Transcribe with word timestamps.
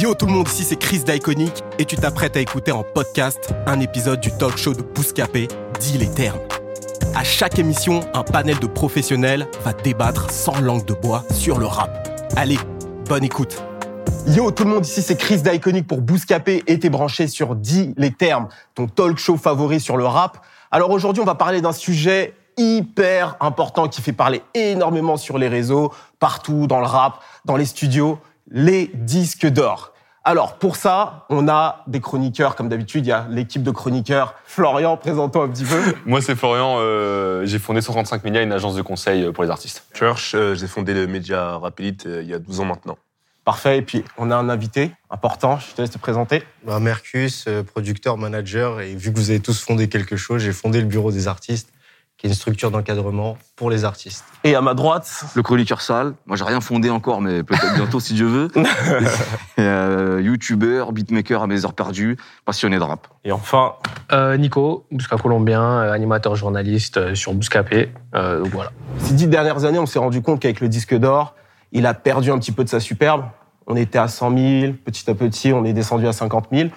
Yo 0.00 0.14
tout 0.14 0.24
le 0.24 0.32
monde, 0.32 0.48
ici 0.48 0.64
c'est 0.64 0.76
Chris 0.76 1.00
d'Iconic 1.00 1.62
et 1.78 1.84
tu 1.84 1.94
t'apprêtes 1.94 2.34
à 2.34 2.40
écouter 2.40 2.72
en 2.72 2.82
podcast 2.82 3.52
un 3.66 3.80
épisode 3.80 4.18
du 4.18 4.32
talk 4.32 4.56
show 4.56 4.72
de 4.72 4.80
Bouscapé, 4.80 5.46
dit 5.78 5.98
les 5.98 6.10
termes. 6.10 6.38
À 7.14 7.22
chaque 7.22 7.58
émission, 7.58 8.00
un 8.14 8.22
panel 8.22 8.58
de 8.60 8.66
professionnels 8.66 9.46
va 9.62 9.74
débattre 9.74 10.30
sans 10.30 10.58
langue 10.58 10.86
de 10.86 10.94
bois 10.94 11.24
sur 11.30 11.58
le 11.58 11.66
rap. 11.66 12.08
Allez, 12.36 12.56
bonne 13.10 13.24
écoute. 13.24 13.62
Yo 14.26 14.50
tout 14.52 14.64
le 14.64 14.70
monde, 14.70 14.86
ici 14.86 15.02
c'est 15.02 15.16
Chris 15.16 15.42
d'Iconic 15.42 15.86
pour 15.86 16.00
Bouscapé 16.00 16.62
et 16.66 16.78
t'es 16.78 16.88
branché 16.88 17.26
sur 17.26 17.54
Dis 17.54 17.92
les 17.98 18.10
termes, 18.10 18.48
ton 18.74 18.86
talk 18.86 19.18
show 19.18 19.36
favori 19.36 19.80
sur 19.80 19.98
le 19.98 20.06
rap. 20.06 20.38
Alors 20.70 20.92
aujourd'hui, 20.92 21.22
on 21.22 21.26
va 21.26 21.34
parler 21.34 21.60
d'un 21.60 21.72
sujet 21.72 22.34
hyper 22.56 23.36
important 23.40 23.86
qui 23.86 24.00
fait 24.00 24.14
parler 24.14 24.40
énormément 24.54 25.18
sur 25.18 25.36
les 25.36 25.48
réseaux, 25.48 25.92
partout 26.18 26.66
dans 26.66 26.80
le 26.80 26.86
rap, 26.86 27.20
dans 27.44 27.56
les 27.56 27.66
studios, 27.66 28.18
les 28.50 28.90
disques 28.94 29.46
d'or. 29.46 29.92
Alors 30.22 30.58
pour 30.58 30.76
ça, 30.76 31.24
on 31.30 31.48
a 31.48 31.82
des 31.86 32.00
chroniqueurs 32.00 32.54
comme 32.54 32.68
d'habitude. 32.68 33.06
Il 33.06 33.08
y 33.08 33.12
a 33.12 33.26
l'équipe 33.30 33.62
de 33.62 33.70
chroniqueurs. 33.70 34.34
Florian, 34.44 34.96
présente-toi 34.98 35.44
un 35.44 35.48
petit 35.48 35.64
peu. 35.64 35.80
Moi, 36.06 36.20
c'est 36.20 36.36
Florian. 36.36 36.76
euh, 36.78 37.46
j'ai 37.46 37.58
fondé 37.58 37.80
135 37.80 38.22
Médias, 38.24 38.42
une 38.42 38.52
agence 38.52 38.74
de 38.74 38.82
conseil 38.82 39.32
pour 39.32 39.44
les 39.44 39.50
artistes. 39.50 39.86
Church, 39.94 40.34
euh, 40.34 40.54
j'ai 40.54 40.66
fondé 40.66 40.92
le 40.92 41.06
média 41.06 41.56
Rapelite 41.56 42.06
euh, 42.06 42.22
il 42.22 42.28
y 42.28 42.34
a 42.34 42.38
12 42.38 42.60
ans 42.60 42.66
maintenant. 42.66 42.98
Parfait. 43.44 43.78
Et 43.78 43.82
puis 43.82 44.04
on 44.18 44.30
a 44.30 44.36
un 44.36 44.48
invité 44.50 44.92
important. 45.08 45.58
Je 45.58 45.74
te 45.74 45.80
laisse 45.80 45.90
te 45.90 45.98
présenter. 45.98 46.42
Bah, 46.66 46.78
Mercus, 46.80 47.46
euh, 47.48 47.62
producteur, 47.62 48.18
manager, 48.18 48.80
et 48.80 48.94
vu 48.94 49.12
que 49.12 49.18
vous 49.18 49.30
avez 49.30 49.40
tous 49.40 49.58
fondé 49.60 49.88
quelque 49.88 50.16
chose, 50.16 50.42
j'ai 50.42 50.52
fondé 50.52 50.80
le 50.80 50.86
Bureau 50.86 51.10
des 51.10 51.28
artistes, 51.28 51.72
qui 52.20 52.26
est 52.26 52.28
une 52.30 52.36
structure 52.36 52.70
d'encadrement 52.70 53.38
pour 53.56 53.70
les 53.70 53.86
artistes. 53.86 54.26
Et 54.44 54.54
à 54.54 54.60
ma 54.60 54.74
droite, 54.74 55.24
Le 55.34 55.42
chroniqueur 55.42 55.80
sale. 55.80 56.12
Moi, 56.26 56.36
j'ai 56.36 56.44
rien 56.44 56.60
fondé 56.60 56.90
encore, 56.90 57.22
mais 57.22 57.42
peut-être 57.42 57.74
bientôt 57.74 57.98
si 57.98 58.12
Dieu 58.12 58.26
veut. 58.26 58.48
Euh, 59.58 60.20
YouTuber, 60.22 60.84
beatmaker 60.92 61.42
à 61.42 61.46
mes 61.46 61.64
heures 61.64 61.74
perdues, 61.74 62.16
passionné 62.44 62.78
de 62.78 62.82
rap. 62.82 63.08
et 63.24 63.32
enfin 63.32 63.74
Euh, 64.12 64.36
Nico, 64.38 64.86
Bousca 64.90 65.16
Colombien, 65.16 65.62
euh, 65.62 65.92
animateur 65.92 66.34
journaliste 66.34 66.96
euh, 66.96 67.14
sur 67.14 67.34
Bouscapé. 67.34 67.90
Euh, 68.14 68.40
donc 68.42 68.52
voilà. 68.52 68.70
Ces 69.00 69.14
dix 69.14 69.26
dernières 69.26 69.64
années, 69.64 69.78
on 69.78 69.86
s'est 69.86 69.98
rendu 69.98 70.22
compte 70.22 70.40
qu'avec 70.40 70.60
le 70.60 70.68
disque 70.68 70.94
d'or, 70.94 71.34
il 71.72 71.84
a 71.86 71.92
perdu 71.94 72.30
un 72.30 72.38
petit 72.38 72.52
peu 72.52 72.64
de 72.64 72.68
sa 72.70 72.80
superbe. 72.80 73.24
On 73.66 73.76
était 73.76 73.98
à 73.98 74.08
100 74.08 74.36
000, 74.60 74.72
petit 74.84 75.08
à 75.10 75.14
petit, 75.14 75.52
on 75.52 75.64
est 75.64 75.72
descendu 75.74 76.06
à 76.08 76.12
50 76.12 76.46
000. 76.52 76.70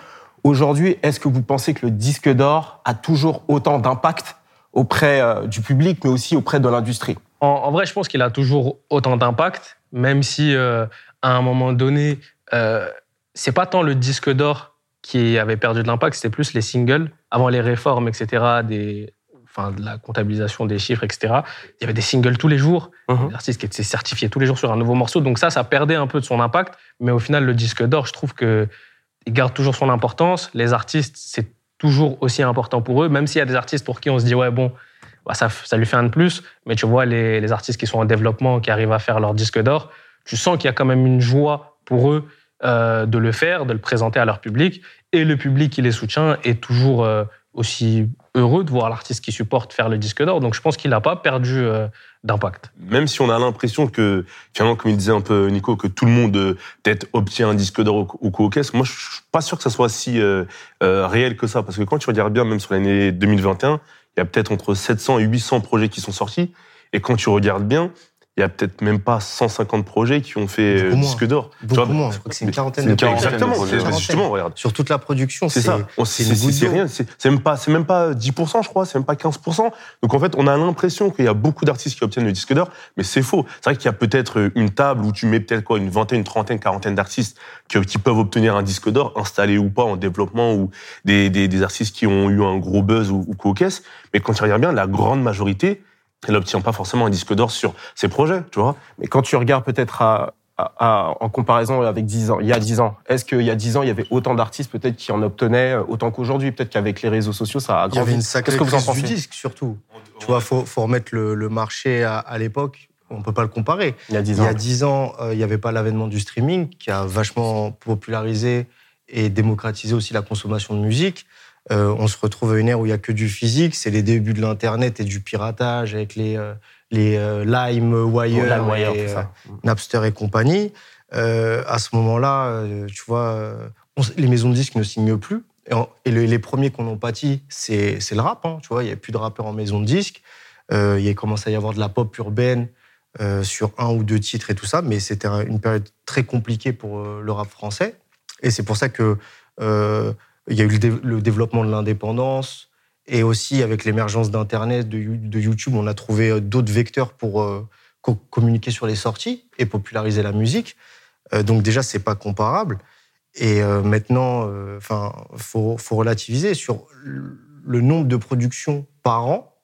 Aujourd'hui, 0.43 0.97
est-ce 1.03 1.19
que 1.21 1.29
vous 1.29 1.41
pensez 1.41 1.73
que 1.73 1.85
le 1.85 1.91
disque 1.91 2.29
d'or 2.29 2.81
a 2.85 2.93
toujours 2.93 3.43
autant 3.47 3.79
d'impact 3.79 4.35
auprès 4.73 5.21
euh, 5.21 5.47
du 5.47 5.61
public, 5.61 6.03
mais 6.03 6.09
aussi 6.09 6.35
auprès 6.35 6.59
de 6.59 6.67
l'industrie 6.67 7.17
En, 7.39 7.47
en 7.47 7.71
vrai, 7.71 7.85
je 7.85 7.93
pense 7.93 8.07
qu'il 8.07 8.21
a 8.21 8.29
toujours 8.29 8.79
autant 8.89 9.15
d'impact, 9.17 9.77
même 9.91 10.23
si 10.23 10.55
euh, 10.55 10.85
à 11.21 11.31
un 11.35 11.41
moment 11.41 11.71
donné, 11.71 12.19
euh, 12.53 12.89
c'est 13.33 13.51
pas 13.51 13.65
tant 13.65 13.81
le 13.81 13.95
disque 13.95 14.29
d'or 14.29 14.75
qui 15.01 15.37
avait 15.37 15.57
perdu 15.57 15.83
de 15.83 15.87
l'impact, 15.87 16.15
c'était 16.15 16.29
plus 16.29 16.53
les 16.53 16.61
singles. 16.61 17.11
Avant 17.29 17.49
les 17.49 17.61
réformes, 17.61 18.07
etc., 18.07 18.61
des, 18.63 19.13
enfin, 19.43 19.71
de 19.71 19.83
la 19.83 19.97
comptabilisation 19.97 20.65
des 20.65 20.79
chiffres, 20.79 21.03
etc., 21.03 21.41
il 21.79 21.81
y 21.81 21.83
avait 21.83 21.93
des 21.93 22.01
singles 22.01 22.37
tous 22.37 22.47
les 22.47 22.57
jours. 22.57 22.89
Mhm. 23.09 23.27
Des 23.27 23.35
artistes 23.35 23.59
qui 23.59 23.65
étaient 23.65 23.83
certifiés 23.83 24.29
tous 24.29 24.39
les 24.39 24.45
jours 24.45 24.57
sur 24.57 24.71
un 24.71 24.77
nouveau 24.77 24.95
morceau. 24.95 25.19
Donc 25.19 25.39
ça, 25.39 25.49
ça 25.49 25.63
perdait 25.63 25.95
un 25.95 26.07
peu 26.07 26.19
de 26.19 26.25
son 26.25 26.39
impact. 26.39 26.75
Mais 26.99 27.11
au 27.11 27.19
final, 27.19 27.43
le 27.43 27.53
disque 27.53 27.83
d'or, 27.83 28.07
je 28.07 28.13
trouve 28.13 28.33
que 28.33 28.67
il 29.25 29.33
garde 29.33 29.53
toujours 29.53 29.75
son 29.75 29.89
importance. 29.89 30.49
Les 30.53 30.73
artistes, 30.73 31.15
c'est 31.17 31.53
toujours 31.77 32.21
aussi 32.21 32.43
important 32.43 32.81
pour 32.81 33.03
eux, 33.03 33.09
même 33.09 33.27
s'il 33.27 33.39
y 33.39 33.41
a 33.41 33.45
des 33.45 33.55
artistes 33.55 33.85
pour 33.85 33.99
qui 33.99 34.09
on 34.09 34.19
se 34.19 34.25
dit, 34.25 34.35
ouais, 34.35 34.51
bon, 34.51 34.71
bah, 35.25 35.33
ça, 35.33 35.49
ça 35.49 35.77
lui 35.77 35.85
fait 35.85 35.97
un 35.97 36.03
de 36.03 36.09
plus. 36.09 36.43
Mais 36.65 36.75
tu 36.75 36.85
vois, 36.85 37.05
les, 37.05 37.41
les 37.41 37.51
artistes 37.51 37.79
qui 37.79 37.87
sont 37.87 37.99
en 37.99 38.05
développement, 38.05 38.59
qui 38.59 38.71
arrivent 38.71 38.91
à 38.91 38.99
faire 38.99 39.19
leur 39.19 39.33
disque 39.33 39.61
d'or, 39.61 39.91
tu 40.25 40.37
sens 40.37 40.57
qu'il 40.57 40.65
y 40.65 40.69
a 40.69 40.73
quand 40.73 40.85
même 40.85 41.05
une 41.05 41.21
joie 41.21 41.77
pour 41.85 42.11
eux 42.11 42.27
euh, 42.63 43.05
de 43.05 43.17
le 43.17 43.31
faire, 43.31 43.65
de 43.65 43.73
le 43.73 43.79
présenter 43.79 44.19
à 44.19 44.25
leur 44.25 44.39
public. 44.39 44.81
Et 45.11 45.25
le 45.25 45.35
public 45.35 45.71
qui 45.71 45.81
les 45.81 45.91
soutient 45.91 46.37
est 46.43 46.61
toujours 46.61 47.03
euh, 47.03 47.25
aussi 47.53 48.09
heureux 48.35 48.63
de 48.63 48.71
voir 48.71 48.89
l'artiste 48.89 49.23
qui 49.23 49.31
supporte 49.31 49.73
faire 49.73 49.89
le 49.89 49.97
disque 49.97 50.23
d'or. 50.23 50.39
Donc 50.39 50.53
je 50.53 50.61
pense 50.61 50.77
qu'il 50.77 50.91
n'a 50.91 51.01
pas 51.01 51.15
perdu 51.15 51.59
euh, 51.59 51.87
d'impact. 52.23 52.71
Même 52.79 53.07
si 53.07 53.21
on 53.21 53.29
a 53.29 53.37
l'impression 53.37 53.87
que, 53.87 54.25
finalement, 54.53 54.75
comme 54.75 54.91
il 54.91 54.97
disait 54.97 55.11
un 55.11 55.21
peu 55.21 55.47
Nico, 55.47 55.75
que 55.75 55.87
tout 55.87 56.05
le 56.05 56.11
monde 56.11 56.35
euh, 56.35 56.57
peut-être 56.81 57.07
obtient 57.13 57.49
un 57.49 57.53
disque 57.53 57.81
d'or 57.81 57.95
au, 57.95 58.07
au 58.21 58.31
co-caisse, 58.31 58.73
moi 58.73 58.85
je 58.85 58.91
suis 58.91 59.21
pas 59.31 59.41
sûr 59.41 59.57
que 59.57 59.63
ça 59.63 59.69
soit 59.69 59.89
si 59.89 60.19
euh, 60.19 60.45
euh, 60.81 61.07
réel 61.07 61.35
que 61.35 61.47
ça. 61.47 61.63
Parce 61.63 61.77
que 61.77 61.83
quand 61.83 61.97
tu 61.97 62.07
regardes 62.07 62.33
bien, 62.33 62.45
même 62.45 62.59
sur 62.59 62.73
l'année 62.73 63.11
2021, 63.11 63.79
il 64.15 64.19
y 64.19 64.21
a 64.21 64.25
peut-être 64.25 64.51
entre 64.51 64.73
700 64.73 65.19
et 65.19 65.23
800 65.23 65.61
projets 65.61 65.89
qui 65.89 66.01
sont 66.01 66.11
sortis. 66.11 66.53
Et 66.93 67.01
quand 67.01 67.15
tu 67.15 67.29
regardes 67.29 67.67
bien, 67.67 67.91
il 68.35 68.41
y 68.41 68.43
a 68.43 68.49
peut-être 68.49 68.81
même 68.81 68.99
pas 68.99 69.19
150 69.19 69.85
projets 69.85 70.21
qui 70.21 70.37
ont 70.39 70.47
fait 70.47 70.61
euh, 70.63 70.83
Beaucoup 70.85 70.95
moins. 70.95 71.01
disque 71.05 71.27
d'or. 71.27 71.51
Beaucoup 71.61 71.75
vois, 71.75 71.93
moins, 71.93 72.11
je 72.11 72.17
crois 72.17 72.29
que 72.31 72.35
c'est 72.35 72.45
une 72.45 72.51
quarantaine 72.51 72.85
de 72.87 72.95
projets. 72.95 73.13
quarantaine. 73.13 73.49
Exactement, 73.49 73.85
ouais. 73.85 73.93
justement, 73.95 74.29
regarde. 74.29 74.53
Sur 74.55 74.73
toute 74.73 74.89
la 74.89 74.97
production, 74.97 75.49
C'est 75.49 75.61
ça. 75.61 75.77
C'est 76.03 76.67
rien. 76.67 76.87
C'est 76.87 77.25
même 77.25 77.41
pas, 77.41 77.57
c'est 77.57 77.71
même 77.71 77.85
pas 77.85 78.13
10%, 78.13 78.63
je 78.63 78.69
crois. 78.69 78.85
C'est 78.87 78.97
même 78.97 79.05
pas 79.05 79.13
15%. 79.13 79.69
Donc 80.01 80.13
en 80.13 80.19
fait, 80.19 80.33
on 80.35 80.47
a 80.47 80.57
l'impression 80.57 81.11
qu'il 81.11 81.25
y 81.25 81.27
a 81.27 81.35
beaucoup 81.35 81.63
d'artistes 81.65 81.95
qui 81.95 82.03
obtiennent 82.03 82.25
le 82.25 82.31
disque 82.31 82.53
d'or, 82.53 82.69
mais 82.97 83.03
c'est 83.03 83.21
faux. 83.21 83.45
C'est 83.61 83.69
vrai 83.69 83.75
qu'il 83.75 83.85
y 83.85 83.89
a 83.89 83.93
peut-être 83.93 84.51
une 84.55 84.71
table 84.71 85.05
où 85.05 85.11
tu 85.11 85.27
mets 85.27 85.39
peut-être 85.39 85.63
quoi, 85.63 85.77
une 85.77 85.89
vingtaine, 85.89 86.17
une 86.19 86.23
trentaine, 86.23 86.57
quarantaine 86.59 86.95
d'artistes 86.95 87.37
qui, 87.67 87.79
qui 87.81 87.99
peuvent 87.99 88.17
obtenir 88.17 88.55
un 88.55 88.63
disque 88.63 88.89
d'or, 88.89 89.13
installés 89.15 89.59
ou 89.59 89.69
pas 89.69 89.83
en 89.83 89.95
développement, 89.95 90.53
ou 90.55 90.71
des, 91.05 91.29
des, 91.29 91.47
des 91.47 91.61
artistes 91.61 91.95
qui 91.95 92.07
ont 92.07 92.31
eu 92.31 92.43
un 92.43 92.57
gros 92.57 92.81
buzz 92.81 93.11
ou, 93.11 93.23
ou 93.27 93.35
co-caisse. 93.35 93.83
Mais 94.13 94.21
quand 94.21 94.33
tu 94.33 94.41
regardes 94.41 94.61
bien, 94.61 94.71
la 94.71 94.87
grande 94.87 95.21
majorité, 95.21 95.83
elle 96.27 96.33
n'obtient 96.35 96.61
pas 96.61 96.71
forcément 96.71 97.05
un 97.05 97.09
disque 97.09 97.33
d'or 97.33 97.51
sur 97.51 97.73
ses 97.95 98.07
projets, 98.07 98.43
tu 98.51 98.59
vois. 98.59 98.75
Mais 98.99 99.07
quand 99.07 99.21
tu 99.21 99.35
regardes 99.35 99.63
peut-être 99.65 100.01
à, 100.01 100.33
à- 100.57 100.71
à- 100.79 101.13
en 101.19 101.29
comparaison 101.29 101.81
avec 101.81 102.05
10 102.05 102.29
ans, 102.31 102.39
il 102.39 102.47
y 102.47 102.53
a 102.53 102.59
10 102.59 102.79
ans, 102.79 102.95
est-ce 103.07 103.25
qu'il 103.25 103.41
y 103.41 103.49
a 103.49 103.55
10 103.55 103.77
ans, 103.77 103.81
il 103.81 103.87
y 103.87 103.91
avait 103.91 104.05
autant 104.11 104.35
d'artistes 104.35 104.71
peut-être 104.71 104.95
qui 104.95 105.11
en 105.11 105.21
obtenaient 105.23 105.73
euh, 105.73 105.83
autant 105.87 106.11
qu'aujourd'hui? 106.11 106.51
Peut-être 106.51 106.69
qu'avec 106.69 107.01
les 107.01 107.09
réseaux 107.09 107.33
sociaux, 107.33 107.59
ça 107.59 107.83
a 107.83 107.87
Il 107.87 107.95
y 107.95 107.97
avait 107.97 108.05
grandi. 108.05 108.13
une 108.15 108.21
sacrée 108.21 108.51
Qu'est-ce 108.51 108.59
que 108.59 108.63
vous 108.63 108.75
en 108.75 108.77
crise 108.81 108.95
du 108.95 109.01
pensez? 109.01 109.13
disque, 109.15 109.33
surtout. 109.33 109.77
Tu 110.19 110.27
vois, 110.27 110.39
faut, 110.41 110.63
faut 110.65 110.83
remettre 110.83 111.09
le, 111.13 111.33
le 111.33 111.49
marché 111.49 112.03
à, 112.03 112.19
à 112.19 112.37
l'époque. 112.37 112.89
On 113.09 113.21
peut 113.21 113.33
pas 113.33 113.41
le 113.41 113.47
comparer. 113.47 113.95
Il 114.09 114.15
y 114.15 114.17
a 114.17 114.21
10 114.21 114.31
Il 114.37 114.41
ans. 114.41 114.45
y 114.45 114.47
a 114.47 114.53
10 114.53 114.83
ans, 114.83 115.13
euh, 115.19 115.33
il 115.33 115.37
n'y 115.37 115.43
avait 115.43 115.57
pas 115.57 115.71
l'avènement 115.71 116.07
du 116.07 116.19
streaming 116.19 116.69
qui 116.69 116.89
a 116.91 117.03
vachement 117.05 117.71
popularisé 117.71 118.67
et 119.09 119.29
démocratisé 119.29 119.93
aussi 119.93 120.13
la 120.13 120.21
consommation 120.21 120.73
de 120.75 120.79
musique. 120.79 121.25
Euh, 121.71 121.95
on 121.97 122.07
se 122.07 122.17
retrouve 122.17 122.53
à 122.53 122.57
une 122.59 122.67
ère 122.67 122.79
où 122.79 122.85
il 122.85 122.89
n'y 122.89 122.93
a 122.93 122.97
que 122.97 123.11
du 123.11 123.29
physique. 123.29 123.75
C'est 123.75 123.89
les 123.89 124.03
débuts 124.03 124.33
de 124.33 124.41
l'Internet 124.41 124.99
et 124.99 125.03
du 125.05 125.21
piratage 125.21 125.95
avec 125.95 126.15
les, 126.15 126.35
euh, 126.35 126.53
les 126.91 127.15
euh, 127.17 127.45
LimeWire, 127.45 128.35
ça. 129.09 129.31
euh, 129.47 129.55
Napster 129.63 130.01
et 130.05 130.11
compagnie. 130.11 130.73
À 131.11 131.77
ce 131.79 131.95
moment-là, 131.95 132.63
tu 132.87 133.03
vois, 133.07 133.53
on 133.97 134.01
les 134.17 134.27
maisons 134.27 134.49
de 134.49 134.55
disques 134.55 134.75
ne 134.75 134.83
signent 134.83 135.17
plus. 135.17 135.43
Et, 135.69 135.73
en- 135.73 135.87
et 136.05 136.11
le- 136.11 136.25
les 136.25 136.39
premiers 136.39 136.71
qu'on 136.71 136.87
en 136.87 136.97
pâtit, 136.97 137.43
c'est 137.49 137.99
le 138.11 138.19
rap. 138.21 138.45
hein, 138.45 138.57
tu 138.61 138.69
vois, 138.69 138.83
il 138.83 138.87
n'y 138.87 138.91
a 138.91 138.95
plus 138.95 139.11
de 139.11 139.17
rappeurs 139.17 139.45
en 139.45 139.53
maison 139.53 139.79
de 139.79 139.85
disques. 139.85 140.21
Il 140.71 141.13
commence 141.15 141.45
à 141.45 141.51
y 141.51 141.55
avoir 141.55 141.73
de 141.73 141.79
la 141.79 141.87
pop 141.89 142.17
urbaine 142.17 142.67
sur 143.43 143.71
un 143.77 143.89
ou 143.93 144.03
deux 144.03 144.19
titres 144.19 144.49
et 144.49 144.55
tout 144.55 144.65
ça, 144.65 144.81
mais 144.81 144.99
c'était 144.99 145.27
un- 145.27 145.45
une 145.45 145.59
période 145.61 145.87
très 146.07 146.23
compliquée 146.23 146.73
pour 146.73 147.03
le 147.05 147.31
rap 147.31 147.47
français. 147.49 147.95
Et 148.41 148.49
c'est 148.49 148.63
pour 148.63 148.75
ça 148.77 148.89
que 148.89 149.17
il 150.49 150.57
y 150.57 150.61
a 150.61 150.65
eu 150.65 150.69
le, 150.69 150.79
dé- 150.79 150.93
le 151.03 151.21
développement 151.21 151.63
de 151.65 151.71
l'indépendance 151.71 152.69
et 153.05 153.23
aussi 153.23 153.61
avec 153.63 153.83
l'émergence 153.85 154.31
d'Internet, 154.31 154.87
de, 154.89 154.97
You- 154.97 155.17
de 155.17 155.39
YouTube, 155.39 155.75
on 155.75 155.87
a 155.87 155.93
trouvé 155.93 156.29
euh, 156.29 156.39
d'autres 156.41 156.71
vecteurs 156.71 157.13
pour 157.13 157.41
euh, 157.41 157.67
co- 158.01 158.15
communiquer 158.15 158.71
sur 158.71 158.87
les 158.87 158.95
sorties 158.95 159.45
et 159.57 159.65
populariser 159.65 160.23
la 160.23 160.31
musique. 160.31 160.75
Euh, 161.33 161.43
donc 161.43 161.63
déjà, 161.63 161.83
c'est 161.83 161.99
pas 161.99 162.15
comparable. 162.15 162.79
Et 163.35 163.61
euh, 163.63 163.81
maintenant, 163.81 164.47
enfin, 164.77 165.11
faut, 165.37 165.77
faut 165.77 165.95
relativiser 165.95 166.53
sur 166.53 166.85
le 167.03 167.81
nombre 167.81 168.07
de 168.07 168.15
productions 168.15 168.85
par 169.01 169.25
an 169.25 169.55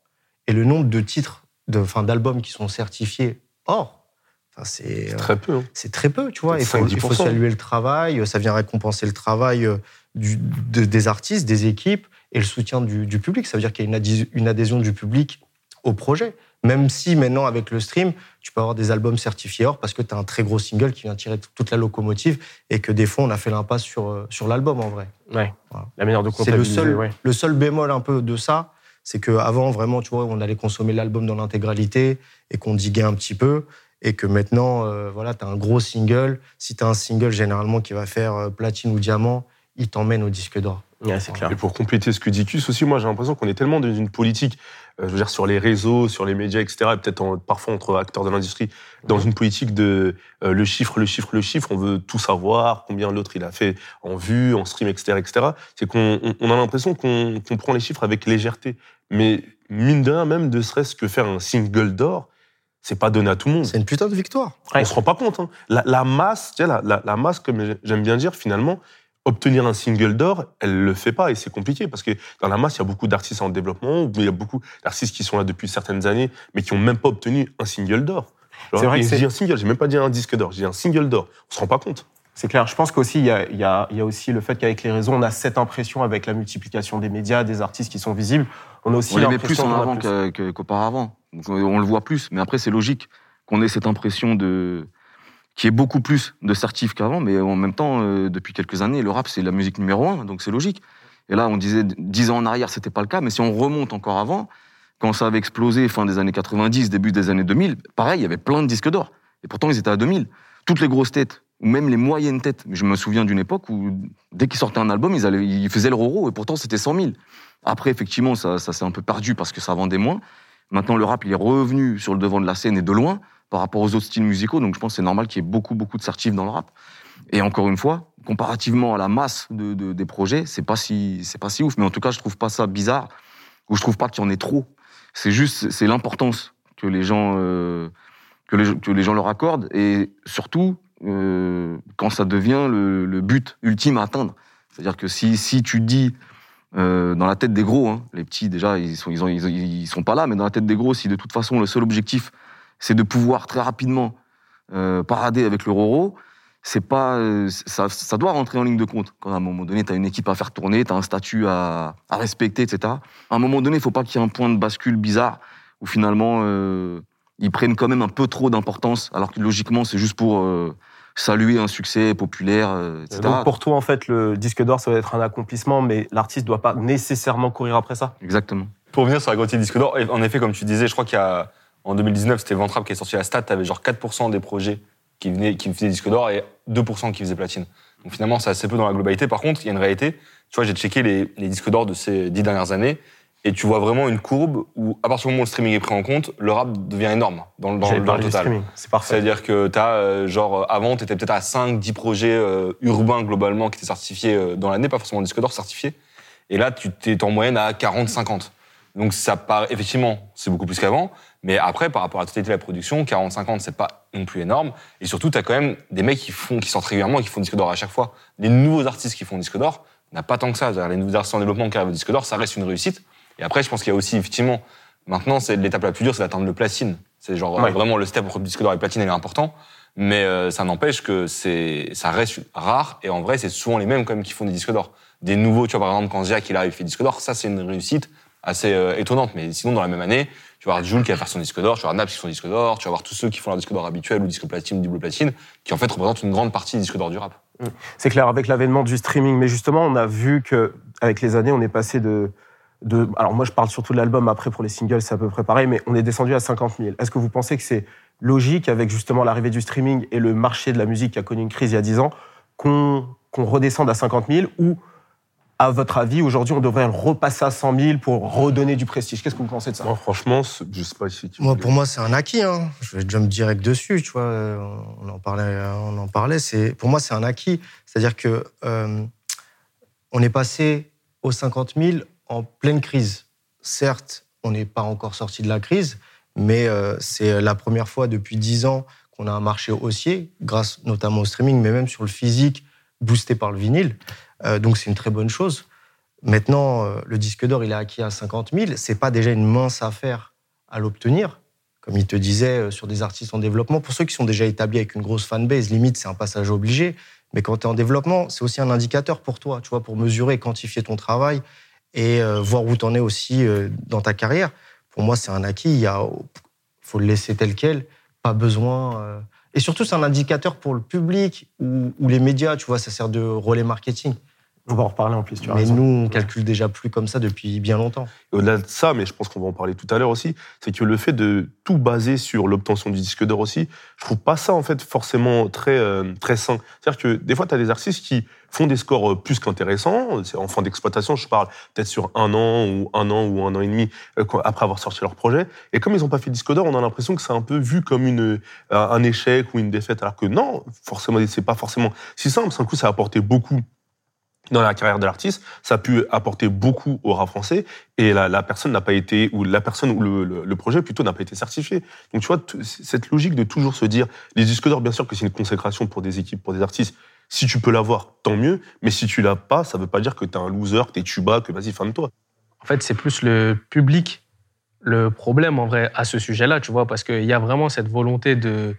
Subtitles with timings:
[0.48, 4.08] et le nombre de titres, de, enfin, d'albums qui sont certifiés or.
[4.56, 5.58] Enfin, c'est Très peu.
[5.58, 5.64] hein.
[5.74, 6.60] c'est très peu, tu vois.
[6.60, 6.90] Il faut, 5-10%.
[6.92, 9.68] il faut saluer le travail, ça vient récompenser le travail
[10.16, 13.48] du- de- des artistes, des équipes et le soutien du, du public.
[13.48, 15.40] Ça veut dire qu'il y a une, adhésion du public
[15.84, 16.36] au projet.
[16.64, 18.12] Même si maintenant, avec le stream,
[18.42, 20.92] tu peux avoir des albums certifiés or parce que tu as un très gros single
[20.92, 22.38] qui vient tirer toute la locomotive
[22.70, 25.08] et que des fois, on a fait l'impasse sur, euh, sur l'album en vrai.
[25.34, 25.54] Ouais.
[25.72, 25.88] Voilà.
[25.98, 27.12] La manière de C'est le seul, ouais.
[27.24, 28.74] le seul bémol un peu de ça,
[29.04, 32.18] c'est qu'avant, vraiment, tu vois, on allait consommer l'album dans l'intégralité
[32.52, 33.66] et qu'on diguait un petit peu.
[34.02, 36.40] Et que maintenant, euh, voilà, tu as un gros single.
[36.58, 39.46] Si tu as un single, généralement, qui va faire euh, platine ou diamant,
[39.80, 40.84] il t'emmène au disque d'or.
[41.02, 41.50] Ouais, c'est clair.
[41.50, 43.94] Et pour compléter ce que dit Cus aussi, moi j'ai l'impression qu'on est tellement dans
[43.94, 44.58] une politique,
[45.00, 46.92] euh, je veux dire sur les réseaux, sur les médias, etc.
[46.94, 48.70] Et peut-être en- parfois entre acteurs de l'industrie,
[49.08, 51.70] dans une politique de euh, le chiffre, le chiffre, le chiffre.
[51.72, 55.52] On veut tout savoir, combien l'autre il a fait en vue, en stream, etc., etc.
[55.78, 58.76] C'est qu'on on- on a l'impression qu'on qu'on prend les chiffres avec légèreté.
[59.10, 62.28] Mais mine de rien, même de serait-ce que faire un single d'or,
[62.82, 63.66] c'est pas donné à tout le monde.
[63.66, 64.52] C'est une putain de victoire.
[64.76, 65.40] On se rend pas compte.
[65.40, 65.50] hein.
[65.70, 68.80] La, la masse, tu sais, la, la, la masse, comme j'aime bien dire, finalement,
[69.30, 72.12] obtenir un single d'or, elle le fait pas et c'est compliqué parce que
[72.42, 75.16] dans la masse, il y a beaucoup d'artistes en développement, il y a beaucoup d'artistes
[75.16, 78.28] qui sont là depuis certaines années, mais qui ont même pas obtenu un single d'or.
[78.74, 80.66] C'est vrai que dis un single, j'ai même pas dit un disque d'or, j'ai dit
[80.66, 81.28] un single d'or.
[81.50, 82.06] On se rend pas compte.
[82.36, 82.68] C'est clair.
[82.68, 84.56] Je pense qu'aussi, il y a, il y, a, il y a aussi le fait
[84.56, 88.00] qu'avec les réseaux, on a cette impression, avec la multiplication des médias, des artistes qui
[88.00, 88.46] sont visibles,
[88.86, 91.18] on a aussi On les met plus l'impression en avant qu'auparavant.
[91.50, 92.30] On le voit plus.
[92.32, 93.10] Mais après, c'est logique
[93.46, 94.88] qu'on ait cette impression de
[95.60, 97.20] qui est beaucoup plus de certifs qu'avant.
[97.20, 100.24] Mais en même temps, euh, depuis quelques années, le rap, c'est la musique numéro un.
[100.24, 100.82] Donc, c'est logique.
[101.28, 103.20] Et là, on disait dix ans en arrière, c'était pas le cas.
[103.20, 104.48] Mais si on remonte encore avant,
[105.00, 108.26] quand ça avait explosé fin des années 90, début des années 2000, pareil, il y
[108.26, 109.12] avait plein de disques d'or.
[109.44, 110.28] Et pourtant, ils étaient à 2000.
[110.66, 112.64] Toutes les grosses têtes, ou même les moyennes têtes.
[112.72, 114.00] Je me souviens d'une époque où,
[114.32, 117.08] dès qu'ils sortaient un album, ils, allaient, faisaient le roro, et pourtant, c'était 100 000.
[117.66, 120.22] Après, effectivement, ça, ça s'est un peu perdu parce que ça vendait moins.
[120.72, 123.20] Maintenant, le rap, il est revenu sur le devant de la scène et de loin
[123.50, 124.60] par rapport aux autres styles musicaux.
[124.60, 126.52] Donc, je pense que c'est normal qu'il y ait beaucoup, beaucoup de certifs dans le
[126.52, 126.72] rap.
[127.32, 131.22] Et encore une fois, comparativement à la masse de, de- des projets, c'est pas si,
[131.24, 131.78] c'est pas si ouf.
[131.78, 133.10] Mais en tout cas, je trouve pas ça bizarre
[133.70, 134.66] ou je trouve pas qu'il y en ait trop.
[135.14, 137.90] C'est juste, c'est l'importance que les gens, euh,
[138.48, 140.76] que les, que les gens leur accordent et surtout
[141.06, 144.36] euh, quand ça devient le, but ultime à atteindre.
[144.70, 146.14] C'est-à-dire que si, si tu dis
[146.78, 149.82] euh, dans la tête des gros, hein, les petits déjà ils sont ils, ont- ils,
[149.82, 151.66] ils sont pas là, mais dans la tête des gros, si de toute façon le
[151.66, 152.32] seul objectif
[152.80, 154.16] c'est de pouvoir très rapidement
[154.74, 156.16] euh, parader avec le Roro,
[156.62, 159.14] c'est pas euh, ça, ça doit rentrer en ligne de compte.
[159.20, 161.02] Quand à un moment donné, tu as une équipe à faire tourner, tu as un
[161.02, 162.94] statut à, à respecter, etc.
[163.30, 165.40] À un moment donné, il faut pas qu'il y ait un point de bascule bizarre
[165.82, 167.02] où finalement euh,
[167.40, 170.76] ils prennent quand même un peu trop d'importance, alors que logiquement c'est juste pour euh,
[171.16, 173.22] saluer un succès populaire, euh, etc.
[173.22, 176.46] Donc pour toi, en fait, le disque d'or, ça va être un accomplissement, mais l'artiste
[176.46, 178.16] doit pas nécessairement courir après ça?
[178.22, 178.68] Exactement.
[178.92, 181.18] Pour revenir sur la quantité disque d'or, en effet, comme tu disais, je crois qu'il
[181.18, 181.52] y a,
[181.90, 184.80] en 2019, c'était Ventrap qui est sorti la stat, t'avais genre 4% des projets
[185.20, 187.66] qui, venaient, qui faisaient disque d'or et 2% qui faisaient platine.
[188.04, 189.28] Donc finalement, c'est assez peu dans la globalité.
[189.28, 190.14] Par contre, il y a une réalité.
[190.14, 193.00] Tu vois, j'ai checké les, les disques d'or de ces dix dernières années
[193.44, 195.80] et tu vois vraiment une courbe où, à partir du moment où le streaming est
[195.80, 198.62] pris en compte, le rap devient énorme dans, dans, dans le total.
[198.76, 199.16] C'est parfait.
[199.16, 203.24] C'est-à-dire que tu as, genre, avant, tu étais peut-être à 5, 10 projets euh, urbains
[203.24, 205.94] globalement qui étaient certifiés euh, dans l'année, pas forcément disque d'or certifié.
[206.50, 208.52] Et là, tu es en moyenne à 40, 50.
[208.96, 211.12] Donc, ça paraît, effectivement, c'est beaucoup plus qu'avant.
[211.44, 214.26] Mais après, par rapport à la totalité de la production, 40, 50, c'est pas non
[214.26, 214.74] plus énorme.
[215.00, 217.30] Et surtout, tu as quand même des mecs qui font, qui sortent régulièrement et qui
[217.30, 218.14] font disque d'or à chaque fois.
[218.40, 220.72] Les nouveaux artistes qui font disque d'or, n'a pas tant que ça.
[220.90, 223.04] Les nouveaux artistes en développement qui arrivent au disque d'or, ça reste une réussite.
[223.38, 224.60] Et après, je pense qu'il y a aussi, effectivement,
[225.08, 226.98] maintenant, c'est l'étape la plus dure, c'est d'atteindre le platine.
[227.20, 227.72] C'est genre, Ouais.
[227.72, 229.54] vraiment, le step entre disque d'or et platine, il est important.
[229.96, 233.00] Mais euh, ça n'empêche que c'est, ça reste rare.
[233.04, 234.92] Et en vrai, c'est souvent les mêmes quand même qui font des disques d'or.
[235.22, 237.34] Des nouveaux, tu vois, par exemple, quand Zia qui arrive, il fait disque d'or, ça,
[237.34, 238.10] c'est une réussite
[238.42, 239.32] assez euh, étonnante.
[239.36, 240.30] Mais sinon, dans la même année,
[240.60, 242.18] tu vas avoir Jules qui va faire son disque d'or, tu vas avoir Naps qui
[242.18, 244.22] fait son disque d'or, tu vas avoir tous ceux qui font leur disque d'or habituel
[244.22, 245.32] ou disque platine ou double platine,
[245.64, 247.34] qui en fait représentent une grande partie des disques d'or du rap.
[247.98, 249.38] C'est clair, avec l'avènement du streaming.
[249.38, 252.32] Mais justement, on a vu que avec les années, on est passé de,
[252.82, 253.08] de.
[253.18, 254.28] Alors moi, je parle surtout de l'album.
[254.28, 255.68] Après, pour les singles, c'est à peu près pareil.
[255.68, 256.96] Mais on est descendu à 50 000.
[257.00, 257.86] Est-ce que vous pensez que c'est
[258.22, 261.42] logique, avec justement l'arrivée du streaming et le marché de la musique qui a connu
[261.42, 262.12] une crise il y a 10 ans,
[262.58, 264.78] qu'on qu'on redescende à 50 000 ou
[265.60, 269.36] à votre avis, aujourd'hui, on devrait repasser à 100 000 pour redonner du prestige Qu'est-ce
[269.36, 269.84] que vous pensez de ça?
[269.84, 271.42] Moi, franchement, je sais pas si tu.
[271.42, 272.42] Moi, pour moi, c'est un acquis.
[272.42, 272.72] Hein.
[272.80, 274.22] Je vais jump direct dessus, tu vois.
[274.22, 274.58] euh,
[275.04, 275.62] On en parlait.
[275.84, 276.40] On en parlait.
[276.40, 277.60] C'est pour moi, c'est un acquis.
[277.86, 279.04] C'est-à-dire que euh,
[280.14, 280.92] on est passé
[281.24, 281.98] aux 50 000
[282.28, 283.26] en pleine crise.
[283.62, 285.98] Certes, on n'est pas encore sorti de la crise,
[286.38, 290.82] mais euh, c'est la première fois depuis 10 ans qu'on a un marché haussier, grâce
[290.86, 292.64] notamment au streaming, mais même sur le physique,
[293.02, 293.98] boosté par le vinyle.
[294.46, 295.66] Euh, donc, c'est une très bonne chose.
[296.22, 298.72] Maintenant, euh, le disque d'or, il est acquis à 50 000.
[298.76, 300.34] C'est pas déjà une mince affaire
[300.68, 301.40] à l'obtenir
[301.82, 303.80] comme il te disait, euh, sur des artistes en développement.
[303.80, 306.96] Pour ceux qui sont déjà établis avec une grosse fanbase, limite, c'est un passage obligé.
[307.34, 309.96] Mais quand tu es en développement, c'est aussi un indicateur pour toi, tu vois, pour
[309.96, 311.42] mesurer, quantifier ton travail
[311.94, 313.46] et voir où tu en es aussi
[313.88, 314.52] dans ta carrière.
[314.90, 315.70] pour moi, c'est un acquis.
[315.70, 316.08] Il y a,
[316.82, 317.86] faut le laisser tel quel.
[318.22, 319.24] Pas besoin.
[319.54, 322.58] Et surtout, c'est un indicateur pour le public ou, ou les médias.
[322.58, 324.16] Tu vois, ça sert de relais marketing.
[324.70, 325.76] On va en reparler en plus, tu as Mais raison.
[325.76, 328.08] nous, on calcule déjà plus comme ça depuis bien longtemps.
[328.32, 330.36] Et Au-delà de ça, mais je pense qu'on va en parler tout à l'heure aussi,
[330.62, 334.18] c'est que le fait de tout baser sur l'obtention du disque d'or aussi, je trouve
[334.18, 336.60] pas ça en fait forcément très euh, très sain.
[336.82, 340.24] C'est-à-dire que des fois, tu as des artistes qui font des scores euh, plus qu'intéressants.
[340.24, 343.56] C'est en fin d'exploitation, je parle peut-être sur un an ou un an ou un
[343.56, 345.48] an et demi euh, après avoir sorti leur projet.
[345.74, 347.58] Et comme ils n'ont pas fait disque d'or, on a l'impression que c'est un peu
[347.58, 348.40] vu comme une, euh,
[348.72, 352.50] un échec ou une défaite, alors que non, forcément, c'est pas forcément si simple.
[352.52, 353.62] C'est un coup, ça a apporté beaucoup
[354.52, 357.66] dans la carrière de l'artiste, ça a pu apporter beaucoup au rap français
[357.98, 361.14] et la, la personne n'a pas été ou la personne ou le, projet plutôt n'a
[361.14, 361.82] pas été certifié.
[362.14, 365.16] Donc tu vois cette logique de toujours se dire les disques d'or bien sûr que
[365.16, 366.96] c'est une consécration pour des équipes pour des artistes.
[367.32, 370.16] Si tu peux l'avoir, tant mieux, mais si tu l'as pas, ça veut pas dire
[370.16, 372.10] que tu es un loser, que tu es tuba, que vas-y de toi.
[372.62, 374.24] En fait, c'est plus le public
[374.82, 377.90] le problème en vrai à ce sujet-là, tu vois, parce qu'il y a vraiment cette
[377.90, 378.76] volonté de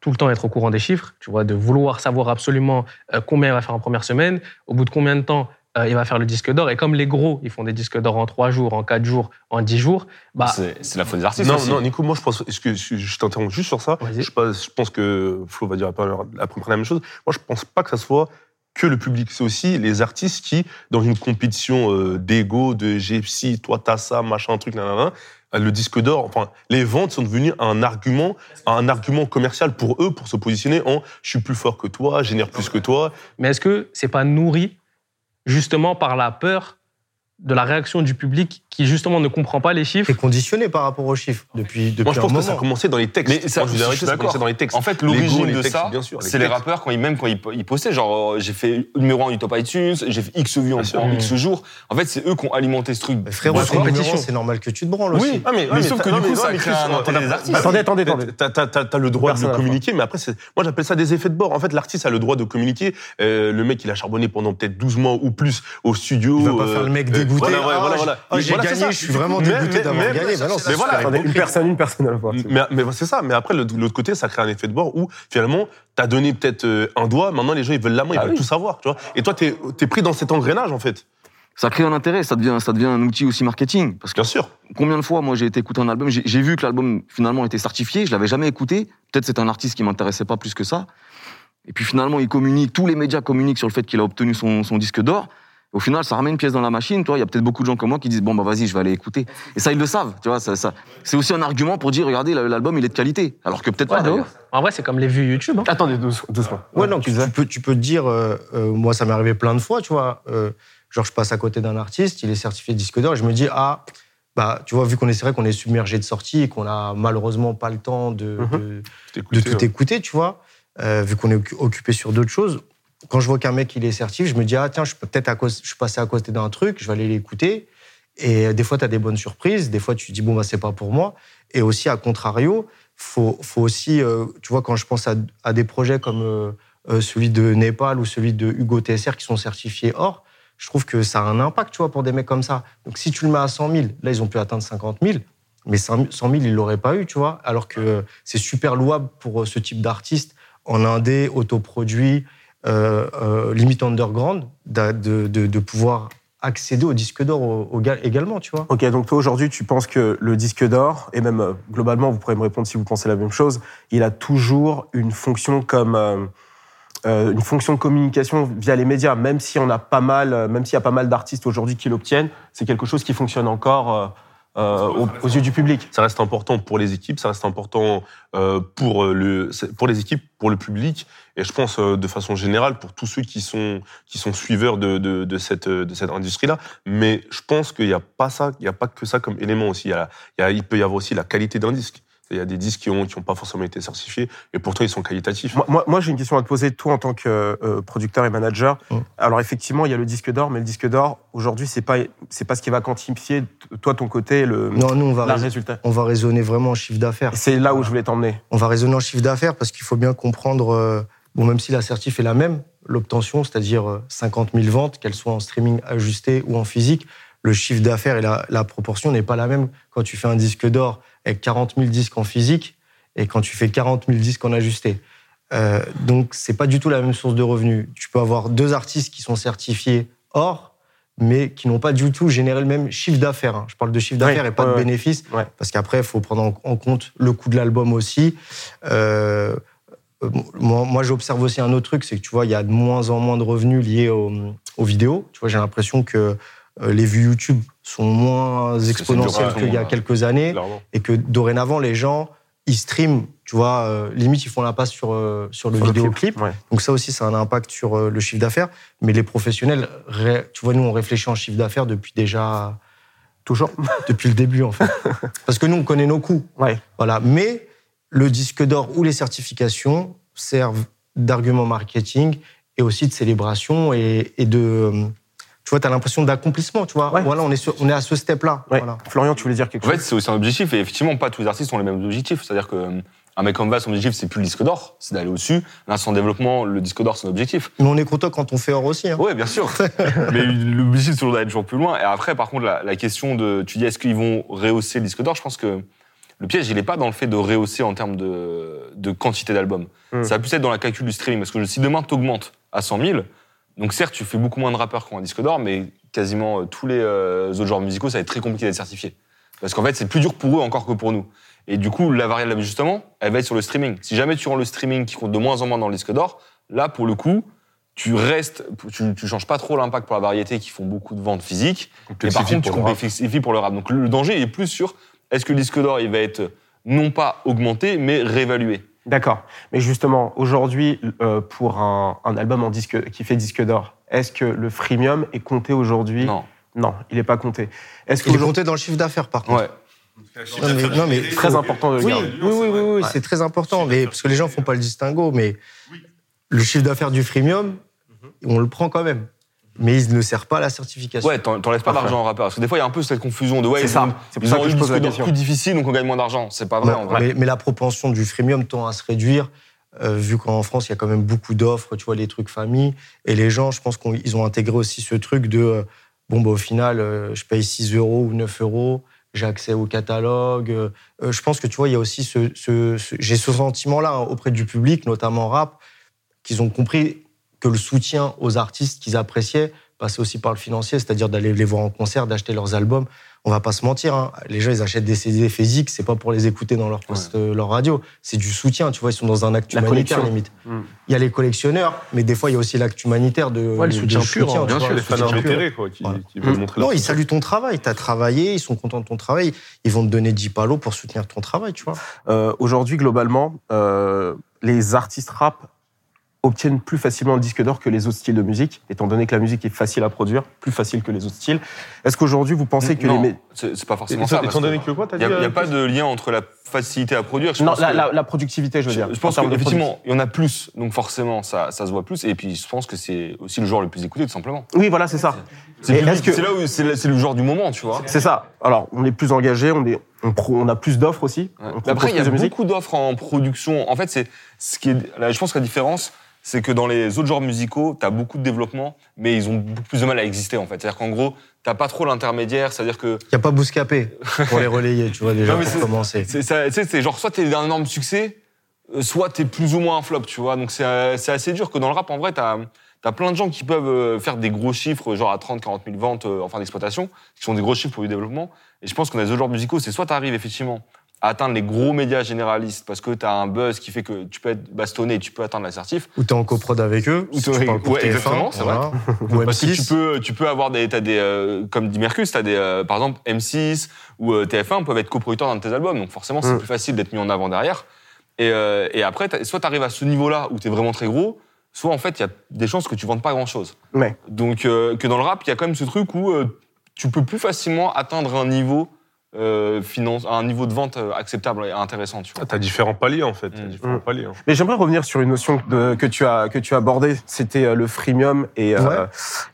[0.00, 3.20] tout le temps être au courant des chiffres, tu vois, de vouloir savoir absolument euh,
[3.20, 5.94] combien il va faire en première semaine, au bout de combien de temps euh, il
[5.94, 6.70] va faire le disque d'or?
[6.70, 9.30] Et comme les gros, ils font des disques d'or en trois jours, en quatre jours,
[9.50, 11.68] en dix jours, bah, C'est c'est la faute des artistes Non, aussi.
[11.70, 14.70] non, Nico, moi je pense, est-ce que je t'interromps juste sur ça je, pense- je
[14.70, 17.00] pense que Flo va dire à peu près la même chose.
[17.26, 18.28] Moi, je pense pas que ça soit
[18.74, 19.30] que le public.
[19.32, 24.22] C'est aussi les artistes qui, dans une compétition euh, d'ego, de GFC, toi t'as ça,
[24.22, 25.12] machin, truc, nanana,
[25.52, 28.36] le disque d'or, enfin, les ventes sont devenues un argument,
[28.66, 32.22] un argument commercial pour eux, pour se positionner en je suis plus fort que toi,
[32.22, 33.12] je génère plus que toi.
[33.38, 34.76] mais est-ce que c'est pas nourri
[35.46, 36.78] justement par la peur
[37.38, 40.82] de la réaction du public qui justement ne comprend pas les chiffres T'es conditionné par
[40.84, 42.46] rapport aux chiffres depuis, depuis Moi, je un pense que moment.
[42.46, 43.42] ça a commencé dans les textes.
[43.42, 44.76] Mais ça, Moi, je vous suis que ça a commencé dans les textes.
[44.76, 46.58] En fait, l'origine de textes, ça, bien sûr, c'est les textes.
[46.58, 49.38] rappeurs quand ils même quand ils, ils postaient genre euh, j'ai fait numéro 1 du
[49.38, 51.02] top iTunes, j'ai fait X vues en, sûr.
[51.02, 51.64] en X jours.
[51.88, 53.18] En fait, c'est eux qui ont alimenté ce truc.
[53.24, 53.84] Mais frérot, de c'est score.
[53.84, 55.28] numéro un, c'est normal que tu te branles aussi.
[55.28, 57.56] Oui, Ah, mais, mais sauf que du coup, ça crée un intérêt des artistes.
[57.56, 58.26] Attendez, attendez, attendez.
[58.36, 60.62] T'as, t'as- t'as- t'as le droit Personne de à la communiquer, mais après, c'est, moi
[60.62, 61.52] j'appelle ça des effets de bord.
[61.52, 62.94] En fait, l'artiste a le droit de communiquer.
[63.20, 66.38] Euh, le mec, il a charbonné pendant peut-être 12 mois ou plus au studio.
[66.38, 67.38] Il va pas faire le mec euh, dégoûté.
[67.40, 68.18] Voilà, ouais, Ah, voilà, j'ai- voilà.
[68.30, 70.36] ah, j'ai Voilà, c'est gagné, je suis vraiment dégoûté d'avoir mais- gagné.
[70.68, 72.32] Mais voilà, une personne, une personne à la fois.
[72.48, 73.22] Mais, mais c'est ça.
[73.22, 76.32] Mais après, de l'autre côté, ça crée un effet de bord où finalement, t'as donné
[76.34, 77.32] peut-être euh, un doigt.
[77.32, 78.36] Maintenant, les gens, ils veulent la main, ils Ah veulent oui.
[78.36, 78.78] tout savoir.
[78.80, 78.96] Tu vois.
[79.16, 81.06] Et toi, t'es, t'es pris dans cet engrenage, en fait.
[81.56, 83.98] Ça crée un intérêt, ça devient, ça devient un outil aussi marketing.
[83.98, 84.48] Parce que Bien sûr.
[84.76, 87.44] combien de fois, moi, j'ai été écouter un album, j'ai j'ai vu que l'album finalement
[87.44, 88.86] était certifié, je l'avais jamais écouté.
[89.12, 90.86] Peut-être c'est un artiste qui m'intéressait pas plus que ça.
[91.66, 94.34] Et puis finalement, il communique, tous les médias communiquent sur le fait qu'il a obtenu
[94.34, 95.26] son, son disque d'or.
[95.72, 97.04] Au final, ça remet une pièce dans la machine.
[97.04, 98.66] Toi, il y a peut-être beaucoup de gens comme moi qui disent bon bah vas-y,
[98.66, 99.26] je vais aller écouter.
[99.54, 100.14] Et ça, ils le savent.
[100.22, 100.72] Tu vois, ça, ça-
[101.04, 103.36] c'est aussi un argument pour dire regardez, l'album il est de qualité.
[103.44, 104.26] Alors que peut-être Ouais, pas.
[104.52, 105.58] En vrai, c'est comme les vues YouTube.
[105.58, 105.64] hein.
[105.68, 106.60] Attendez, doucement.
[106.74, 109.34] Ouais, non, tu, tu peux, tu peux te dire, euh, euh, moi, ça m'est arrivé
[109.34, 110.22] plein de fois, tu vois.
[110.28, 110.52] euh,
[110.88, 113.32] genre, je passe à côté d'un artiste, il est certifié disque d'or, et je me
[113.34, 113.84] dis, ah,
[114.36, 116.66] bah, tu vois, vu qu'on est, c'est vrai qu'on est submergé de sorties et qu'on
[116.66, 118.82] a malheureusement pas le temps de, Mhm.
[119.32, 120.40] de, tout écouter, tu vois,
[120.80, 122.60] euh, vu qu'on est occu- occupé sur d'autres choses.
[123.06, 124.98] Quand je vois qu'un mec, il est certifié, je me dis, ah, tiens, je suis
[124.98, 127.68] peut-être à cause, je suis passé à côté d'un truc, je vais aller l'écouter.
[128.16, 130.42] Et euh, des fois, tu as des bonnes surprises, des fois, tu dis, bon, bah,
[130.42, 131.14] c'est pas pour moi.
[131.52, 135.64] Et aussi, à contrario, faut, faut aussi, euh, tu vois, quand je pense à, des
[135.64, 140.24] projets comme euh, celui de Népal ou celui de Hugo TSR qui sont certifiés or,
[140.56, 142.64] je trouve que ça a un impact, tu vois, pour des mecs comme ça.
[142.84, 145.18] Donc, si tu le mets à 100 000, là, ils ont pu atteindre 50 000,
[145.66, 147.40] mais 100 000, ils l'auraient pas eu, tu vois.
[147.44, 152.24] Alors que c'est super louable pour ce type d'artiste en indé, autoproduit,
[152.64, 156.08] limite underground, de, de, pouvoir
[156.40, 157.68] accéder au disque d'or
[158.02, 158.66] également, tu vois.
[158.68, 162.18] Ok, donc toi aujourd'hui, tu penses que le disque d'or, et même euh, globalement, vous
[162.18, 163.60] pourrez me répondre si vous pensez la même chose,
[163.90, 166.26] il a toujours une fonction comme euh,
[167.06, 170.48] euh, une fonction de communication via les médias, même si on a pas mal, euh,
[170.48, 173.48] même s'il y a pas mal d'artistes aujourd'hui qui l'obtiennent, c'est quelque chose qui fonctionne
[173.48, 174.14] encore
[174.58, 175.88] euh, aux, yeux du public.
[175.92, 178.02] Ça reste important pour les équipes, ça reste important
[178.34, 182.08] euh, pour, euh, le, pour les équipes, pour le public, et je pense euh, de
[182.08, 185.94] façon générale pour tous ceux qui sont, qui sont suiveurs de, de, de cette, de
[185.94, 186.58] cette industrie-là.
[186.86, 189.38] Mais je pense qu'il n'y a pas ça, il n'y a pas que ça comme
[189.40, 189.88] élément aussi.
[189.88, 189.92] Il,
[190.38, 192.02] y a- il peut y avoir aussi la qualité d'un disque.
[192.30, 194.84] Il y a des disques qui n'ont qui ont pas forcément été certifiés, et pourtant
[194.84, 195.54] ils sont qualitatifs.
[195.56, 197.28] Moi, moi, moi, j'ai une question à te poser, toi en tant que
[197.62, 198.78] euh, producteur et manager.
[198.90, 198.96] Mm.
[199.16, 201.96] Alors effectivement, il y a le disque d'or, mais le disque d'or aujourd'hui, c'est pas
[202.28, 203.44] c'est pas ce qui va quantifier
[203.80, 205.78] toi ton côté le Non, nous, on va, la rais- résultat.
[205.84, 207.32] on va raisonner vraiment en chiffre d'affaires.
[207.34, 208.40] C'est là où je voulais t'emmener.
[208.50, 211.02] On va raisonner en chiffre d'affaires parce qu'il faut bien comprendre, euh,
[211.34, 215.14] bon, même si la certif est la même, l'obtention, c'est-à-dire euh, 50 000 ventes, qu'elles
[215.14, 217.06] soient en streaming ajusté ou en physique,
[217.42, 220.34] le chiffre d'affaires et la, la proportion n'est pas la même quand tu fais un
[220.36, 222.76] disque d'or avec 40 000 disques en physique
[223.16, 225.00] et quand tu fais 40 000 disques en ajusté.
[225.52, 227.88] Euh, donc, c'est pas du tout la même source de revenus.
[227.94, 230.74] Tu peux avoir deux artistes qui sont certifiés or,
[231.20, 233.56] mais qui n'ont pas du tout généré le même chiffre d'affaires.
[233.56, 233.66] hein.
[233.68, 235.46] Je parle de chiffre d'affaires et pas de bénéfices, Ouais.
[235.56, 238.36] parce qu'après, il faut prendre en, compte le coût de l'album aussi.
[238.84, 239.56] Euh,
[240.22, 240.30] euh,
[240.60, 242.70] moi, moi, j'observe aussi un autre truc, c'est que tu vois, il y a de
[242.70, 244.32] moins en moins de revenus liés aux,
[244.76, 245.28] aux vidéos.
[245.32, 246.36] Tu vois, j'ai l'impression que
[246.80, 249.86] les vues YouTube sont moins exponentielles qu'il y a ouais.
[249.88, 250.82] quelques années Clairement.
[250.92, 252.28] et que dorénavant, les gens,
[252.66, 255.86] ils streament, tu vois, euh, limite, ils font la passe sur, euh, sur le Sur
[255.86, 256.34] le vidéoclip.
[256.34, 256.52] clip, ouais.
[256.70, 258.68] Donc ça aussi, ça a un impact sur euh, le chiffre d'affaires.
[259.00, 259.88] Mais les professionnels,
[260.52, 262.78] tu vois, nous, on réfléchit en chiffre d'affaires depuis déjà...
[263.44, 263.70] Toujours
[264.08, 264.90] Depuis le début, en fait.
[265.46, 266.44] Parce que nous, on connaît nos coûts.
[266.58, 266.78] Ouais.
[266.98, 267.20] Voilà.
[267.20, 267.66] Mais
[268.10, 270.84] le disque d'or ou les certifications servent
[271.16, 272.36] d'argument marketing
[272.76, 275.06] et aussi de célébration et, et de...
[275.68, 277.12] Tu vois, tu as l'impression d'accomplissement, tu vois.
[277.12, 277.20] Ouais.
[277.20, 278.64] Voilà, on est, sur- on est à ce step-là.
[278.70, 278.78] Ouais.
[278.78, 278.96] Voilà.
[279.10, 281.28] Florian, tu voulais dire quelque En fait, chose c'est aussi un objectif, et effectivement, pas
[281.28, 282.42] tous les artistes ont les mêmes objectifs.
[282.42, 283.00] C'est-à-dire que euh,
[283.36, 285.60] un mec comme Va, son objectif, c'est plus le disque d'or, c'est d'aller au-dessus.
[285.86, 287.70] Là, son développement, le disque d'or, c'est un objectif.
[287.78, 289.10] Mais on est content quand on fait or aussi.
[289.10, 289.16] hein.
[289.18, 289.70] Ouais, bien sûr.
[290.32, 291.98] Mais l'objectif, c'est toujours d'aller toujours plus loin.
[291.98, 295.04] Et après, par contre, la, la question de, tu dis, est-ce qu'ils vont rehausser le
[295.04, 295.34] disque d'or?
[295.34, 295.82] Je pense que
[296.38, 299.52] le piège, il n'est pas dans le fait de rehausser en termes de, de quantité
[299.52, 299.84] d'albums.
[300.12, 300.22] Hmm.
[300.22, 301.40] Ça va plus être dans la calcul du streaming.
[301.40, 303.20] Parce que si demain, tu augmentes à 100 000,
[303.78, 306.60] donc certes, tu fais beaucoup moins de rappeurs qui ont un disque d'or, mais quasiment
[306.60, 309.16] euh, tous les euh, autres genres musicaux, ça va être très compliqué d'être certifié.
[309.60, 311.26] Parce qu'en fait, c'est plus dur pour eux encore que pour nous.
[311.68, 313.96] Et du coup, la variable d'ajustement, elle va être sur le streaming.
[314.02, 316.12] Si jamais tu rends le streaming qui compte de moins en moins dans le disque
[316.12, 317.44] d'or, là, pour le coup,
[317.94, 321.20] tu restes, tu, tu changes pas trop l'impact pour la variété qui font beaucoup de
[321.20, 321.90] ventes physiques.
[322.22, 323.74] Et par contre, tu complexifies pour le rap.
[323.74, 324.94] Donc le danger est plus sur
[325.30, 326.52] est-ce que le disque d'or, il va être
[326.84, 328.82] non pas augmenté, mais réévalué?
[329.08, 329.42] D'accord.
[329.72, 334.30] Mais justement, aujourd'hui, euh, pour un, un album en disque, qui fait disque d'or, est-ce
[334.30, 336.26] que le freemium est compté aujourd'hui?
[336.26, 336.44] Non.
[336.74, 337.70] Non, il n'est pas compté.
[338.06, 339.62] Est-ce Il est compté dans le chiffre d'affaires, par contre.
[339.62, 339.68] Ouais.
[340.62, 343.02] Non, mais, non, mais c'est très important de le Oui, garder oui, oui, oui, oui,
[343.10, 343.86] c'est très important.
[343.86, 345.56] Mais, parce que les gens font pas le distinguo, mais
[346.50, 347.76] le chiffre d'affaires du freemium,
[348.44, 349.26] on le prend quand même.
[349.78, 351.28] Mais il ne sert pas à la certification.
[351.28, 352.46] Ouais, t'en- t'enlèves pas d'argent en rappeur.
[352.46, 354.08] Parce que des fois, il y a un peu cette confusion de ouais, C'est ça.
[354.34, 355.24] pour ça que je pose la question.
[355.24, 356.48] plus difficile, donc on gagne moins d'argent.
[356.50, 357.20] C'est pas vrai en vrai.
[357.20, 359.50] mais, mais la propension du freemium tend à se réduire,
[360.02, 362.48] euh, vu qu'en France, il y a quand même beaucoup d'offres, tu vois, les trucs
[362.48, 362.94] famille.
[363.24, 365.82] Et les gens, je pense qu'ils ont intégré aussi ce truc de, euh,
[366.28, 369.02] bon, bah, au final, euh, je paye 6 euros ou 9 euros,
[369.34, 370.90] j'ai accès au catalogue.
[371.22, 372.50] je pense que, tu vois, il y a aussi ce...
[372.54, 375.78] ce- ce- j'ai ce sentiment-là hein, auprès du public, notamment rap,
[376.42, 377.22] qu'ils ont compris
[377.60, 381.64] que le soutien aux artistes qu'ils appréciaient passait aussi par le financier, c'est-à-dire d'aller les
[381.64, 383.06] voir en concert, d'acheter leurs albums.
[383.44, 386.14] On va pas se mentir, hein, les gens ils achètent des CD physiques, c'est pas
[386.16, 389.26] pour les écouter dans leur poste, leur radio, c'est du soutien, tu vois, ils sont
[389.26, 390.24] dans un acte La humanitaire collection.
[390.34, 390.52] limite.
[390.66, 390.80] Mm.
[391.08, 393.60] Il y a les collectionneurs, mais des fois il y a aussi l'acte humanitaire de,
[393.76, 395.88] Ouais, le soutien de pur, hein, tu bien vois, sûr, le les fans soutien quoi,
[395.90, 396.18] qui, Voilà.
[396.30, 396.60] qui veulent Mm.
[396.60, 397.14] montrer Non, ils soutien.
[397.14, 399.52] saluent ton travail, tu as travaillé, ils sont contents de ton travail,
[399.84, 401.94] ils vont te donner 10 palos pour soutenir ton travail, tu vois.
[402.28, 405.68] Euh, Aujourd'hui, globalement, euh, les artistes rap
[406.44, 409.34] obtiennent plus facilement le disque d'or que les autres styles de musique, étant donné que
[409.34, 411.58] la musique est facile à produire, plus facile que les autres styles.
[412.04, 413.34] Est-ce qu'aujourd'hui, vous pensez que non, les...
[413.54, 414.40] c'est pas forcément ça.
[414.44, 416.30] étant donné que quoi, Il n'y a, il y a euh, pas de lien entre
[416.30, 417.54] la facilité à produire.
[417.54, 419.08] Je Non, pense la, que- la- la productivité, je veux Je, dire.
[419.12, 422.04] je en pense qu'effectivement, il y en a plus, donc forcément, ça, ça se voit
[422.04, 422.22] plus.
[422.24, 424.64] Et puis, je pense que c'est aussi le joueur le plus écouté, tout simplement.
[424.74, 425.34] Oui, voilà, c'est ça.
[425.82, 428.02] C'est c'est là où c'est le- joueur du moment, tu vois.
[428.06, 428.52] C'est ça.
[428.62, 431.50] Alors, on est plus engagé, on, est, on, pro- on a plus d'offres aussi.
[431.60, 431.72] Ouais.
[431.90, 433.90] Après, il y a beaucoup d'offres en production.
[433.90, 435.18] En fait, c'est ce qui est.
[435.18, 436.12] là, je pense que la différence,
[436.48, 439.56] c'est que dans les autres genres musicaux, tu as beaucoup de développement, mais ils ont
[439.58, 440.80] beaucoup plus de mal à exister, en fait.
[440.80, 442.72] C'est-à-dire qu'en gros, t'as pas trop l'intermédiaire.
[442.72, 444.16] C'est-à-dire que Il n'y a pas Bouscapé
[444.48, 446.26] pour les relayer, tu vois, déjà, Non, mais pour c'est- commencer.
[446.26, 448.38] tu sais, c'est genre soit t'es un énorme succès,
[448.94, 450.56] euh, soit t'es plus ou moins un flop, tu vois.
[450.56, 452.56] Donc c'est euh, c'est assez dur que dans le rap, en vrai, t'as
[453.04, 455.82] as plein de gens qui peuvent euh, faire des gros chiffres, genre à 30, 40
[455.84, 458.50] 000 ventes en fin d'exploitation, qui sont des gros chiffres pour du développement.
[458.80, 460.80] Et je pense qu'on a des autres genres musicaux, c'est soit t'arrives effectivement
[461.20, 464.40] à atteindre les gros médias généralistes parce que t'as un buzz qui fait que tu
[464.40, 466.08] peux être bastonné et tu peux atteindre l'assertif.
[466.16, 468.62] Ou t'es en coprod avec eux, Ou si tu parles pour ouais, TF1, exactement, c'est
[468.62, 468.92] voilà.
[469.22, 469.88] ou Parce que tu M6.
[469.88, 472.98] peux, tu peux avoir des, t'as des, euh, comme dit Mercus, t'as des, euh, par
[472.98, 473.88] exemple, M6
[474.20, 475.98] ou euh, TF1 peuvent être coproducteurs d'un de tes albums.
[475.98, 476.58] Donc forcément, c'est Mm.
[476.58, 477.84] plus facile d'être mis en avant derrière.
[478.38, 481.40] Et, euh, et après, soit t'arrives à ce niveau-là où t'es vraiment très gros,
[481.72, 483.76] soit en fait, il y a des chances que tu vendes pas grand-chose.
[483.92, 484.16] Ouais.
[484.28, 486.58] Donc, euh, que dans le rap, il y a quand même ce truc où euh,
[486.94, 488.88] tu peux plus facilement atteindre un niveau,
[489.36, 492.44] euh, finance, un niveau de vente euh, acceptable et intéressant, tu vois.
[492.44, 493.50] Ah, T'as différents paliers, en fait.
[493.50, 493.68] T'as Mm.
[493.68, 494.00] différents Mm.
[494.00, 494.24] paliers.
[494.24, 494.32] hein.
[494.46, 497.16] Mais j'aimerais revenir sur une notion de- que tu as que tu as abordée.
[497.26, 499.06] C'était euh, le freemium et euh,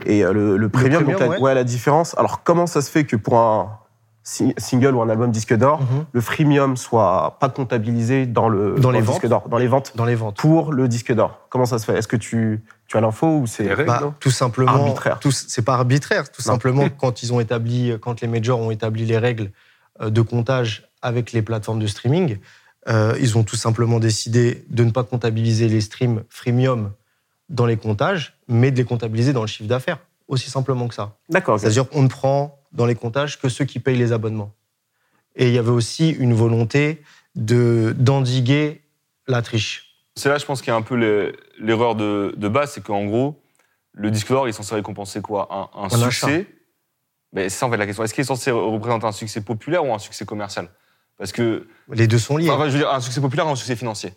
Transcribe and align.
et 0.07 0.23
le, 0.23 0.57
le 0.57 0.69
premium. 0.69 1.03
premium, 1.03 1.19
donc 1.21 1.31
ouais. 1.31 1.39
ouais, 1.41 1.55
la 1.55 1.65
différence. 1.65 2.17
Alors 2.19 2.43
comment 2.45 2.67
ça 2.67 2.83
se 2.83 2.91
fait 2.91 3.05
que 3.05 3.17
pour 3.17 3.37
un 3.39 3.79
si- 4.23 4.55
single 4.59 4.95
ou 4.95 5.03
un 5.03 5.09
album 5.09 5.31
disque 5.33 5.55
d'or, 5.55 5.81
Mhm. 5.83 6.05
le 6.13 6.21
freemium 6.21 6.77
soit 6.77 7.37
pas 7.41 7.49
comptabilisé 7.49 8.27
dans 8.27 8.49
le 8.49 8.77
Dans 8.79 8.93
les 8.93 9.01
le 9.01 9.05
ventes. 9.05 9.17
disque 9.17 9.27
d'or, 9.29 9.49
dans 9.49 9.59
les 9.59 9.67
ventes 9.67 9.93
Dans 9.97 10.05
les 10.05 10.15
ventes. 10.15 10.37
pour 10.37 10.73
le 10.73 10.87
disque 10.87 11.13
d'or? 11.13 11.41
Comment 11.51 11.67
ça 11.67 11.79
se 11.81 11.85
fait? 11.85 11.99
Est-ce 11.99 12.09
que 12.09 12.17
tu 12.17 12.63
tu 12.95 12.99
as 12.99 13.01
l'info 13.01 13.39
ou 13.41 13.47
c'est 13.47 13.85
Bah, 13.85 14.15
tout 14.21 14.31
simplement. 14.31 14.73
Arbitraire. 14.73 15.19
C'est 15.31 15.65
pas 15.65 15.75
arbitraire. 15.75 16.31
Tout 16.31 16.43
Non. 16.47 16.53
simplement, 16.55 16.89
quand 17.01 17.23
ils 17.23 17.33
ont 17.33 17.41
établi, 17.41 17.93
quand 18.01 18.21
les 18.21 18.29
majors 18.29 18.61
ont 18.61 18.71
établi 18.71 19.05
les 19.05 19.19
règles 19.19 19.51
euh, 20.01 20.11
de 20.11 20.21
comptage 20.23 20.89
avec 21.03 21.33
les 21.33 21.43
plateformes 21.43 21.81
de 21.81 21.87
streaming, 21.87 22.39
euh, 22.89 23.17
ils 23.21 23.37
ont 23.39 23.45
tout 23.45 23.57
simplement 23.57 23.99
décidé 23.99 24.65
de 24.69 24.85
ne 24.85 24.91
pas 24.91 25.05
comptabiliser 25.05 25.69
les 25.69 25.81
streams 25.81 26.23
freemium 26.29 26.93
dans 27.49 27.67
les 27.67 27.77
comptages, 27.77 28.39
mais 28.49 28.71
de 28.71 28.77
les 28.77 28.85
comptabiliser 28.85 29.33
dans 29.33 29.41
le 29.43 29.47
chiffre 29.47 29.69
d'affaires. 29.69 29.99
aussi 30.29 30.49
simplement 30.51 30.89
que 30.89 30.95
ça. 30.95 31.17
D'accord. 31.29 31.61
C'est-à-dire 31.61 31.87
qu'on 31.89 32.03
ne 32.03 32.09
prend 32.09 32.59
dans 32.73 32.87
les 32.87 32.95
comptages 32.95 33.39
que 33.39 33.49
ceux 33.51 33.65
qui 33.67 33.79
payent 33.79 33.99
les 33.99 34.13
abonnements. 34.13 34.53
Et 35.37 35.49
il 35.49 35.55
y 35.55 35.59
avait 35.59 35.71
aussi 35.71 36.09
une 36.11 36.33
volonté 36.33 37.03
de 37.35 37.95
d'endiguer 37.99 38.81
la 39.27 39.43
triche. 39.43 39.94
C'est 40.17 40.29
là, 40.29 40.39
je 40.39 40.45
pense 40.45 40.61
qu'il 40.63 40.69
y 40.69 40.73
a 40.73 40.77
un 40.77 40.83
peu 40.83 40.95
le- 40.97 41.35
l'erreur 41.59 41.95
de, 41.97 42.35
de 42.37 42.49
base, 42.49 42.73
c'est 42.73 42.83
qu'en 42.83 43.05
gros, 43.05 43.41
le 43.93 44.11
disque 44.11 44.29
d'or 44.29 44.47
il 44.47 44.51
est 44.51 44.53
censé 44.53 44.75
récompenser 44.75 45.21
quoi? 45.21 45.71
Un, 45.75 45.89
succès? 45.89 46.47
Mais 47.33 47.49
c'est 47.49 47.59
ça 47.59 47.67
en 47.67 47.71
fait 47.71 47.77
la 47.77 47.87
question. 47.87 48.05
Est-ce 48.05 48.15
qu'il 48.15 48.23
est 48.23 48.27
censé 48.27 48.51
représenter 48.53 49.07
un 49.07 49.13
succès 49.13 49.41
populaire 49.41 49.85
ou 49.85 49.93
un 49.93 49.99
succès 49.99 50.25
commercial? 50.25 50.69
Parce 51.19 51.33
que, 51.33 51.67
Les 51.91 52.07
deux 52.07 52.19
sont 52.19 52.37
liés. 52.37 52.51
enfin, 52.51 52.67
je 52.67 52.73
veux 52.73 52.79
dire, 52.79 52.91
un 52.93 53.01
succès 53.01 53.21
populaire 53.21 53.47
ou 53.47 53.51
un 53.51 53.57
succès 53.57 53.77
financier? 53.77 54.13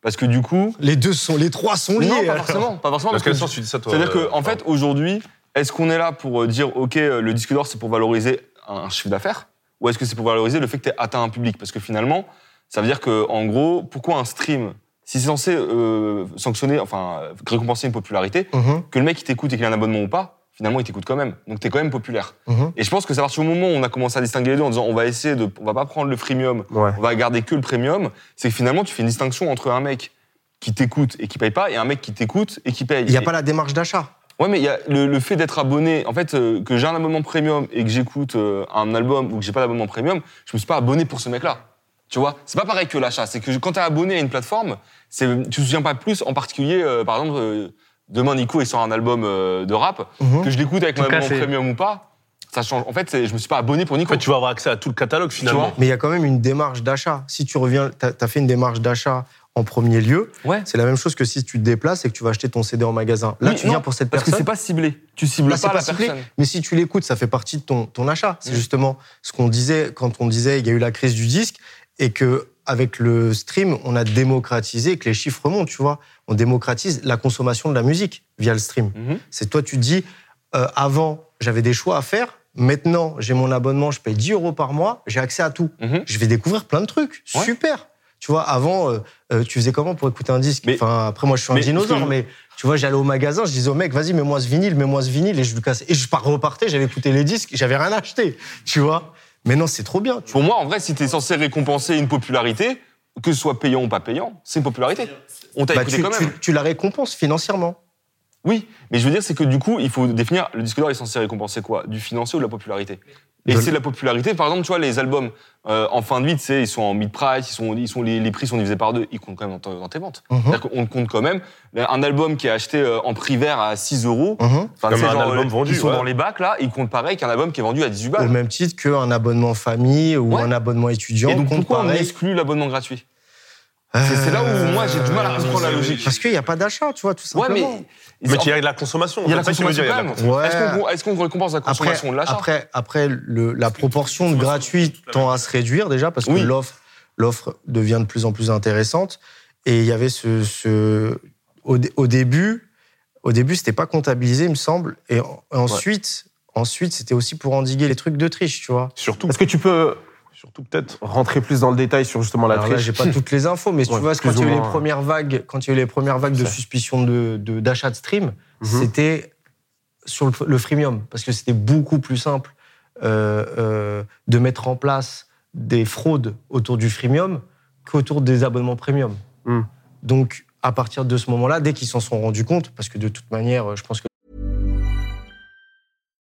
Parce 0.00 0.16
que 0.16 0.26
du 0.26 0.40
coup, 0.42 0.74
les 0.80 0.96
deux 0.96 1.12
sont, 1.12 1.36
les 1.36 1.50
trois 1.50 1.76
sont 1.76 1.98
liés. 1.98 2.08
non, 2.08 2.24
pas 2.26 2.36
forcément, 2.38 2.76
pas 2.76 2.90
forcément. 2.90 3.10
Dans 3.12 3.14
Parce 3.16 3.22
quel 3.24 3.32
que 3.34 3.38
sens 3.38 3.52
tu 3.52 3.60
dis 3.60 3.66
ça, 3.66 3.78
toi 3.78 3.92
C'est-à-dire 3.92 4.16
euh, 4.16 4.28
qu'en 4.28 4.38
en 4.38 4.42
fait, 4.42 4.62
aujourd'hui, 4.66 5.22
est-ce 5.54 5.70
qu'on 5.70 5.90
est 5.90 5.98
là 5.98 6.12
pour 6.12 6.42
euh, 6.42 6.46
dire, 6.48 6.76
OK, 6.76 6.96
euh, 6.96 7.20
le 7.20 7.34
disque 7.34 7.52
d'or, 7.52 7.66
c'est 7.66 7.78
pour 7.78 7.88
valoriser 7.90 8.40
un 8.66 8.88
chiffre 8.88 9.08
d'affaires? 9.10 9.48
Ou 9.80 9.88
est-ce 9.88 9.98
que 9.98 10.04
c'est 10.04 10.16
pour 10.16 10.26
valoriser 10.26 10.60
le 10.60 10.66
fait 10.66 10.78
que 10.78 10.88
tu 10.90 10.96
atteint 10.98 11.22
un 11.22 11.28
public? 11.28 11.56
Parce 11.58 11.72
que 11.72 11.78
finalement, 11.80 12.26
ça 12.68 12.80
veut 12.80 12.86
dire 12.86 13.00
que, 13.00 13.26
en 13.28 13.44
gros, 13.46 13.82
pourquoi 13.82 14.16
un 14.18 14.24
stream 14.24 14.74
Si 15.12 15.20
c'est 15.20 15.26
censé 15.26 15.54
euh, 15.54 16.24
sanctionner, 16.36 16.78
enfin, 16.80 17.20
récompenser 17.46 17.86
une 17.86 17.92
popularité, 17.92 18.48
Mhm, 18.54 18.82
que 18.90 18.98
le 18.98 19.04
mec, 19.04 19.20
il 19.20 19.24
t'écoute 19.24 19.52
et 19.52 19.56
qu'il 19.56 19.64
a 19.66 19.68
un 19.68 19.72
abonnement 19.74 20.00
ou 20.00 20.08
pas, 20.08 20.38
finalement, 20.52 20.80
il 20.80 20.84
t'écoute 20.84 21.04
quand 21.06 21.16
même. 21.16 21.34
Donc, 21.46 21.60
t'es 21.60 21.68
quand 21.68 21.76
même 21.80 21.90
populaire. 21.90 22.34
mhm. 22.46 22.72
Et 22.78 22.82
je 22.82 22.88
pense 22.88 23.04
que 23.04 23.12
c'est 23.12 23.20
à 23.20 23.24
partir 23.24 23.42
du 23.42 23.48
moment 23.50 23.66
où 23.66 23.72
on 23.72 23.82
a 23.82 23.90
commencé 23.90 24.16
à 24.18 24.22
distinguer 24.22 24.52
les 24.52 24.56
deux 24.56 24.62
en 24.62 24.70
disant, 24.70 24.86
on 24.88 24.94
va 24.94 25.04
essayer 25.04 25.36
de. 25.36 25.50
On 25.60 25.66
va 25.66 25.74
pas 25.74 25.84
prendre 25.84 26.08
le 26.08 26.16
freemium, 26.16 26.64
Ouais. 26.70 26.92
on 26.96 27.02
va 27.02 27.14
garder 27.14 27.42
que 27.42 27.54
le 27.54 27.60
premium, 27.60 28.08
c'est 28.36 28.48
que 28.48 28.54
finalement, 28.54 28.84
tu 28.84 28.94
fais 28.94 29.02
une 29.02 29.08
distinction 29.08 29.50
entre 29.52 29.70
un 29.70 29.80
mec 29.80 30.12
qui 30.60 30.72
t'écoute 30.72 31.16
et 31.18 31.28
qui 31.28 31.36
paye 31.36 31.50
pas 31.50 31.70
et 31.70 31.76
un 31.76 31.84
mec 31.84 32.00
qui 32.00 32.14
t'écoute 32.14 32.60
et 32.64 32.72
qui 32.72 32.86
paye. 32.86 33.04
Il 33.04 33.10
n'y 33.10 33.18
a 33.18 33.20
Et- 33.20 33.24
pas 33.24 33.32
la 33.32 33.42
démarche 33.42 33.74
d'achat. 33.74 34.08
Ouais, 34.40 34.48
mais 34.48 34.60
il 34.60 34.64
y 34.64 34.68
a 34.68 34.78
le, 34.88 35.06
le 35.06 35.20
fait 35.20 35.36
d'être 35.36 35.58
abonné, 35.58 36.06
en 36.06 36.14
fait, 36.14 36.32
euh, 36.32 36.62
que 36.64 36.78
j'ai 36.78 36.86
un 36.86 36.94
abonnement 36.96 37.20
premium 37.20 37.66
et 37.70 37.84
que 37.84 37.90
j'écoute 37.90 38.34
euh, 38.34 38.64
un 38.74 38.94
album 38.94 39.30
ou 39.30 39.40
que 39.40 39.44
j'ai 39.44 39.52
pas 39.52 39.60
d'abonnement 39.60 39.86
premium, 39.86 40.22
je 40.46 40.56
me 40.56 40.58
suis 40.58 40.66
pas 40.66 40.76
abonné 40.76 41.04
pour 41.04 41.20
ce 41.20 41.28
mec-là. 41.28 41.58
Tu 42.12 42.18
vois, 42.18 42.36
c'est 42.44 42.60
pas 42.60 42.66
pareil 42.66 42.86
que 42.86 42.98
l'achat. 42.98 43.24
C'est 43.24 43.40
que 43.40 43.56
quand 43.56 43.72
t'es 43.72 43.80
abonné 43.80 44.16
à 44.16 44.20
une 44.20 44.28
plateforme, 44.28 44.76
c'est, 45.08 45.26
tu 45.44 45.48
te 45.48 45.54
souviens 45.62 45.80
pas 45.80 45.94
plus, 45.94 46.22
en 46.26 46.34
particulier, 46.34 46.82
euh, 46.82 47.04
par 47.04 47.18
exemple, 47.22 47.38
euh, 47.40 47.68
demain 48.10 48.34
Nico 48.34 48.60
il 48.60 48.66
sort 48.66 48.82
un 48.82 48.90
album 48.90 49.22
euh, 49.24 49.64
de 49.64 49.72
rap, 49.72 50.06
Mhm. 50.20 50.44
que 50.44 50.50
je 50.50 50.58
l'écoute 50.58 50.82
avec 50.82 50.96
Tout 50.96 51.02
mon 51.02 51.08
premium 51.08 51.70
ou 51.70 51.74
pas, 51.74 52.10
ça 52.54 52.60
change. 52.60 52.84
En 52.86 52.92
fait, 52.92 53.08
c'est- 53.08 53.26
je 53.26 53.32
me 53.32 53.38
suis 53.38 53.48
pas 53.48 53.56
abonné 53.56 53.86
pour 53.86 53.96
En 53.96 53.98
Nico. 53.98 54.12
fait, 54.12 54.18
tu 54.18 54.28
vas 54.28 54.36
avoir 54.36 54.50
accès 54.50 54.68
à 54.68 54.76
tout 54.76 54.90
le 54.90 54.94
catalogue 54.94 55.30
finalement. 55.30 55.72
Mais 55.78 55.86
il 55.86 55.88
y 55.88 55.92
a 55.92 55.96
quand 55.96 56.10
même 56.10 56.26
une 56.26 56.42
démarche 56.42 56.82
d'achat. 56.82 57.24
Si 57.28 57.46
tu 57.46 57.56
reviens, 57.56 57.90
tu 57.98 58.04
as, 58.06 58.28
fait 58.28 58.40
une 58.40 58.46
démarche 58.46 58.80
d'achat 58.80 59.24
en 59.54 59.64
premier 59.64 60.00
lieu, 60.02 60.32
Ouais. 60.46 60.60
c'est 60.66 60.76
la 60.78 60.84
même 60.84 60.96
chose 60.96 61.14
que 61.14 61.24
si 61.24 61.44
tu 61.44 61.58
te 61.58 61.62
déplaces 61.62 62.04
et 62.04 62.08
que 62.10 62.14
tu 62.14 62.24
vas 62.24 62.30
acheter 62.30 62.48
ton 62.50 62.62
CD 62.62 62.84
en 62.84 62.92
magasin. 62.92 63.36
Là, 63.40 63.50
Oui, 63.50 63.56
tu 63.56 63.66
non, 63.66 63.72
viens 63.72 63.80
pour 63.80 63.92
cette 63.94 64.08
Parce 64.10 64.22
que 64.22 64.30
personne. 64.30 64.46
c'est 64.46 64.50
pas 64.50 64.56
ciblé. 64.56 64.98
Tu 65.14 65.26
cibles 65.26 65.48
Là, 65.50 65.56
pas, 65.56 65.68
c'est 65.68 65.74
la 65.74 65.80
ciblé. 65.80 66.06
personne. 66.06 66.24
Mais 66.38 66.44
si 66.46 66.60
tu 66.62 66.74
l'écoutes, 66.74 67.04
ça 67.04 67.16
fait 67.16 67.26
partie 67.26 67.56
de 67.58 67.62
ton, 67.62 67.84
ton 67.86 68.06
achat. 68.08 68.36
C'est 68.40 68.52
Mm. 68.52 68.56
justement 68.56 68.98
ce 69.22 69.32
qu'on 69.32 69.48
disait 69.48 69.92
quand 69.94 70.12
on 70.20 70.26
disait 70.26 70.58
il 70.60 70.66
y 70.66 70.70
a 70.70 70.72
eu 70.72 70.78
la 70.78 70.90
crise 70.90 71.14
du 71.14 71.26
disque 71.26 71.56
et 71.98 72.10
que 72.10 72.48
avec 72.64 72.98
le 73.00 73.34
stream, 73.34 73.76
on 73.84 73.96
a 73.96 74.04
démocratisé, 74.04 74.96
que 74.96 75.08
les 75.08 75.14
chiffres 75.14 75.40
remontent, 75.44 75.64
tu 75.64 75.78
vois. 75.82 75.98
On 76.28 76.34
démocratise 76.34 77.00
la 77.02 77.16
consommation 77.16 77.68
de 77.70 77.74
la 77.74 77.82
musique 77.82 78.24
via 78.38 78.52
le 78.52 78.60
stream. 78.60 78.92
Mhm. 78.94 79.18
C'est 79.30 79.50
toi, 79.50 79.62
tu 79.62 79.76
dis, 79.78 80.04
euh, 80.54 80.68
avant, 80.76 81.24
j'avais 81.40 81.62
des 81.62 81.72
choix 81.72 81.96
à 81.96 82.02
faire. 82.02 82.38
Maintenant, 82.54 83.16
j'ai 83.18 83.34
mon 83.34 83.50
abonnement, 83.50 83.90
je 83.90 83.98
paye 84.00 84.14
10 84.14 84.32
euros 84.32 84.52
par 84.52 84.72
mois, 84.74 85.02
j'ai 85.08 85.18
accès 85.18 85.42
à 85.42 85.50
tout. 85.50 85.70
Mhm. 85.80 86.02
Je 86.06 86.18
vais 86.18 86.26
découvrir 86.28 86.66
plein 86.66 86.80
de 86.82 86.86
trucs. 86.86 87.24
Ouais. 87.34 87.44
Super. 87.44 87.88
Tu 88.20 88.30
vois, 88.30 88.42
avant, 88.42 88.88
euh, 88.92 88.98
euh, 89.32 89.42
tu 89.42 89.58
faisais 89.58 89.72
comment 89.72 89.96
pour 89.96 90.08
écouter 90.08 90.30
un 90.30 90.38
disque? 90.38 90.62
Mais- 90.66 90.74
Enfin, 90.74 91.08
après, 91.08 91.26
moi, 91.26 91.36
je 91.36 91.42
suis 91.42 91.50
un 91.52 91.56
mais 91.56 91.62
dinosaure, 91.62 92.06
mais 92.06 92.26
tu 92.56 92.68
vois, 92.68 92.76
j'allais 92.76 92.94
au 92.94 93.02
magasin, 93.02 93.44
je 93.44 93.50
disais 93.50 93.68
au 93.68 93.74
mec, 93.74 93.92
vas-y, 93.92 94.12
mets-moi 94.12 94.40
ce 94.40 94.46
vinyle, 94.46 94.76
mets-moi 94.76 95.02
ce 95.02 95.10
vinyle, 95.10 95.36
et 95.40 95.42
je 95.42 95.52
lui 95.56 95.62
cassais. 95.62 95.86
Et 95.88 95.94
je 95.94 96.06
par- 96.08 96.22
repartais, 96.22 96.68
j'avais 96.68 96.84
écouté 96.84 97.10
les 97.10 97.24
disques, 97.24 97.48
j'avais 97.54 97.76
rien 97.76 97.90
acheté. 97.90 98.36
Tu 98.64 98.78
vois 98.78 99.12
Mais 99.44 99.56
non, 99.56 99.66
c'est 99.66 99.82
trop 99.82 100.00
bien. 100.00 100.20
Tu- 100.20 100.32
Pour 100.32 100.42
moi, 100.42 100.56
en 100.56 100.66
vrai, 100.66 100.78
si 100.80 100.94
tu 100.94 101.02
es 101.02 101.08
censé 101.08 101.34
récompenser 101.36 101.96
une 101.96 102.08
popularité, 102.08 102.80
que 103.22 103.32
ce 103.32 103.38
soit 103.40 103.58
payant 103.60 103.82
ou 103.82 103.88
pas 103.88 104.00
payant, 104.00 104.40
c'est 104.44 104.60
une 104.60 104.64
popularité. 104.64 105.08
On 105.56 105.66
t'a 105.66 105.74
Bah, 105.74 105.82
écouté 105.82 105.96
tu, 105.98 106.02
quand 106.02 106.10
même. 106.10 106.32
tu- 106.32 106.38
tu 106.38 106.52
la 106.52 106.62
récompenses 106.62 107.14
financièrement. 107.14 107.76
Oui, 108.44 108.66
mais 108.90 108.98
je 108.98 109.04
veux 109.06 109.12
dire, 109.12 109.22
c'est 109.22 109.34
que 109.34 109.44
du 109.44 109.58
coup, 109.58 109.78
il 109.78 109.88
faut 109.90 110.06
définir 110.08 110.48
le 110.52 110.62
disque 110.62 110.78
d'or 110.78 110.90
est 110.90 110.94
censé 110.94 111.18
récompenser 111.18 111.62
quoi? 111.62 111.84
Du 111.86 112.00
financier 112.00 112.36
ou 112.36 112.40
de 112.40 112.44
la 112.44 112.50
popularité? 112.50 112.98
Et 113.46 113.54
De- 113.54 113.60
c'est 113.60 113.70
la 113.72 113.80
popularité. 113.80 114.34
Par 114.34 114.46
exemple, 114.46 114.62
tu 114.62 114.68
vois, 114.68 114.78
les 114.78 114.98
albums 115.00 115.30
euh, 115.68 115.86
en 115.90 116.00
fin 116.02 116.20
de 116.20 116.26
vie, 116.26 116.34
tu 116.36 116.42
sais, 116.42 116.62
ils 116.62 116.66
sont 116.68 116.82
en 116.82 116.94
mid-price, 116.94 117.50
ils 117.50 117.54
sont, 117.54 117.76
ils 117.76 117.88
sont, 117.88 118.02
les, 118.02 118.20
les 118.20 118.30
prix 118.30 118.46
sont 118.46 118.56
divisés 118.56 118.76
par 118.76 118.92
deux, 118.92 119.06
ils 119.12 119.18
comptent 119.20 119.36
quand 119.36 119.48
même 119.48 119.58
dans, 119.60 119.88
tes 119.88 119.98
ventes. 119.98 120.22
C'est-à-dire 120.30 120.60
qu'on 120.60 120.86
compte 120.86 121.08
quand 121.08 121.22
même. 121.22 121.40
Un 121.76 122.02
album 122.04 122.36
qui 122.36 122.46
est 122.46 122.50
acheté 122.50 122.78
euh, 122.80 123.00
en 123.00 123.14
prix 123.14 123.36
vert 123.36 123.58
à 123.60 123.74
6 123.76 124.06
euros, 124.06 124.36
Mhm. 124.40 124.68
enfin, 124.76 124.90
Comme 124.90 125.04
un 125.04 125.10
genre, 125.12 125.22
album 125.22 125.46
euh, 125.46 125.50
vendu, 125.50 125.72
Ils 125.72 125.76
sont 125.76 125.88
ouais. 125.88 125.92
dans 125.94 126.04
les 126.04 126.14
bacs, 126.14 126.38
là, 126.40 126.56
ils 126.60 126.68
comptent 126.70 126.90
pareil 126.90 127.16
qu'un 127.16 127.28
album 127.30 127.50
qui 127.52 127.60
est 127.60 127.64
vendu 127.64 127.82
à 127.82 127.88
18 127.88 128.08
Au 128.08 128.12
balles. 128.12 128.28
même 128.28 128.48
titre 128.48 128.80
qu'un 128.80 129.10
abonnement 129.10 129.54
famille 129.54 130.16
ou 130.16 130.34
Ouais. 130.36 130.42
un 130.42 130.52
abonnement 130.52 130.88
étudiant. 130.88 131.30
Et 131.30 131.34
donc, 131.34 131.48
compte 131.48 131.66
pourquoi 131.66 131.84
on 131.84 131.90
exclut 131.90 132.34
l'abonnement 132.34 132.66
gratuit? 132.68 133.06
C'est 133.94 134.30
là 134.30 134.42
où 134.42 134.72
moi, 134.72 134.86
j'ai 134.86 135.00
du 135.00 135.12
mal 135.12 135.26
à 135.26 135.36
comprendre 135.36 135.62
la 135.62 135.70
logique. 135.72 136.02
Parce 136.02 136.18
qu'il 136.18 136.30
n'y 136.30 136.36
a 136.36 136.42
pas 136.42 136.56
d'achat, 136.56 136.92
tu 136.94 137.02
vois, 137.02 137.14
tout 137.14 137.24
Ouais, 137.36 137.46
simplement. 137.48 137.76
mais. 137.78 137.86
Mais 138.28 138.36
il 138.42 138.48
y 138.48 138.52
a 138.52 138.60
de 138.60 138.64
la 138.64 138.72
consommation. 138.72 139.22
Il 139.26 139.30
y 139.30 139.34
a 139.34 139.42
consommation 139.42 139.82
de 139.82 139.88
la 139.88 140.02
même. 140.02 140.12
Ouais. 140.28 140.46
Est-ce 140.92 141.04
qu'on 141.04 141.14
qu'on 141.16 141.22
récompense 141.24 141.52
la 141.52 141.58
Après, 141.58 141.72
consommation 141.74 142.12
de 142.12 142.16
l'achat 142.16 142.32
après, 142.32 142.70
après 142.72 143.08
le- 143.10 143.52
la 143.52 143.70
proportion 143.70 144.30
de 144.30 144.36
gratuit 144.36 144.92
tend 145.12 145.30
à 145.30 145.38
se 145.38 145.50
réduire 145.50 145.88
déjà 145.88 146.10
parce 146.10 146.26
que 146.26 146.32
Oui. 146.32 146.42
l'offre, 146.42 146.76
l'offre 147.18 147.56
devient 147.66 147.98
de 148.00 148.06
plus 148.06 148.24
en 148.24 148.32
plus 148.32 148.50
intéressante. 148.50 149.20
Et 149.66 149.80
il 149.80 149.84
y 149.84 149.92
avait 149.92 150.08
ce, 150.08 150.42
ce- 150.42 151.18
au, 151.64 151.76
dé- 151.78 151.92
au 151.96 152.06
début, 152.06 152.70
au 153.24 153.32
début, 153.32 153.56
c'était 153.56 153.72
pas 153.72 153.86
comptabilisé, 153.86 154.44
il 154.44 154.50
me 154.50 154.54
semble. 154.54 154.96
Et 155.08 155.20
en- 155.20 155.42
ensuite, 155.52 156.24
ensuite, 156.54 156.92
c'était 156.92 157.14
aussi 157.14 157.36
pour 157.36 157.52
endiguer 157.54 157.88
les 157.88 157.96
trucs 157.96 158.16
de 158.16 158.28
triche, 158.28 158.62
tu 158.62 158.72
vois. 158.72 158.88
Surtout, 158.94 159.28
Est-ce 159.28 159.38
que 159.38 159.44
tu 159.44 159.58
peux 159.58 159.96
surtout 160.42 160.64
peut-être. 160.64 160.98
rentrer 161.00 161.40
plus 161.40 161.60
dans 161.60 161.70
le 161.70 161.76
détail 161.76 162.04
sur 162.04 162.20
justement 162.22 162.48
la 162.48 162.54
Alors 162.54 162.66
là, 162.66 162.74
triche 162.74 162.86
j'ai 162.86 162.92
pas 162.92 163.06
toutes 163.06 163.30
les 163.30 163.46
infos, 163.46 163.70
mais 163.70 163.86
tu 163.86 163.92
Ouais, 163.92 164.00
vois, 164.00 164.14
quand 164.16 164.32
il 164.32 164.38
y 164.40 164.42
a 164.42 164.46
eu 164.48 164.54
les 164.54 164.60
premières 164.60 165.00
vagues, 165.02 165.44
quand 165.46 165.64
il 165.64 165.68
y 165.68 165.70
a 165.70 165.74
eu 165.74 165.76
les 165.76 165.86
premières 165.86 166.18
vagues 166.18 166.34
de 166.36 166.44
suspicion 166.44 167.04
de 167.04 167.36
d'achat 167.60 167.90
de, 167.90 167.94
stream, 167.94 168.32
Mhm. 168.60 168.66
c'était 168.80 169.32
sur 170.04 170.26
le, 170.26 170.32
le 170.46 170.58
freemium, 170.58 171.02
parce 171.10 171.22
que 171.22 171.30
c'était 171.32 171.52
beaucoup 171.52 172.00
plus 172.00 172.16
simple 172.16 172.54
euh, 173.04 173.46
euh, 173.58 174.02
de 174.26 174.38
mettre 174.38 174.66
en 174.66 174.74
place 174.76 175.28
des 175.54 175.84
fraudes 175.84 176.34
autour 176.50 176.76
du 176.76 176.90
freemium 176.90 177.40
qu'autour 177.88 178.20
des 178.20 178.42
abonnements 178.42 178.76
premium. 178.76 179.14
Mhm. 179.44 179.64
Donc, 180.02 180.44
à 180.62 180.72
partir 180.72 181.04
de 181.04 181.16
ce 181.16 181.30
moment-là, 181.30 181.60
dès 181.60 181.72
qu'ils 181.72 181.88
s'en 181.88 182.00
sont 182.00 182.20
rendus 182.20 182.44
compte, 182.44 182.70
parce 182.70 182.88
que 182.88 182.98
de 182.98 183.08
toute 183.08 183.30
manière, 183.30 183.76
je 183.76 183.82
pense 183.84 184.00
que 184.00 184.06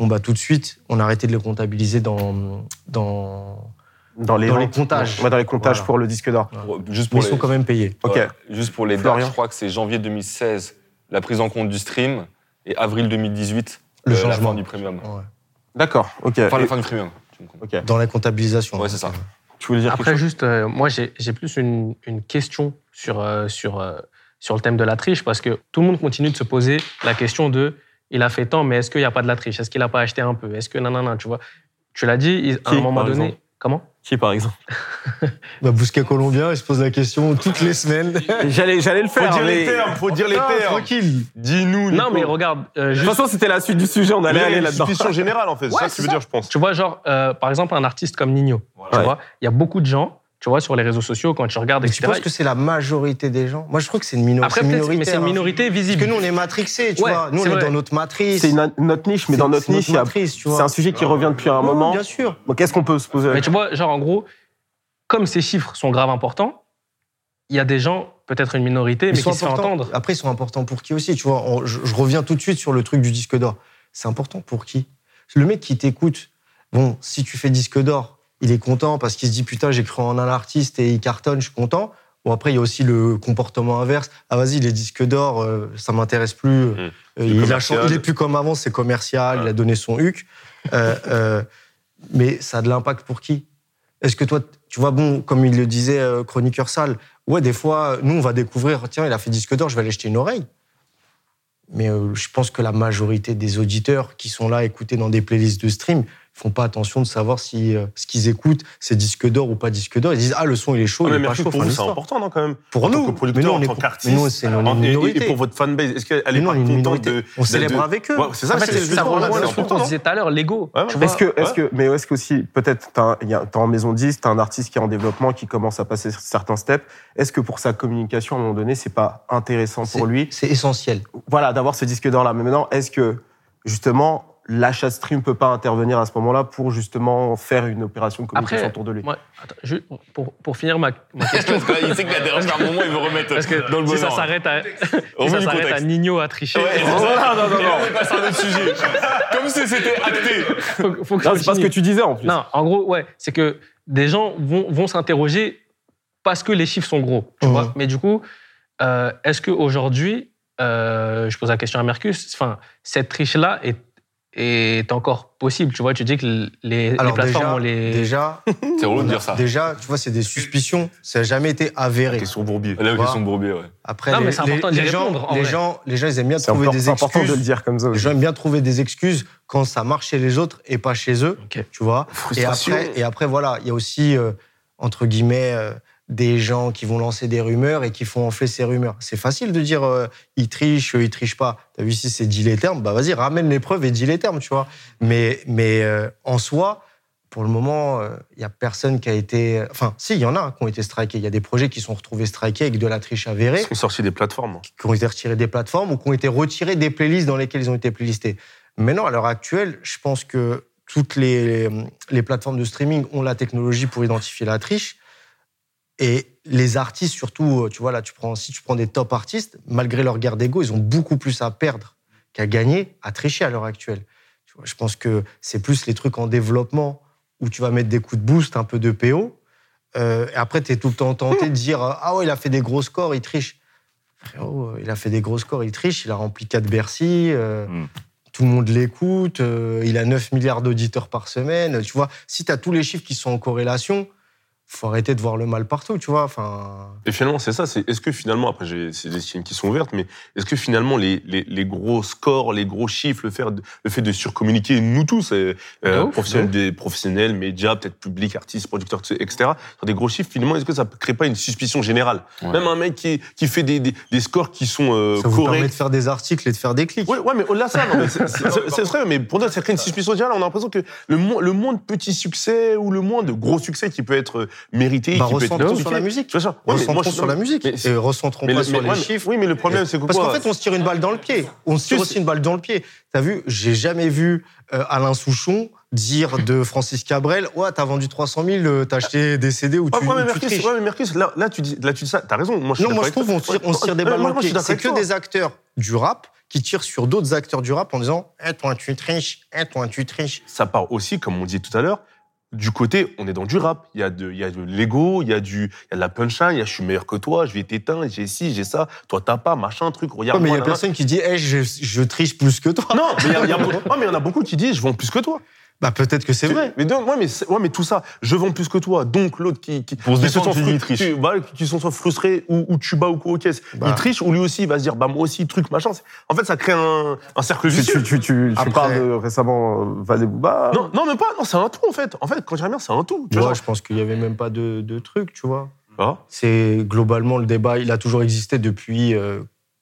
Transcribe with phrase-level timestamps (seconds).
[0.00, 3.70] bon bah tout de suite, on a arrêté de les comptabiliser dans, dans...
[4.16, 4.74] dans les, Dans les ventes.
[4.74, 5.20] comptages.
[5.20, 5.86] Ouais, dans les comptages Voilà.
[5.86, 6.50] pour le disque d'or.
[6.90, 7.96] Juste Mais ils sont quand même payés.
[8.02, 8.16] Ok.
[8.16, 9.26] Ouais, juste pour les dates, Florian.
[9.26, 10.74] je crois que c'est janvier 2016,
[11.10, 12.24] la prise en compte du stream,
[12.64, 14.48] et avril 2018, Le euh, la changement.
[14.50, 14.96] fin du premium.
[14.96, 15.22] Ouais.
[15.74, 16.08] D'accord.
[16.22, 16.38] Ok.
[16.38, 17.10] Enfin, Et- la fin du premium.
[17.86, 18.80] Dans la comptabilisation.
[18.80, 19.12] Ouais, c'est ça.
[19.58, 23.48] Tu voulais dire Après, juste, euh, moi, j'ai j'ai plus une, une question sur, euh,
[23.48, 23.98] sur, euh,
[24.38, 26.78] sur le thème de la triche, parce que tout le monde continue de se poser
[27.04, 27.76] la question de
[28.10, 29.58] il a fait tant, mais est-ce qu'il n'y a pas de la triche?
[29.60, 30.54] Est-ce qu'il n'a pas acheté un peu?
[30.54, 31.38] Est-ce que non, non, non, tu vois?
[31.94, 33.24] Tu l'as dit, il- à Qui, un moment par donné.
[33.26, 33.40] exemple?
[33.58, 33.82] Comment?
[34.02, 34.54] Qui, par exemple?
[35.62, 38.18] Bah, Bousquet Colombien, il se pose la question toutes les semaines.
[38.48, 39.30] J'allais, j'allais le Faut faire.
[39.34, 40.74] dire mais- les termes, faut dire les Ah, termes.
[40.76, 41.24] tranquille.
[41.36, 41.90] Dis-nous.
[41.90, 44.38] Non, mais regarde, euh, De juste, toute façon, c'était la suite du sujet, on allait
[44.40, 44.86] Mais aller là-dedans.
[44.86, 45.68] suspicion générale, en fait.
[45.68, 46.12] C'est Ouais, ça que tu c'est veux ça.
[46.14, 46.48] dire, je pense.
[46.48, 49.04] tu vois, genre, euh, par exemple, un artiste comme Nino, tu Ouais.
[49.04, 51.58] vois, il y a beaucoup de gens, tu vois, sur les réseaux sociaux, quand tu
[51.58, 52.06] regardes, Mais tu etc.
[52.12, 53.66] penses que c'est la majorité des gens?
[53.68, 55.26] Moi, je trouve que c'est une, minor- Après, c'est peut-être, mais c'est une hein.
[55.26, 56.02] minorité Parce visible.
[56.02, 57.30] que nous, on est matrixés, tu Ouais, vois.
[57.30, 57.60] Nous, on est vrai.
[57.60, 58.40] dans notre matrice.
[58.40, 60.56] C'est notre niche, mais dans notre niche, il y a- matrice, tu vois.
[60.56, 61.92] c'est un sujet qui revient depuis un moment.
[61.92, 62.36] Bien sûr.
[62.46, 63.28] Bon, Qu'est-ce qu'on peut se poser?
[63.34, 64.24] Mais tu vois, genre, en gros,
[65.08, 66.62] comme ces chiffres sont grave importants,
[67.50, 69.52] il y a des gens, peut-être une minorité, mais qui se importants.
[69.72, 69.88] entendre.
[69.92, 71.42] Après, ils sont importants pour qui aussi, tu vois?
[71.42, 73.56] On- je, je reviens tout de suite sur le truc du disque d'or.
[73.92, 74.86] C'est important pour qui?
[75.34, 76.30] Le mec qui t'écoute,
[76.72, 79.84] bon, si tu fais disque d'or, il est content parce qu'il se dit putain, j'ai
[79.84, 81.92] cru en un artiste et il cartonne, je suis content.
[82.24, 84.10] Bon, après, il y a aussi le comportement inverse.
[84.28, 86.50] Ah, vas-y, les disques d'or, euh, ça m'intéresse plus.
[86.50, 90.26] Euh, il, a il est plus comme avant, c'est commercial, il a donné son huc.
[90.74, 91.42] Euh, euh,
[92.12, 93.46] mais ça a de l'impact pour qui?
[94.02, 97.98] Est-ce que toi, tu vois, bon, comme il le disait, chroniqueur sale, ouais, des fois,
[98.02, 100.16] nous, on va découvrir, tiens, il a fait disque d'or, je vais aller jeter une
[100.16, 100.46] oreille.
[101.72, 105.62] Mais je pense que la majorité des auditeurs qui sont là, écoutés dans des playlists
[105.62, 106.04] de stream,
[106.40, 109.68] font pas attention de savoir si euh, ce qu'ils écoutent, c'est disque d'or ou pas
[109.70, 110.14] disque d'or.
[110.14, 111.50] Ils disent, ah, le son, il est chaud, Ah, il mais est pas merci chaud.
[111.50, 112.56] pour fin vous, c'est important, non, quand même.
[112.70, 114.46] Pour en nous, tant que mais producteur, nous, on en est tant pour- qu'artiste, c'est
[114.46, 115.22] et- minorité.
[115.22, 117.10] et pour votre fanbase, est-ce qu'elle est nous, pas on une contente minorité.
[117.12, 117.24] de...
[117.36, 118.18] On célèbre de- avec eux.
[118.18, 119.78] Ouais, c'est ça, fait, c'est ça important.
[119.84, 120.70] disait tout à l'heure, l'ego.
[120.74, 121.04] Ouais, ouais.
[121.04, 121.56] Est-ce que, est-ce Ouais.
[121.56, 124.88] que, mais est-ce qu'aussi, peut-être, t'es en maison 10, t'as un artiste qui est en
[124.88, 126.84] développement, qui commence à passer certains steps.
[127.16, 130.46] Est-ce que pour sa communication, à un moment donné, c'est pas intéressant pour lui C'est
[130.48, 131.02] essentiel.
[131.28, 132.32] voilà, d'avoir ce disque d'or là.
[132.32, 133.16] Mais maintenant, est-ce que
[133.64, 138.24] justement l'achat de stream peut pas intervenir à ce moment-là pour justement faire une opération
[138.24, 139.76] de communication Après, autour de lui moi, attends, je-
[140.12, 142.64] pour, pour finir ma, ma question, Parce que là, il sait que la à un
[142.66, 145.72] moment, il veut remettre parce que dans le si ça s'arrête à, si ça s'arrête
[145.72, 145.80] à.
[145.80, 146.90] Nino à tricher, Ouais, c'est ça.
[146.90, 148.74] non, non, non, Et là, on est passé à un autre sujet.
[149.32, 150.40] Comme si c'était acté.
[150.58, 152.26] faut, faut que Non, je c'est pas ce que tu disais en plus.
[152.26, 155.60] Non, en gros, ouais, c'est que des gens vont, vont s'interroger
[156.24, 157.52] parce que les chiffres sont gros, tu Mhm.
[157.52, 157.72] vois.
[157.76, 158.20] Mais du coup,
[158.82, 163.76] euh, est-ce qu'aujourd'hui, euh, je pose la question à Mercus, enfin, cette triche-là est,
[164.32, 167.90] est encore possible, tu vois Tu dis que les, les Alors plateformes déjà, ont les...
[167.92, 168.42] déjà,
[168.78, 169.34] C'est relou de dire ça.
[169.34, 170.88] déjà, tu vois, c'est des suspicions.
[171.02, 172.18] Ça n'a jamais été avéré.
[172.18, 172.74] Question Bourbier.
[172.74, 172.96] Là, Voilà.
[172.98, 173.62] question Bourbier, ouais.
[173.82, 175.50] Après, Non, les, mais c'est important les- les gens, répondre, en les vrai.
[175.50, 177.44] gens, les gens, ils aiment bien C'est trouver des c'est important de le excuses.
[177.46, 177.86] dire comme ça.
[177.86, 178.00] Les aussi.
[178.02, 181.24] gens aiment bien trouver des excuses quand ça marche chez les autres et pas chez
[181.24, 181.64] eux, Ok.
[181.72, 182.06] tu vois.
[182.36, 184.30] Et après, et après, voilà, il y a aussi, euh,
[184.78, 185.72] entre guillemets, euh,
[186.10, 188.96] des gens qui vont lancer des rumeurs et qui font enfler ces rumeurs.
[188.98, 191.58] C'est facile de dire euh, ils trichent, euh, ils trichent pas.
[191.76, 194.18] T'as vu si c'est dit les termes, bah vas-y, ramène les preuves et dis les
[194.18, 194.66] termes, tu vois.
[195.00, 196.84] Mais, mais euh, en soi,
[197.30, 198.02] pour le moment,
[198.36, 199.64] il y a personne qui a été.
[199.70, 201.18] Enfin, si, il y en a qui ont été strikés.
[201.18, 203.68] Il y a des projets qui sont retrouvés strikés avec de la triche avérée Ils
[203.68, 204.60] sont sortis des plateformes.
[204.62, 207.60] qui ont été retirés des plateformes ou qui ont été retirés des playlists dans lesquelles
[207.60, 208.36] ils ont été playlistés.
[208.78, 211.68] Maintenant, à l'heure actuelle, je pense que toutes les,
[212.10, 214.96] les plateformes de streaming ont la technologie pour identifier la triche.
[216.00, 219.58] Et les artistes, surtout, tu vois, là, tu prends, si tu prends des top artistes,
[219.66, 221.96] malgré leur guerre d'ego, ils ont beaucoup plus à perdre
[222.32, 224.02] qu'à gagner, à tricher à l'heure actuelle.
[224.46, 227.02] Tu vois, je pense que c'est plus les trucs en développement
[227.40, 229.38] où tu vas mettre des coups de boost, un peu de PO.
[229.96, 232.36] Euh, et après, tu es tout le temps tenté de dire Ah ouais, il a
[232.36, 233.60] fait des gros scores, il triche.
[234.16, 237.66] Frérot, il a fait des gros scores, il triche, il a rempli 4 Bercy, euh,
[237.66, 237.88] Mm.
[238.32, 241.82] tout le monde l'écoute, euh, il a 9 milliards d'auditeurs par semaine.
[241.82, 244.06] Tu vois, si tu as tous les chiffres qui sont en corrélation,
[244.72, 246.22] faut arrêter de voir le mal partout, tu vois.
[246.22, 247.66] Enfin, Et finalement, c'est ça.
[247.66, 250.06] C'est est-ce que finalement, après, j'ai- c'est c'est une question ouverte, mais
[250.36, 253.90] est-ce que finalement les, les, les gros scores, les gros chiffres, le fait de, le
[253.90, 258.68] fait de surcommuniquer, nous tous, euh, euh, ouf, professionnels, des professionnels, médias, peut-être publics, artistes,
[258.68, 261.82] producteurs, etc., sur des gros chiffres, finalement, est-ce que ça ne crée pas une suspicion
[261.82, 262.22] générale?
[262.40, 262.50] Ouais.
[262.52, 265.42] Même un mec qui, qui fait des, des, des scores qui sont euh, ça vous
[265.44, 267.08] permet de faire des articles et de faire des clics.
[267.10, 269.48] Ouais, ouais, mais au-delà de ça, non, mais c'est- c'est c'est vrai, mais pour nous,
[269.48, 270.34] ça crée une suspicion générale.
[270.36, 273.32] On a l'impression que le, mo- le moins de petits succès ou le moins de
[273.32, 276.32] gros succès qui peut être euh, mérité, Bah, recentrons sur la musique.
[276.34, 279.28] Ouais, recentrons sur la musique et recentrons pas sur les ouais, chiffres.
[279.28, 281.10] Oui, mais le problème, c'est que Parce qu'en fait, on se tire une balle dans
[281.10, 281.46] le pied.
[281.66, 282.84] On se tire aussi une balle dans le pied.
[283.12, 288.08] T'as vu, j'ai jamais vu euh, Alain Souchon dire de Francis Cabrel Ouais, t'as vendu
[288.08, 290.48] 300 000, euh, t'as acheté des CD où tu, Ouais, ouais, mais où tu Mercus,
[290.48, 290.64] triches.
[290.64, 292.58] ouais, mais Mercus, là, là, tu dis, là, tu dis ça, t'as raison.
[292.60, 294.10] Moi, je suis Non, moi je trouve on avec se tire, on tire des Ouais,
[294.10, 294.52] balles dans le pied.
[294.60, 298.32] C'est que des acteurs du rap qui tirent sur d'autres acteurs du rap en disant
[298.46, 300.42] Eh, toi, tu triches, Eh, toi, tu triches.
[300.46, 302.00] Ça part aussi, comme on dit tout à l'heure,
[302.52, 303.86] du côté, on est dans du rap.
[303.94, 305.94] Il y a de, il y a de l'ego, il y a du, il y
[305.94, 308.06] a de la punchline, il y a je suis meilleur que toi, je vais t'éteindre,
[308.08, 310.40] j'ai ci, j'ai ça, toi t'as pas, machin, truc, regarde.
[310.42, 310.66] mais il y a là, là.
[310.66, 312.86] personne qui dit Eh, je, je triche plus que toi.
[312.96, 314.56] Non, mais il y, a- y a beaucoup- mais il y en a beaucoup qui
[314.56, 315.40] disent je vends plus que toi.
[315.80, 316.74] Bah peut-être que c'est vrai.
[316.76, 319.06] Mais, donc, ouais, mais, ouais, mais tout ça, je vends plus que toi.
[319.06, 320.98] Donc l'autre qui, qui, Pour se qui défendre, tu dis, frus- il triche.
[320.98, 323.62] qui- voilà, qui sont soit frustrés ou, ou tu bats ou quoi aux caisses.
[323.76, 323.86] Bah.
[323.88, 325.92] Il triche ou lui aussi il va se dire bah moi aussi truc machin.
[325.94, 328.02] C'est- En fait ça crée un, un cercle Tu, vicieux.
[328.02, 330.70] tu, tu, tu, tu Après- parles de récemment euh, Booba.
[330.74, 331.26] Non, non, même pas.
[331.38, 332.14] Non, c'est un tout en fait.
[332.20, 333.26] En fait, quand j'aime bien, c'est un tout.
[333.30, 335.68] Tu Moi, vois, je pense qu'il y avait même pas de, de truc, tu vois.
[335.98, 336.18] Ah.
[336.28, 339.40] C'est globalement le débat, il a toujours existé depuis, euh,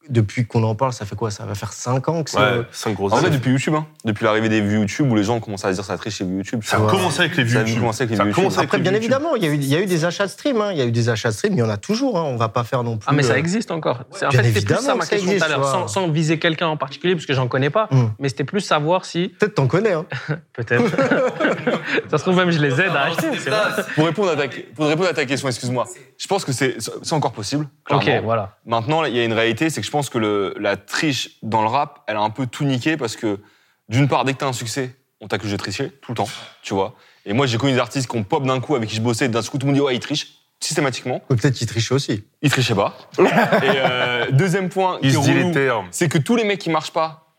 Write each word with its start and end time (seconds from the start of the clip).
depuis 0.09 0.47
qu'on 0.47 0.63
en 0.65 0.75
parle. 0.75 0.93
Ça 0.93 1.05
fait 1.07 1.17
quoi? 1.17 1.31
Ça 1.31 1.45
va 1.45 1.55
faire 1.55 1.73
5 1.73 2.09
ans 2.09 2.23
que 2.23 2.31
c'est. 2.31 2.39
Ouais, 2.39 2.63
cinq 2.73 2.95
grosses 2.95 3.13
En 3.13 3.17
vrai, 3.17 3.27
années. 3.27 3.37
depuis 3.37 3.51
YouTube, 3.51 3.75
hein. 3.75 3.87
depuis 4.05 4.25
l'arrivée 4.25 4.49
des 4.49 4.61
vues 4.61 4.79
YouTube, 4.79 5.11
où 5.11 5.15
les 5.17 5.25
gens 5.25 5.39
commencent 5.41 5.65
à 5.65 5.69
se 5.71 5.75
dire 5.75 5.85
ça 5.85 5.97
triche 5.97 6.17
chez 6.17 6.25
vues 6.25 6.37
YouTube. 6.39 6.61
Ça 6.65 6.77
a 6.77 6.81
Ouais. 6.81 6.91
commencé 6.91 7.21
avec 7.21 7.37
les 7.37 7.45
vues 7.45 7.51
Ça 7.53 7.59
a 7.59 7.63
YouTube. 7.63 7.79
commencé 7.81 8.03
avec 8.03 8.11
les 8.11 8.17
Ça 8.17 8.23
vues 8.25 8.31
YouTube. 8.31 8.53
Après, 8.59 8.77
les 8.79 8.83
bien 8.83 8.93
YouTube. 8.93 9.03
évidemment, 9.05 9.37
il 9.37 9.43
y, 9.45 9.47
a 9.47 9.51
eu, 9.51 9.55
il 9.57 9.65
y 9.67 9.77
a 9.77 9.81
eu 9.81 9.87
des 9.87 10.05
achats 10.05 10.27
de 10.27 10.31
stream. 10.31 10.61
hein. 10.61 10.71
Il 10.73 10.79
y 10.79 10.83
a 10.83 10.87
eu 10.87 10.93
des 10.93 11.09
achats 11.09 11.29
de 11.31 11.35
stream, 11.35 11.53
il 11.55 11.59
y 11.59 11.63
en 11.63 11.69
a 11.71 11.77
toujours. 11.77 12.19
Hein. 12.19 12.23
On 12.25 12.37
va 12.37 12.49
pas 12.49 12.65
faire 12.65 12.83
non 12.83 12.97
plus. 12.97 13.07
Ah, 13.09 13.13
mais 13.13 13.23
ça 13.23 13.35
euh, 13.35 13.37
existe 13.37 13.71
encore. 13.71 14.05
C'est 14.13 14.27
en 14.27 14.31
Bien 14.31 14.43
fait, 14.43 14.49
c'était 14.49 14.61
plus 14.65 14.73
évidemment 14.75 14.87
ça 14.89 14.95
ma 14.95 15.05
ça 15.05 15.11
question 15.11 15.27
tout 15.27 15.33
à 15.33 15.35
existe, 15.47 15.51
l'heure, 15.51 15.89
sans, 15.91 16.09
viser 16.09 16.39
quelqu'un 16.39 16.69
en 16.69 16.77
particulier, 16.77 17.15
parce 17.15 17.27
que 17.27 17.35
j'en 17.35 17.49
connais 17.49 17.71
pas, 17.71 17.89
Hum. 17.91 18.11
mais 18.19 18.29
c'était 18.29 18.45
plus 18.45 18.61
savoir 18.61 19.05
si, 19.05 19.29
Peut-être 19.41 19.55
t'en 19.55 19.67
connais. 19.67 19.93
Hein. 19.93 20.07
peut-être, 20.55 20.85
ça 22.11 22.19
se 22.19 22.23
trouve 22.23 22.37
même 22.37 22.51
je 22.51 22.59
les 22.61 22.81
aide 22.81 22.91
à 22.95 23.03
acheter. 23.05 23.29
à 23.51 23.77
ta, 23.77 23.83
pour 23.95 24.07
répondre 24.07 25.09
à 25.09 25.15
ta 25.15 25.25
question, 25.27 25.49
excuse-moi, 25.49 25.87
je 26.19 26.27
pense 26.27 26.45
que 26.45 26.53
c'est 26.53 26.77
encore 27.13 27.33
possible. 27.33 27.69
Ok, 27.91 28.03
clairement. 28.03 28.25
voilà. 28.27 28.59
Maintenant, 28.67 29.05
il 29.05 29.15
y 29.17 29.21
a 29.21 29.25
une 29.25 29.33
réalité, 29.33 29.71
c'est 29.71 29.81
que 29.81 29.87
je 29.87 29.91
pense 29.91 30.11
que 30.11 30.19
le, 30.19 30.55
la 30.59 30.77
triche 30.77 31.31
dans 31.43 31.63
le 31.63 31.69
rap, 31.69 32.01
elle 32.09 32.17
a 32.17 32.21
un 32.21 32.31
peu 32.31 32.47
tout 32.47 32.65
niqué 32.65 32.97
parce 32.97 33.17
que, 33.17 33.39
d'une 33.89 34.09
part, 34.09 34.25
dès 34.25 34.35
que 34.35 34.39
t'as 34.39 34.49
un 34.49 34.53
succès, 34.53 34.97
on 35.21 35.29
t'accuse 35.29 35.53
de 35.53 35.57
tricher 35.57 35.91
tout 36.03 36.13
le 36.13 36.17
temps, 36.17 36.29
tu 36.63 36.75
vois. 36.75 36.95
Et 37.25 37.33
moi, 37.33 37.47
j'ai 37.47 37.57
connu 37.59 37.73
des 37.73 37.79
artistes 37.79 38.11
qui 38.11 38.17
ont 38.17 38.25
pop 38.25 38.45
d'un 38.47 38.61
coup 38.61 38.75
avec 38.75 38.89
qui 38.89 38.97
je 38.97 39.01
bossais, 39.01 39.27
et 39.27 39.29
d'un 39.29 39.43
coup, 39.43 39.59
tout 39.59 39.67
le 39.67 39.73
monde 39.73 39.75
dit 39.77 39.81
ouais, 39.81 39.95
il 39.95 40.01
triche 40.01 40.29
systématiquement. 40.61 41.23
Ou 41.31 41.37
Peut-être 41.37 41.55
qu'il 41.55 41.67
trichait 41.69 41.95
aussi. 41.95 42.25
Il 42.43 42.51
trichait 42.51 42.75
pas. 42.75 42.97
Et 43.19 43.23
euh, 43.77 44.31
deuxième 44.33 44.69
point, 44.69 44.99
Il 45.03 45.11
qui 45.11 45.15
se 45.15 45.21
est 45.21 45.23
dit 45.23 45.35
les 45.35 45.43
relou, 45.43 45.53
termes. 45.53 45.87
c'est 45.93 46.09
que 46.09 46.19
tous 46.19 46.35
les 46.35 46.43
mecs 46.45 46.59
qui 46.59 46.71
marchent 46.71 46.91
pas, 46.93 47.33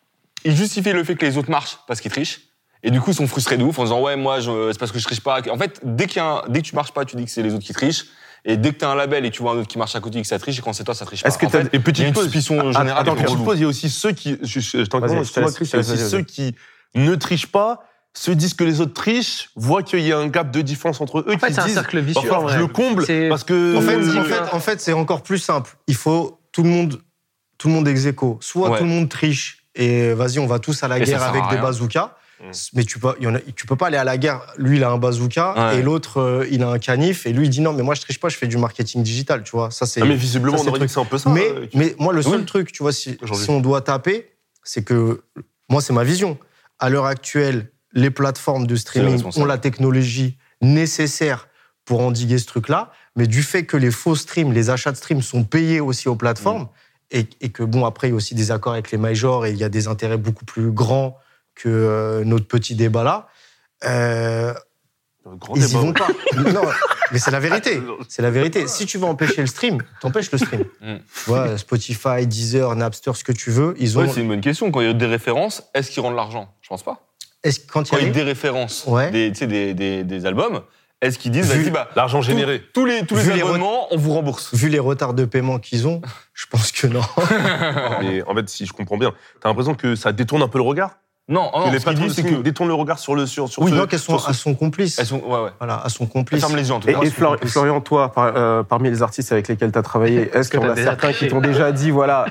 ils 0.46 0.56
justifient 0.56 0.94
le 0.94 1.04
fait 1.04 1.15
que 1.15 1.26
les 1.26 1.38
autres 1.38 1.52
marchent 1.52 1.80
parce 1.86 2.00
qu'ils 2.00 2.12
trichent. 2.12 2.39
Et 2.82 2.92
du 2.92 3.02
coup, 3.02 3.12
ils 3.12 3.15
sont 3.15 3.28
frustrés 3.28 3.58
de 3.58 3.63
ouf 3.65 3.78
en 3.78 3.84
disant 3.84 4.00
ouais, 4.02 4.15
moi, 4.15 4.39
c'est 4.42 4.80
parce 4.80 4.94
que 4.94 5.00
je 5.00 5.04
triche 5.04 5.20
pas. 5.20 5.42
En 5.52 5.58
fait, 5.58 5.82
dès, 5.84 6.08
qu'il 6.08 6.18
y 6.18 6.20
a 6.22 6.26
un- 6.26 6.44
dès 6.48 6.62
que 6.62 6.68
tu 6.68 6.76
marches 6.76 6.94
pas, 6.94 7.04
tu 7.04 7.18
dis 7.18 7.26
que 7.26 7.32
c'est 7.32 7.44
les 7.44 7.54
autres 7.54 7.65
qui 7.65 7.74
trichent. 7.74 8.06
Et 8.45 8.58
dès 8.58 8.71
que 8.71 8.78
tu 8.80 8.86
as 8.86 8.89
un 8.89 8.95
label 8.95 9.25
et 9.25 9.30
que 9.32 9.36
tu 9.36 9.41
vois 9.41 9.52
un 9.54 9.58
autre 9.58 9.67
qui 9.67 9.78
marche 9.78 9.95
à 9.95 9.99
côté 9.99 10.19
et 10.19 10.21
que 10.21 10.28
ça 10.28 10.39
triche, 10.39 10.58
et 10.60 10.62
quand 10.62 10.73
c'est 10.73 10.84
toi, 10.84 10.95
ça 10.95 11.06
triche 11.06 11.21
pas. 11.23 11.28
Est-ce 11.30 11.38
que 11.38 11.45
t'as- 11.45 11.63
fait, 11.65 11.69
et 11.73 11.80
petite 11.80 11.99
il 11.99 12.02
y 12.02 12.06
a 12.06 12.08
une 12.10 12.15
suspicion 12.15 12.60
Ah, 12.60 12.80
générale. 12.80 13.02
Attends, 13.02 13.15
petite 13.15 13.43
pause, 13.43 13.58
il 13.60 13.62
y 13.63 13.65
a 13.65 13.67
aussi 13.67 13.89
ceux 13.89 14.12
qui. 14.12 14.38
Je, 14.41 14.60
je, 14.60 14.84
je 14.84 14.89
aussi 15.17 15.97
ceux 16.10 16.21
qui 16.21 16.56
ne 16.95 17.15
trichent 17.15 17.47
pas, 17.52 17.84
se 18.13 18.32
disent 18.32 18.54
que 18.56 18.63
les 18.63 18.82
autres 18.82 18.93
trichent, 18.93 19.49
voient 19.56 19.84
qu'il 19.84 19.99
y 19.99 20.12
a 20.12 20.17
un 20.17 20.28
gap 20.28 20.52
de 20.52 20.62
différence 20.62 20.99
entre 21.02 21.19
eux, 21.19 21.25
En 21.28 21.38
fait, 21.38 21.47
qui 21.47 21.54
c'est 21.54 21.54
se 21.54 21.62
un 21.62 21.65
disent. 21.65 21.73
cercle 21.75 21.97
va 21.97 22.02
vicieux. 22.02 22.30
je 22.47 22.58
le 22.58 22.67
comble 22.67 23.06
parce 23.30 23.43
que. 23.43 23.75
En 23.78 23.82
fait, 23.82 23.97
en 24.19 24.23
fait, 24.23 24.56
en 24.56 24.60
fait, 24.60 24.82
c'est 24.82 24.93
encore 24.93 25.21
plus 25.21 25.38
simple. 25.39 25.75
Il 25.88 25.95
faut 25.95 26.39
tout 26.52 26.63
le 26.63 26.69
monde, 26.69 27.02
tout 27.58 27.67
le 27.67 27.73
monde 27.75 27.88
ex 27.88 28.06
aequo. 28.06 28.38
Soit 28.41 28.69
Ouais. 28.71 28.78
tout 28.80 28.84
le 28.86 28.89
monde 28.89 29.10
triche 29.10 29.65
et 29.75 30.13
vas-y, 30.13 30.39
on 30.39 30.47
va 30.47 30.60
tous 30.60 30.82
à 30.84 30.88
la 30.88 30.97
Et 30.97 31.04
guerre 31.04 31.23
avec 31.23 31.43
des 31.49 31.58
bazookas. 31.58 32.15
Mm. 32.41 32.52
Mais 32.73 32.84
tu 32.86 32.99
peux, 32.99 33.13
il 33.19 33.23
y 33.25 33.28
en 33.28 33.36
a- 33.36 33.39
tu 33.56 33.65
peux 33.65 33.75
pas 33.75 33.88
aller 33.88 33.97
à 33.97 34.04
la 34.04 34.17
guerre. 34.17 34.41
Lui, 34.58 34.78
il 34.78 34.84
a 34.84 34.89
un 34.91 34.97
bazooka 34.97 35.54
Ouais. 35.71 35.80
et 35.80 35.82
l'autre, 35.82 36.19
euh, 36.21 36.47
il 36.49 36.63
a 36.63 36.69
un 36.69 36.80
canif. 36.80 37.25
Et 37.25 37.34
lui, 37.34 37.47
il 37.47 37.49
dit 37.49 37.60
non, 37.62 37.73
mais 37.73 37.84
moi, 37.84 37.95
je 37.95 38.02
triche 38.02 38.19
pas, 38.19 38.30
je 38.30 38.38
fais 38.38 38.47
du 38.47 38.58
marketing 38.58 39.04
digital. 39.04 39.43
Tu 39.43 39.52
vois, 39.52 39.71
ça 39.71 39.86
c'est. 39.86 40.02
Ah, 40.02 40.06
mais 40.06 40.15
visiblement, 40.15 40.58
ça, 40.58 40.63
on 40.65 40.67
aurait 40.69 40.80
dit 40.80 40.86
que 40.86 40.91
c'est 40.91 40.99
un 41.02 41.06
peu 41.06 41.17
ça. 41.17 41.30
mais, 41.30 41.49
euh, 41.49 41.65
mais 41.73 41.95
moi, 41.99 42.13
le 42.13 42.21
seul 42.21 42.39
Oui. 42.39 42.45
truc, 42.45 42.71
tu 42.71 42.82
vois, 42.84 42.93
si, 42.93 43.17
on 43.49 43.60
doit 43.60 43.82
taper, 43.82 44.30
c'est 44.63 44.84
que 44.84 45.21
moi, 45.69 45.82
c'est 45.82 45.93
ma 45.93 46.04
vision. 46.04 46.38
À 46.80 46.89
l'heure 46.89 47.06
actuelle, 47.06 47.71
les 47.93 48.10
plateformes 48.12 48.67
de 48.67 48.75
streaming 48.78 49.21
ont 49.36 49.45
la 49.45 49.58
technologie 49.58 50.38
nécessaire 50.62 51.47
pour 51.86 52.02
endiguer 52.02 52.38
ce 52.38 52.45
truc-là, 52.45 52.91
mais 53.15 53.25
du 53.28 53.41
fait 53.43 53.65
que 53.65 53.75
les 53.75 53.91
faux 53.91 54.15
streams, 54.15 54.54
les 54.54 54.69
achats 54.69 54.91
de 54.91 54.97
streams 54.97 55.21
sont 55.23 55.43
payés 55.43 55.80
aussi 55.82 56.08
aux 56.08 56.15
plateformes, 56.15 56.63
Mm. 56.63 56.67
et, 57.17 57.28
et 57.41 57.49
que, 57.49 57.63
bon, 57.63 57.86
après, 57.86 58.08
il 58.08 58.12
y 58.12 58.13
a 58.13 58.15
aussi 58.15 58.36
des 58.36 58.52
accords 58.52 58.73
avec 58.73 58.91
les 58.91 58.97
majors 58.99 59.45
et 59.47 59.52
il 59.52 59.58
y 59.58 59.63
a 59.63 59.69
des 59.69 59.88
intérêts 59.88 60.17
beaucoup 60.17 60.45
plus 60.45 60.71
grands 60.71 61.17
que 61.62 61.67
euh, 61.69 62.24
notre 62.24 62.48
petit 62.48 62.76
débat-là, 62.76 63.28
euh, 63.86 64.54
un 65.26 65.36
grand 65.36 65.56
ils 65.56 65.63
y 65.63 65.67
débat. 65.67 65.80
vont 65.80 65.93
pas. 65.93 66.08
non, 66.38 66.62
mais 67.12 67.19
c'est 67.19 67.32
la 67.32 67.39
vérité. 67.39 67.82
C'est 68.08 68.22
la 68.22 68.32
vérité. 68.32 68.67
Si 68.67 68.86
tu 68.86 68.98
veux 68.98 69.06
empêcher 69.06 69.41
le 69.41 69.48
stream, 69.48 69.78
t'empêches 70.02 70.32
le 70.32 70.38
stream. 70.38 70.63
Mm. 70.82 70.95
Tu 70.98 71.30
vois, 71.30 71.58
Spotify, 71.58 72.26
Deezer, 72.26 72.76
Napster, 72.76 73.12
ce 73.15 73.24
que 73.24 73.32
tu 73.34 73.52
veux, 73.52 73.76
ils 73.78 73.98
ont. 73.98 74.02
Ouais, 74.02 74.10
c'est 74.13 74.22
une 74.22 74.28
bonne 74.30 74.41
question. 74.41 74.72
Quand 74.72 74.82
il 74.82 74.88
y 74.88 74.89
a 74.89 74.93
des 74.93 75.06
références, 75.06 75.63
est-ce 75.74 75.91
qu'ils 75.91 76.02
rendent 76.02 76.15
l'argent? 76.15 76.54
Je 76.62 76.69
pense 76.69 76.84
pas. 76.84 77.06
Est-ce 77.43 77.60
quand 77.67 77.88
il 77.88 77.91
Quand 77.91 77.98
y 77.98 78.02
il 78.02 78.08
y 78.08 78.10
a 78.10 78.13
des- 78.13 78.24
références, 78.24 78.86
Ouais. 78.88 79.12
des, 79.12 79.32
tu 79.32 79.39
sais, 79.39 79.48
des, 79.48 79.74
des, 79.74 80.04
des 80.04 80.26
albums, 80.26 80.62
est-ce 81.02 81.17
qu'ils 81.17 81.32
disent, 81.32 81.50
Vu 81.54 81.72
bah, 81.72 81.89
L'argent 81.95 82.22
généré. 82.22 82.62
tous 82.74 82.86
les, 82.86 83.06
tous 83.06 83.15
les 83.15 83.30
abonnements, 83.41 83.88
on 83.93 83.98
vous 83.98 84.13
rembourse. 84.13 84.54
Vu 84.54 84.67
les 84.67 84.80
retards 84.80 85.13
de 85.13 85.24
paiement 85.26 85.58
qu'ils 85.60 85.88
ont, 85.88 86.02
je 86.34 86.45
pense 86.48 86.72
que 86.74 86.88
non. 86.88 87.02
Mais 88.02 88.22
en 88.24 88.36
fait, 88.36 88.50
si 88.50 88.65
je 88.65 88.74
comprends 88.74 88.98
bien, 88.98 89.13
t'as 89.41 89.50
l'impression 89.50 89.76
que 89.76 89.95
ça 89.95 90.12
détourne 90.12 90.41
un 90.41 90.48
peu 90.50 90.58
le 90.58 90.65
regard? 90.65 90.98
Non, 91.32 91.52
oh 91.54 91.60
non, 91.60 91.72
les 91.72 91.80
ce 91.80 92.10
c'est 92.10 92.24
que. 92.24 92.42
détournent 92.42 92.68
le 92.70 92.74
regard 92.74 92.98
sur 92.98 93.13
le. 93.15 93.28
Sur, 93.28 93.48
sur 93.48 93.62
oui, 93.62 93.70
ce- 93.70 93.76
non, 93.76 93.86
qu'elles 93.86 94.00
sont 94.00 94.13
sur 94.18 94.26
ce- 94.26 94.30
à 94.32 94.34
son 94.34 94.56
complice. 94.56 94.98
Elles 94.98 95.06
sont, 95.06 95.20
ouais, 95.22 95.39
ouais. 95.44 95.50
Voilà, 95.60 95.80
à 95.82 95.88
son 95.88 96.06
Elles 96.06 96.10
complice. 96.10 96.39
ferment 96.42 96.56
les 96.56 96.68
yeux, 96.68 96.74
en 96.74 96.80
tout 96.80 96.89
Et, 96.89 96.94
cas. 96.94 97.02
et 97.04 97.10
Flor- 97.12 97.38
Florian, 97.46 97.80
toi, 97.82 98.12
par- 98.12 98.34
euh, 98.36 98.63
parmi 98.63 98.89
les 98.89 99.04
artistes 99.04 99.32
avec 99.32 99.48
lesquels 99.48 99.72
tu 99.72 99.78
as 99.78 99.84
travaillé, 99.84 100.32
est-ce 100.36 100.50
qu'il 100.50 100.60
y 100.60 100.63
en 100.65 100.70
a 100.72 100.76
certains 100.76 101.13
qui 101.13 101.28
t'ont 101.28 101.39
déjà 101.39 101.72
dit, 101.72 101.92
voilà, 101.92 102.26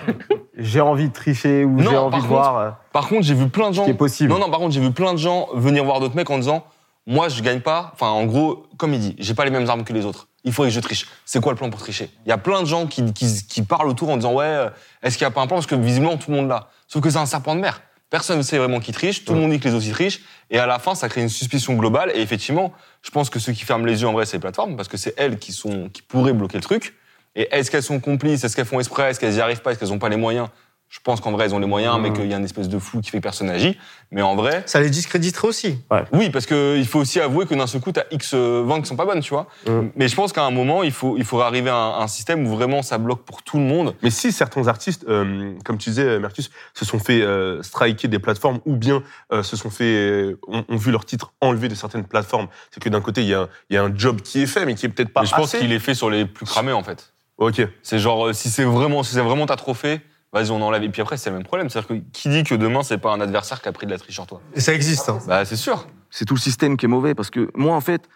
j'ai 0.56 0.80
envie 0.80 1.08
de 1.08 1.12
tricher 1.12 1.64
ou 1.64 1.80
Non, 1.80 1.90
j'ai 1.90 1.96
envie 1.96 2.16
de 2.16 2.20
contre, 2.22 2.26
voir 2.26 2.58
euh, 2.58 2.70
Par 2.92 3.06
contre, 3.08 3.22
j'ai 3.22 3.34
vu 3.34 3.48
plein 3.48 3.70
de 3.70 3.74
gens. 3.76 3.82
ce 3.82 3.87
qui 3.87 3.92
est 3.92 3.94
possible 3.94 4.32
Non, 4.32 4.40
non, 4.40 4.50
par 4.50 4.58
contre, 4.58 4.74
j'ai 4.74 4.80
vu 4.80 4.90
plein 4.90 5.12
de 5.12 5.18
gens 5.18 5.46
venir 5.54 5.84
voir 5.84 6.00
d'autres 6.00 6.16
mecs 6.16 6.28
en 6.30 6.38
disant 6.38 6.64
Moi, 7.06 7.28
je 7.28 7.40
gagne 7.42 7.61
pas. 7.61 7.92
Enfin, 7.94 8.08
en 8.08 8.24
gros, 8.24 8.66
comme 8.78 8.94
il 8.94 9.00
dit, 9.00 9.16
j'ai 9.20 9.34
pas 9.34 9.44
les 9.44 9.50
mêmes 9.52 9.70
armes 9.70 9.84
que 9.84 9.92
les 9.92 10.04
autres. 10.04 10.26
Il 10.44 10.52
faudrait 10.52 10.70
que 10.70 10.74
je 10.74 10.80
triche. 10.80 11.06
C'est 11.24 11.40
quoi 11.40 11.52
le 11.52 11.56
plan 11.58 11.70
pour 11.70 11.80
tricher? 11.80 12.11
Il 12.26 12.28
y 12.28 12.32
a 12.32 12.38
plein 12.38 12.62
de 12.62 12.66
gens 12.66 12.87
qui, 12.87 13.12
qui, 13.12 13.46
qui 13.48 13.62
parlent 13.62 13.88
autour 13.88 14.08
en 14.11 14.16
disant 14.16 14.34
Ouais, 14.34 14.44
euh, 14.44 14.68
est-ce 15.02 15.16
qu'il 15.18 15.24
n'y 15.24 15.30
a 15.30 15.34
pas 15.34 15.40
un 15.42 15.46
plan? 15.46 15.56
Parce 15.56 15.66
que 15.66 15.74
visiblement, 15.76 16.16
tout 16.16 16.30
le 16.32 16.37
monde 16.37 16.48
l'a. 16.48 16.68
Sauf 16.88 17.02
que 17.02 17.11
c'est 17.11 17.18
un 17.18 17.26
serpent 17.26 17.54
de 17.54 17.61
mer. 17.61 17.80
Personne 18.10 18.38
ne 18.38 18.42
sait 18.42 18.58
vraiment 18.58 18.80
qui 18.80 18.92
triche. 18.92 19.24
Tout 19.24 19.34
le 19.34 19.40
monde 19.40 19.50
dit 19.50 19.60
que 19.60 19.68
les 19.68 19.74
autres 19.74 19.90
trichent. 19.90 20.20
Et 20.50 20.58
à 20.58 20.66
la 20.66 20.78
fin, 20.78 20.94
ça 20.94 21.08
crée 21.08 21.20
une 21.20 21.28
suspicion 21.28 21.74
globale. 21.74 22.10
Et 22.14 22.20
effectivement, 22.20 22.72
je 23.02 23.10
pense 23.10 23.28
que 23.28 23.38
ceux 23.38 23.52
qui 23.52 23.64
ferment 23.64 23.84
les 23.84 24.00
yeux, 24.00 24.08
en 24.08 24.12
vrai, 24.12 24.24
c'est 24.24 24.38
les 24.38 24.40
plateformes. 24.40 24.76
Parce 24.76 24.88
que 24.88 24.96
c'est 24.96 25.14
elles 25.18 25.38
qui, 25.38 25.52
sont, 25.52 25.90
qui 25.90 26.02
pourraient 26.02 26.32
bloquer 26.32 26.56
le 26.56 26.62
truc. 26.62 26.94
Et 27.34 27.48
est-ce 27.50 27.70
qu'elles 27.70 27.82
sont 27.82 28.00
complices 28.00 28.44
Est-ce 28.44 28.56
qu'elles 28.56 28.64
font 28.64 28.80
exprès 28.80 29.10
Est-ce 29.10 29.20
qu'elles 29.20 29.34
y 29.34 29.40
arrivent 29.40 29.60
pas 29.60 29.72
Est-ce 29.72 29.80
qu'elles 29.80 29.90
n'ont 29.90 29.98
pas 29.98 30.08
les 30.08 30.16
moyens 30.16 30.48
Je 30.90 31.01
pense 31.05 31.20
qu'en 31.20 31.33
vrai, 31.33 31.44
elles 31.44 31.55
ont 31.55 31.59
les 31.59 31.66
moyens, 31.66 31.98
mais 32.01 32.12
qu'il 32.14 32.27
y 32.27 32.33
a 32.33 32.38
une 32.38 32.44
espèce 32.46 32.68
de 32.68 32.79
flou 32.79 33.03
qui 33.03 33.11
fait 33.11 33.18
que 33.18 33.22
personne 33.22 33.48
n'agit. 33.48 33.77
Mais 34.11 34.22
en 34.22 34.35
vrai, 34.35 34.62
Ça 34.64 34.81
les 34.81 34.88
discréditerait 34.88 35.48
aussi. 35.48 35.79
oui, 36.12 36.31
parce 36.31 36.46
qu'il 36.46 36.87
faut 36.87 37.01
aussi 37.01 37.20
avouer 37.20 37.44
que 37.44 37.55
d'un 37.55 37.66
seul 37.66 37.83
coup, 37.83 37.92
tu 37.92 38.01
as 38.01 38.07
X 38.11 38.33
euh, 38.33 38.62
ventes 38.64 38.83
qui 38.85 38.88
sont 38.88 38.96
pas 38.96 39.05
bonnes, 39.05 39.20
tu 39.20 39.29
vois. 39.35 39.48
Mm. 39.66 39.88
Mais 39.96 40.09
je 40.09 40.14
pense 40.16 40.33
qu'à 40.33 40.44
un 40.44 40.51
moment, 40.51 40.83
il, 40.83 40.92
faut, 40.92 41.16
il 41.18 41.24
faudrait 41.24 41.46
arriver 41.46 41.68
à 41.68 41.74
un, 41.77 42.01
un 42.01 42.07
système 42.07 42.46
où 42.46 42.57
vraiment 42.57 42.81
ça 42.81 42.96
bloque 42.96 43.22
pour 43.24 43.42
tout 43.42 43.59
le 43.59 43.64
monde. 43.64 43.94
Mais 44.03 44.09
si 44.09 44.33
certains 44.33 44.66
artistes, 44.66 45.05
euh, 45.09 45.53
comme 45.62 45.77
tu 45.77 45.90
disais, 45.90 46.18
Mercus, 46.18 46.51
se 46.72 46.85
sont 46.87 46.98
fait 46.98 47.20
euh, 47.20 47.62
striker 47.62 48.09
des 48.09 48.18
plateformes 48.18 48.61
ou 48.64 48.74
bien 48.77 49.03
euh, 49.31 49.42
se 49.42 49.57
sont 49.59 49.68
fait, 49.70 49.85
euh, 49.94 50.38
ont, 50.48 50.64
ont 50.70 50.77
vu 50.77 50.90
leur 50.90 51.05
titre 51.05 51.33
enlevé 51.42 51.68
de 51.68 51.74
certaines 51.74 52.05
plateformes, 52.05 52.48
c'est 52.70 52.83
que 52.83 52.88
d'un 52.88 53.03
côté, 53.03 53.20
il 53.20 53.29
y, 53.29 53.35
a, 53.35 53.40
un- 53.42 53.48
il 53.68 53.74
y 53.74 53.77
a 53.77 53.83
un 53.85 53.92
job 53.94 54.22
qui 54.22 54.40
est 54.40 54.46
fait, 54.46 54.64
mais 54.64 54.74
qui 54.74 54.87
est 54.87 54.88
peut-être 54.88 55.12
pas 55.12 55.20
Mais 55.20 55.27
je 55.27 55.35
pense 55.35 55.53
qu'il 55.55 55.70
est 55.70 55.79
fait 55.81 55.94
sur 55.94 56.09
les 56.09 56.24
plus 56.24 56.46
cramés, 56.46 56.72
en 56.72 56.83
fait. 56.83 57.12
Ok. 57.37 57.61
C'est 57.83 57.98
genre, 57.98 58.35
si 58.35 58.48
c'est 58.48 58.64
vraiment, 58.64 59.03
si 59.03 59.12
c'est 59.14 59.20
vraiment 59.20 59.44
ta 59.46 59.57
trophée, 59.57 60.01
vas-y, 60.32 60.50
on 60.50 60.60
enlève. 60.62 60.82
Et 60.82 60.88
puis 60.88 61.02
après, 61.02 61.16
c'est 61.16 61.30
le 61.30 61.36
même 61.36 61.44
problème. 61.44 61.68
C'est-à-dire 61.70 61.88
que 61.88 61.94
qui 62.12 62.28
dit 62.28 62.44
que 62.44 62.54
demain, 62.54 62.82
c'est 62.82 62.98
pas 62.98 63.12
un 63.12 63.20
adversaire 63.20 63.60
qui 63.62 63.68
a 63.68 63.72
pris 63.72 63.86
de 63.86 63.90
la 63.92 63.98
triche 63.98 64.14
sur 64.14 64.26
toi 64.26 64.40
Et 64.54 64.60
ça 64.60 64.74
existe. 64.74 65.08
hein. 65.08 65.18
Bah, 65.26 65.44
c'est 65.44 65.56
sûr. 65.56 65.86
C'est 66.10 66.24
tout 66.24 66.34
le 66.34 66.40
système 66.40 66.76
qui 66.76 66.86
est 66.86 66.88
mauvais 66.88 67.14
parce 67.14 67.30
que 67.30 67.50
moi, 67.54 67.74
en 67.76 67.80
fait, 67.80 68.08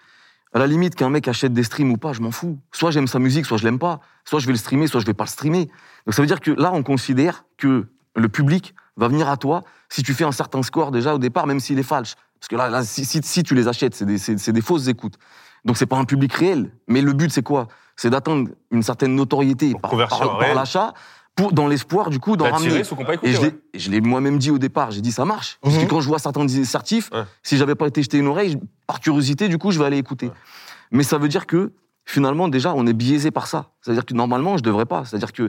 à 0.54 0.58
la 0.58 0.66
limite, 0.66 0.94
qu'un 0.94 1.08
mec 1.10 1.28
achète 1.28 1.52
des 1.52 1.62
streams 1.62 1.90
ou 1.92 1.96
pas, 1.96 2.12
je 2.12 2.20
m'en 2.20 2.30
fous. 2.30 2.58
Soit 2.72 2.90
j'aime 2.90 3.06
sa 3.06 3.18
musique, 3.18 3.46
soit 3.46 3.56
je 3.58 3.64
l'aime 3.64 3.78
pas. 3.78 4.00
Soit 4.24 4.38
je 4.40 4.46
vais 4.46 4.52
le 4.52 4.58
streamer, 4.58 4.86
soit 4.86 5.00
je 5.00 5.06
vais 5.06 5.14
pas 5.14 5.24
le 5.24 5.28
streamer. 5.30 5.66
Donc 6.06 6.14
ça 6.14 6.22
veut 6.22 6.28
dire 6.28 6.40
que 6.40 6.50
là, 6.50 6.70
on 6.72 6.82
considère 6.82 7.44
que 7.56 7.86
le 8.14 8.28
public 8.28 8.74
va 8.96 9.08
venir 9.08 9.28
à 9.30 9.36
toi 9.38 9.62
si 9.88 10.02
tu 10.02 10.12
fais 10.14 10.24
un 10.24 10.32
certain 10.32 10.62
score 10.62 10.90
déjà 10.90 11.14
au 11.14 11.18
départ, 11.18 11.46
même 11.46 11.60
s'il 11.60 11.78
est 11.78 11.82
falche. 11.82 12.14
Parce 12.38 12.48
que 12.48 12.56
là, 12.56 12.68
là 12.68 12.82
si, 12.84 13.04
si- 13.06 13.20
si 13.22 13.42
tu 13.42 13.54
les 13.54 13.68
achètes, 13.68 13.94
c'est 13.94 14.04
des, 14.04 14.18
c'est- 14.18 14.36
c'est 14.38 14.52
des 14.52 14.60
fausses 14.60 14.88
écoutes. 14.88 15.14
Donc 15.64 15.76
c'est 15.78 15.86
pas 15.86 15.96
un 15.96 16.04
public 16.04 16.32
réel. 16.34 16.72
Mais 16.88 17.00
le 17.00 17.12
but, 17.14 17.30
c'est 17.32 17.42
quoi? 17.42 17.68
C'est 17.96 18.10
d'atteindre 18.10 18.50
une 18.70 18.82
certaine 18.82 19.14
notoriété 19.14 19.74
par, 19.80 19.90
l'achat, 20.54 20.92
pour 21.34 21.52
dans 21.52 21.66
l'espoir 21.66 22.10
du 22.10 22.18
coup 22.18 22.36
d'en 22.36 22.50
ramener. 22.50 22.82
Pas 22.82 23.14
écouté. 23.14 23.28
Et 23.28 23.32
je 23.32 23.40
ouais. 23.40 23.46
l'ai- 23.50 23.54
et 23.74 23.78
je 23.78 23.90
l'ai 23.90 24.00
moi-même 24.00 24.38
dit 24.38 24.50
au 24.50 24.58
départ, 24.58 24.90
j'ai 24.90 25.00
dit 25.00 25.12
ça 25.12 25.24
marche. 25.24 25.58
Parce 25.62 25.76
que 25.76 25.82
Mhm. 25.82 25.88
quand 25.88 26.00
je 26.00 26.08
vois 26.08 26.18
certains 26.18 26.44
dissertifs, 26.44 27.10
Ouais. 27.12 27.22
si 27.42 27.56
j'avais 27.56 27.74
pas 27.74 27.86
été 27.86 28.02
jeter 28.02 28.18
une 28.18 28.26
oreille, 28.26 28.58
par 28.86 29.00
curiosité, 29.00 29.48
du 29.48 29.58
coup, 29.58 29.70
je 29.70 29.78
vais 29.78 29.84
aller 29.86 29.98
écouter. 29.98 30.30
Mais 30.90 31.02
ça 31.02 31.16
veut 31.18 31.28
dire 31.28 31.46
que, 31.46 31.72
finalement, 32.04 32.48
déjà, 32.48 32.74
on 32.74 32.86
est 32.86 32.92
biaisé 32.92 33.30
par 33.30 33.46
ça. 33.46 33.70
C'est-à-dire 33.80 34.04
que 34.04 34.12
normalement, 34.14 34.56
je 34.58 34.62
devrais 34.62 34.84
pas. 34.86 35.04
C'est-à-dire 35.06 35.32
que 35.32 35.48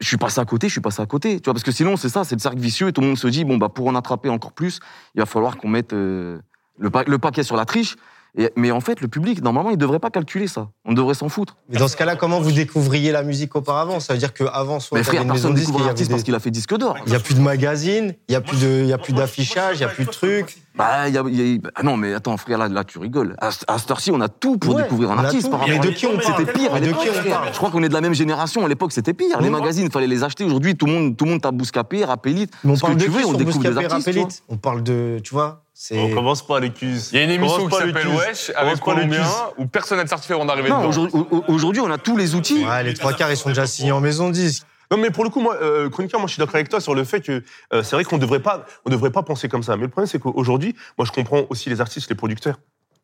je 0.00 0.06
suis 0.06 0.16
passé 0.18 0.40
à 0.40 0.44
côté, 0.44 0.68
je 0.68 0.72
suis 0.72 0.80
passé 0.80 1.02
à 1.02 1.06
côté. 1.06 1.40
Tu 1.40 1.44
vois, 1.46 1.54
parce 1.54 1.64
que 1.64 1.72
sinon, 1.72 1.96
c'est 1.96 2.08
ça, 2.08 2.22
c'est 2.24 2.34
le 2.36 2.40
cercle 2.40 2.58
vicieux 2.58 2.88
et 2.88 2.92
tout 2.92 3.00
le 3.00 3.08
monde 3.08 3.18
se 3.18 3.26
dit, 3.28 3.44
bon, 3.44 3.56
bah, 3.58 3.68
pour 3.68 3.86
en 3.88 3.94
attraper 3.96 4.28
encore 4.28 4.52
plus, 4.52 4.78
il 5.14 5.18
va 5.20 5.26
falloir 5.26 5.56
qu'on 5.56 5.68
mette 5.68 5.92
euh, 5.92 6.38
le, 6.78 6.90
pa- 6.90 7.04
le 7.04 7.18
paquet 7.18 7.42
sur 7.42 7.56
la 7.56 7.64
triche. 7.64 7.96
Et- 8.36 8.50
mais 8.56 8.70
en 8.70 8.80
fait, 8.80 9.00
le 9.00 9.08
public, 9.08 9.42
normalement, 9.42 9.70
il 9.70 9.78
devrait 9.78 9.98
pas 9.98 10.10
calculer 10.10 10.46
ça. 10.48 10.68
On 10.84 10.92
devrait 10.92 11.14
s'en 11.14 11.28
foutre. 11.28 11.56
Mais 11.70 11.78
dans 11.78 11.88
ce 11.88 11.96
cas-là, 11.96 12.14
comment 12.16 12.40
vous 12.40 12.52
découvriez 12.52 13.10
la 13.10 13.22
musique 13.22 13.56
auparavant? 13.56 14.00
Ça 14.00 14.12
veut 14.12 14.18
dire 14.18 14.34
qu'avant, 14.34 14.80
soit 14.80 14.98
Mais 14.98 15.04
frère, 15.04 15.22
une 15.22 15.28
personne 15.28 15.54
découvre 15.54 15.78
un 15.78 15.82
avait 15.82 15.90
artiste 15.90 16.08
des- 16.08 16.14
parce 16.14 16.22
qu'il 16.24 16.34
a 16.34 16.40
fait 16.40 16.50
disque 16.50 16.76
d'or. 16.76 16.96
il 17.06 17.10
n'y 17.10 17.16
a 17.16 17.20
plus 17.20 17.34
de 17.34 17.40
magazines, 17.40 18.14
il 18.28 18.32
n'y 18.32 18.36
a 18.36 18.40
plus 18.40 18.60
de- 18.60 18.80
il 18.82 18.86
y 18.88 18.92
a 18.92 18.98
plus 18.98 19.12
d'affichage, 19.12 19.76
il 19.76 19.78
n'y 19.78 19.84
a 19.84 19.88
plus 19.88 20.04
de 20.04 20.10
trucs. 20.10 20.58
Bah, 20.76 21.08
y 21.08 21.18
a- 21.18 21.24
y 21.28 21.56
a- 21.56 21.70
ah 21.74 21.82
non, 21.82 21.96
mais 21.96 22.14
attends, 22.14 22.36
frère, 22.36 22.58
là, 22.58 22.68
là 22.68 22.84
tu 22.84 22.98
rigoles. 22.98 23.34
À, 23.40 23.48
à 23.66 23.78
cette 23.78 23.90
heure-ci, 23.90 24.12
on 24.12 24.20
a 24.20 24.28
tout 24.28 24.58
pour 24.58 24.76
Ouais, 24.76 24.82
découvrir 24.82 25.10
un 25.10 25.18
artiste 25.24 25.50
par 25.50 25.66
Mais 25.66 25.78
de 25.80 25.88
qui 25.88 26.06
on 26.06 26.10
C'était 26.20 26.52
pire. 26.52 26.72
à 26.74 26.78
de 26.80 26.86
qui 26.86 26.92
on 27.26 27.30
parle 27.30 27.48
Je 27.52 27.56
crois 27.56 27.70
qu'on 27.70 27.82
est 27.82 27.88
de 27.88 27.94
la 27.94 28.00
même 28.00 28.14
génération. 28.14 28.64
À 28.64 28.68
l'époque, 28.68 28.92
c'était 28.92 29.14
pire. 29.14 29.40
Les 29.40 29.50
magazines, 29.50 29.86
il 29.86 29.90
fallait 29.92 30.06
les 30.06 30.22
acheter. 30.22 30.44
Aujourd'hui, 30.44 30.76
tout 30.76 30.86
le 30.86 30.92
monde, 30.92 31.16
tout 31.16 31.24
le 31.24 31.32
monde 31.32 31.40
tape 31.40 31.56
Bouscapé, 31.56 32.04
Rappelite. 32.04 32.52
Mais 32.62 32.72
on 32.74 32.76
parle 32.76 32.96
de 32.96 33.04
qui 33.06 33.24
on 33.24 33.32
découvre 33.32 33.62
des 33.64 33.76
artistes. 33.78 34.44
On 34.48 34.56
parle 34.56 34.82
de, 34.84 35.18
tu 35.24 35.34
vois. 35.34 35.64
On 35.92 36.10
commence 36.14 36.44
pas 36.46 36.58
les 36.60 36.70
culs. 36.70 36.98
Il 37.12 37.18
y 37.18 37.20
a 37.20 37.24
une 37.24 37.30
émission 37.30 37.68
qui 37.68 37.76
s'appelle. 37.76 38.08
Wesh 38.08 38.50
avec 38.56 38.80
Colombien 38.80 39.24
où 39.58 39.66
personne 39.66 39.98
n'a 39.98 40.04
de 40.04 40.08
certificat 40.08 40.34
avant 40.34 40.44
d'arriver 40.44 40.68
Non, 40.70 40.78
dedans. 40.78 40.88
aujourd'hui- 40.88 41.20
au- 41.30 41.44
aujourd'hui, 41.48 41.80
on 41.82 41.90
a 41.90 41.98
tous 41.98 42.16
les 42.16 42.34
outils. 42.34 42.64
Ouais, 42.64 42.82
les 42.82 42.94
trois 42.94 43.12
quarts, 43.12 43.30
ils 43.30 43.36
sont 43.36 43.48
déjà 43.50 43.66
signés 43.66 43.92
en 43.92 44.00
maison 44.00 44.28
de 44.28 44.32
disques. 44.34 44.64
Non, 44.90 44.96
mais 44.96 45.10
pour 45.10 45.22
le 45.22 45.30
coup, 45.30 45.40
moi, 45.40 45.54
euh, 45.60 45.90
chroniqueur, 45.90 46.18
moi, 46.18 46.26
je 46.26 46.32
suis 46.32 46.40
d'accord 46.40 46.54
avec 46.56 46.68
toi 46.70 46.80
sur 46.80 46.94
le 46.94 47.04
fait 47.04 47.20
que 47.20 47.42
euh, 47.74 47.82
c'est 47.82 47.94
vrai 47.94 48.04
qu'on 48.04 48.16
devrait 48.18 48.40
pas, 48.40 48.64
on 48.86 48.90
devrait 48.90 49.10
pas 49.12 49.22
penser 49.22 49.48
comme 49.48 49.62
ça. 49.62 49.76
Mais 49.76 49.82
le 49.82 49.88
problème, 49.88 50.08
c'est 50.08 50.18
qu'aujourd'hui, 50.18 50.74
moi, 50.96 51.04
je 51.06 51.12
comprends 51.12 51.42
aussi 51.50 51.68
les 51.68 51.80
artistes, 51.80 52.08
les 52.08 52.16
producteurs. 52.16 52.58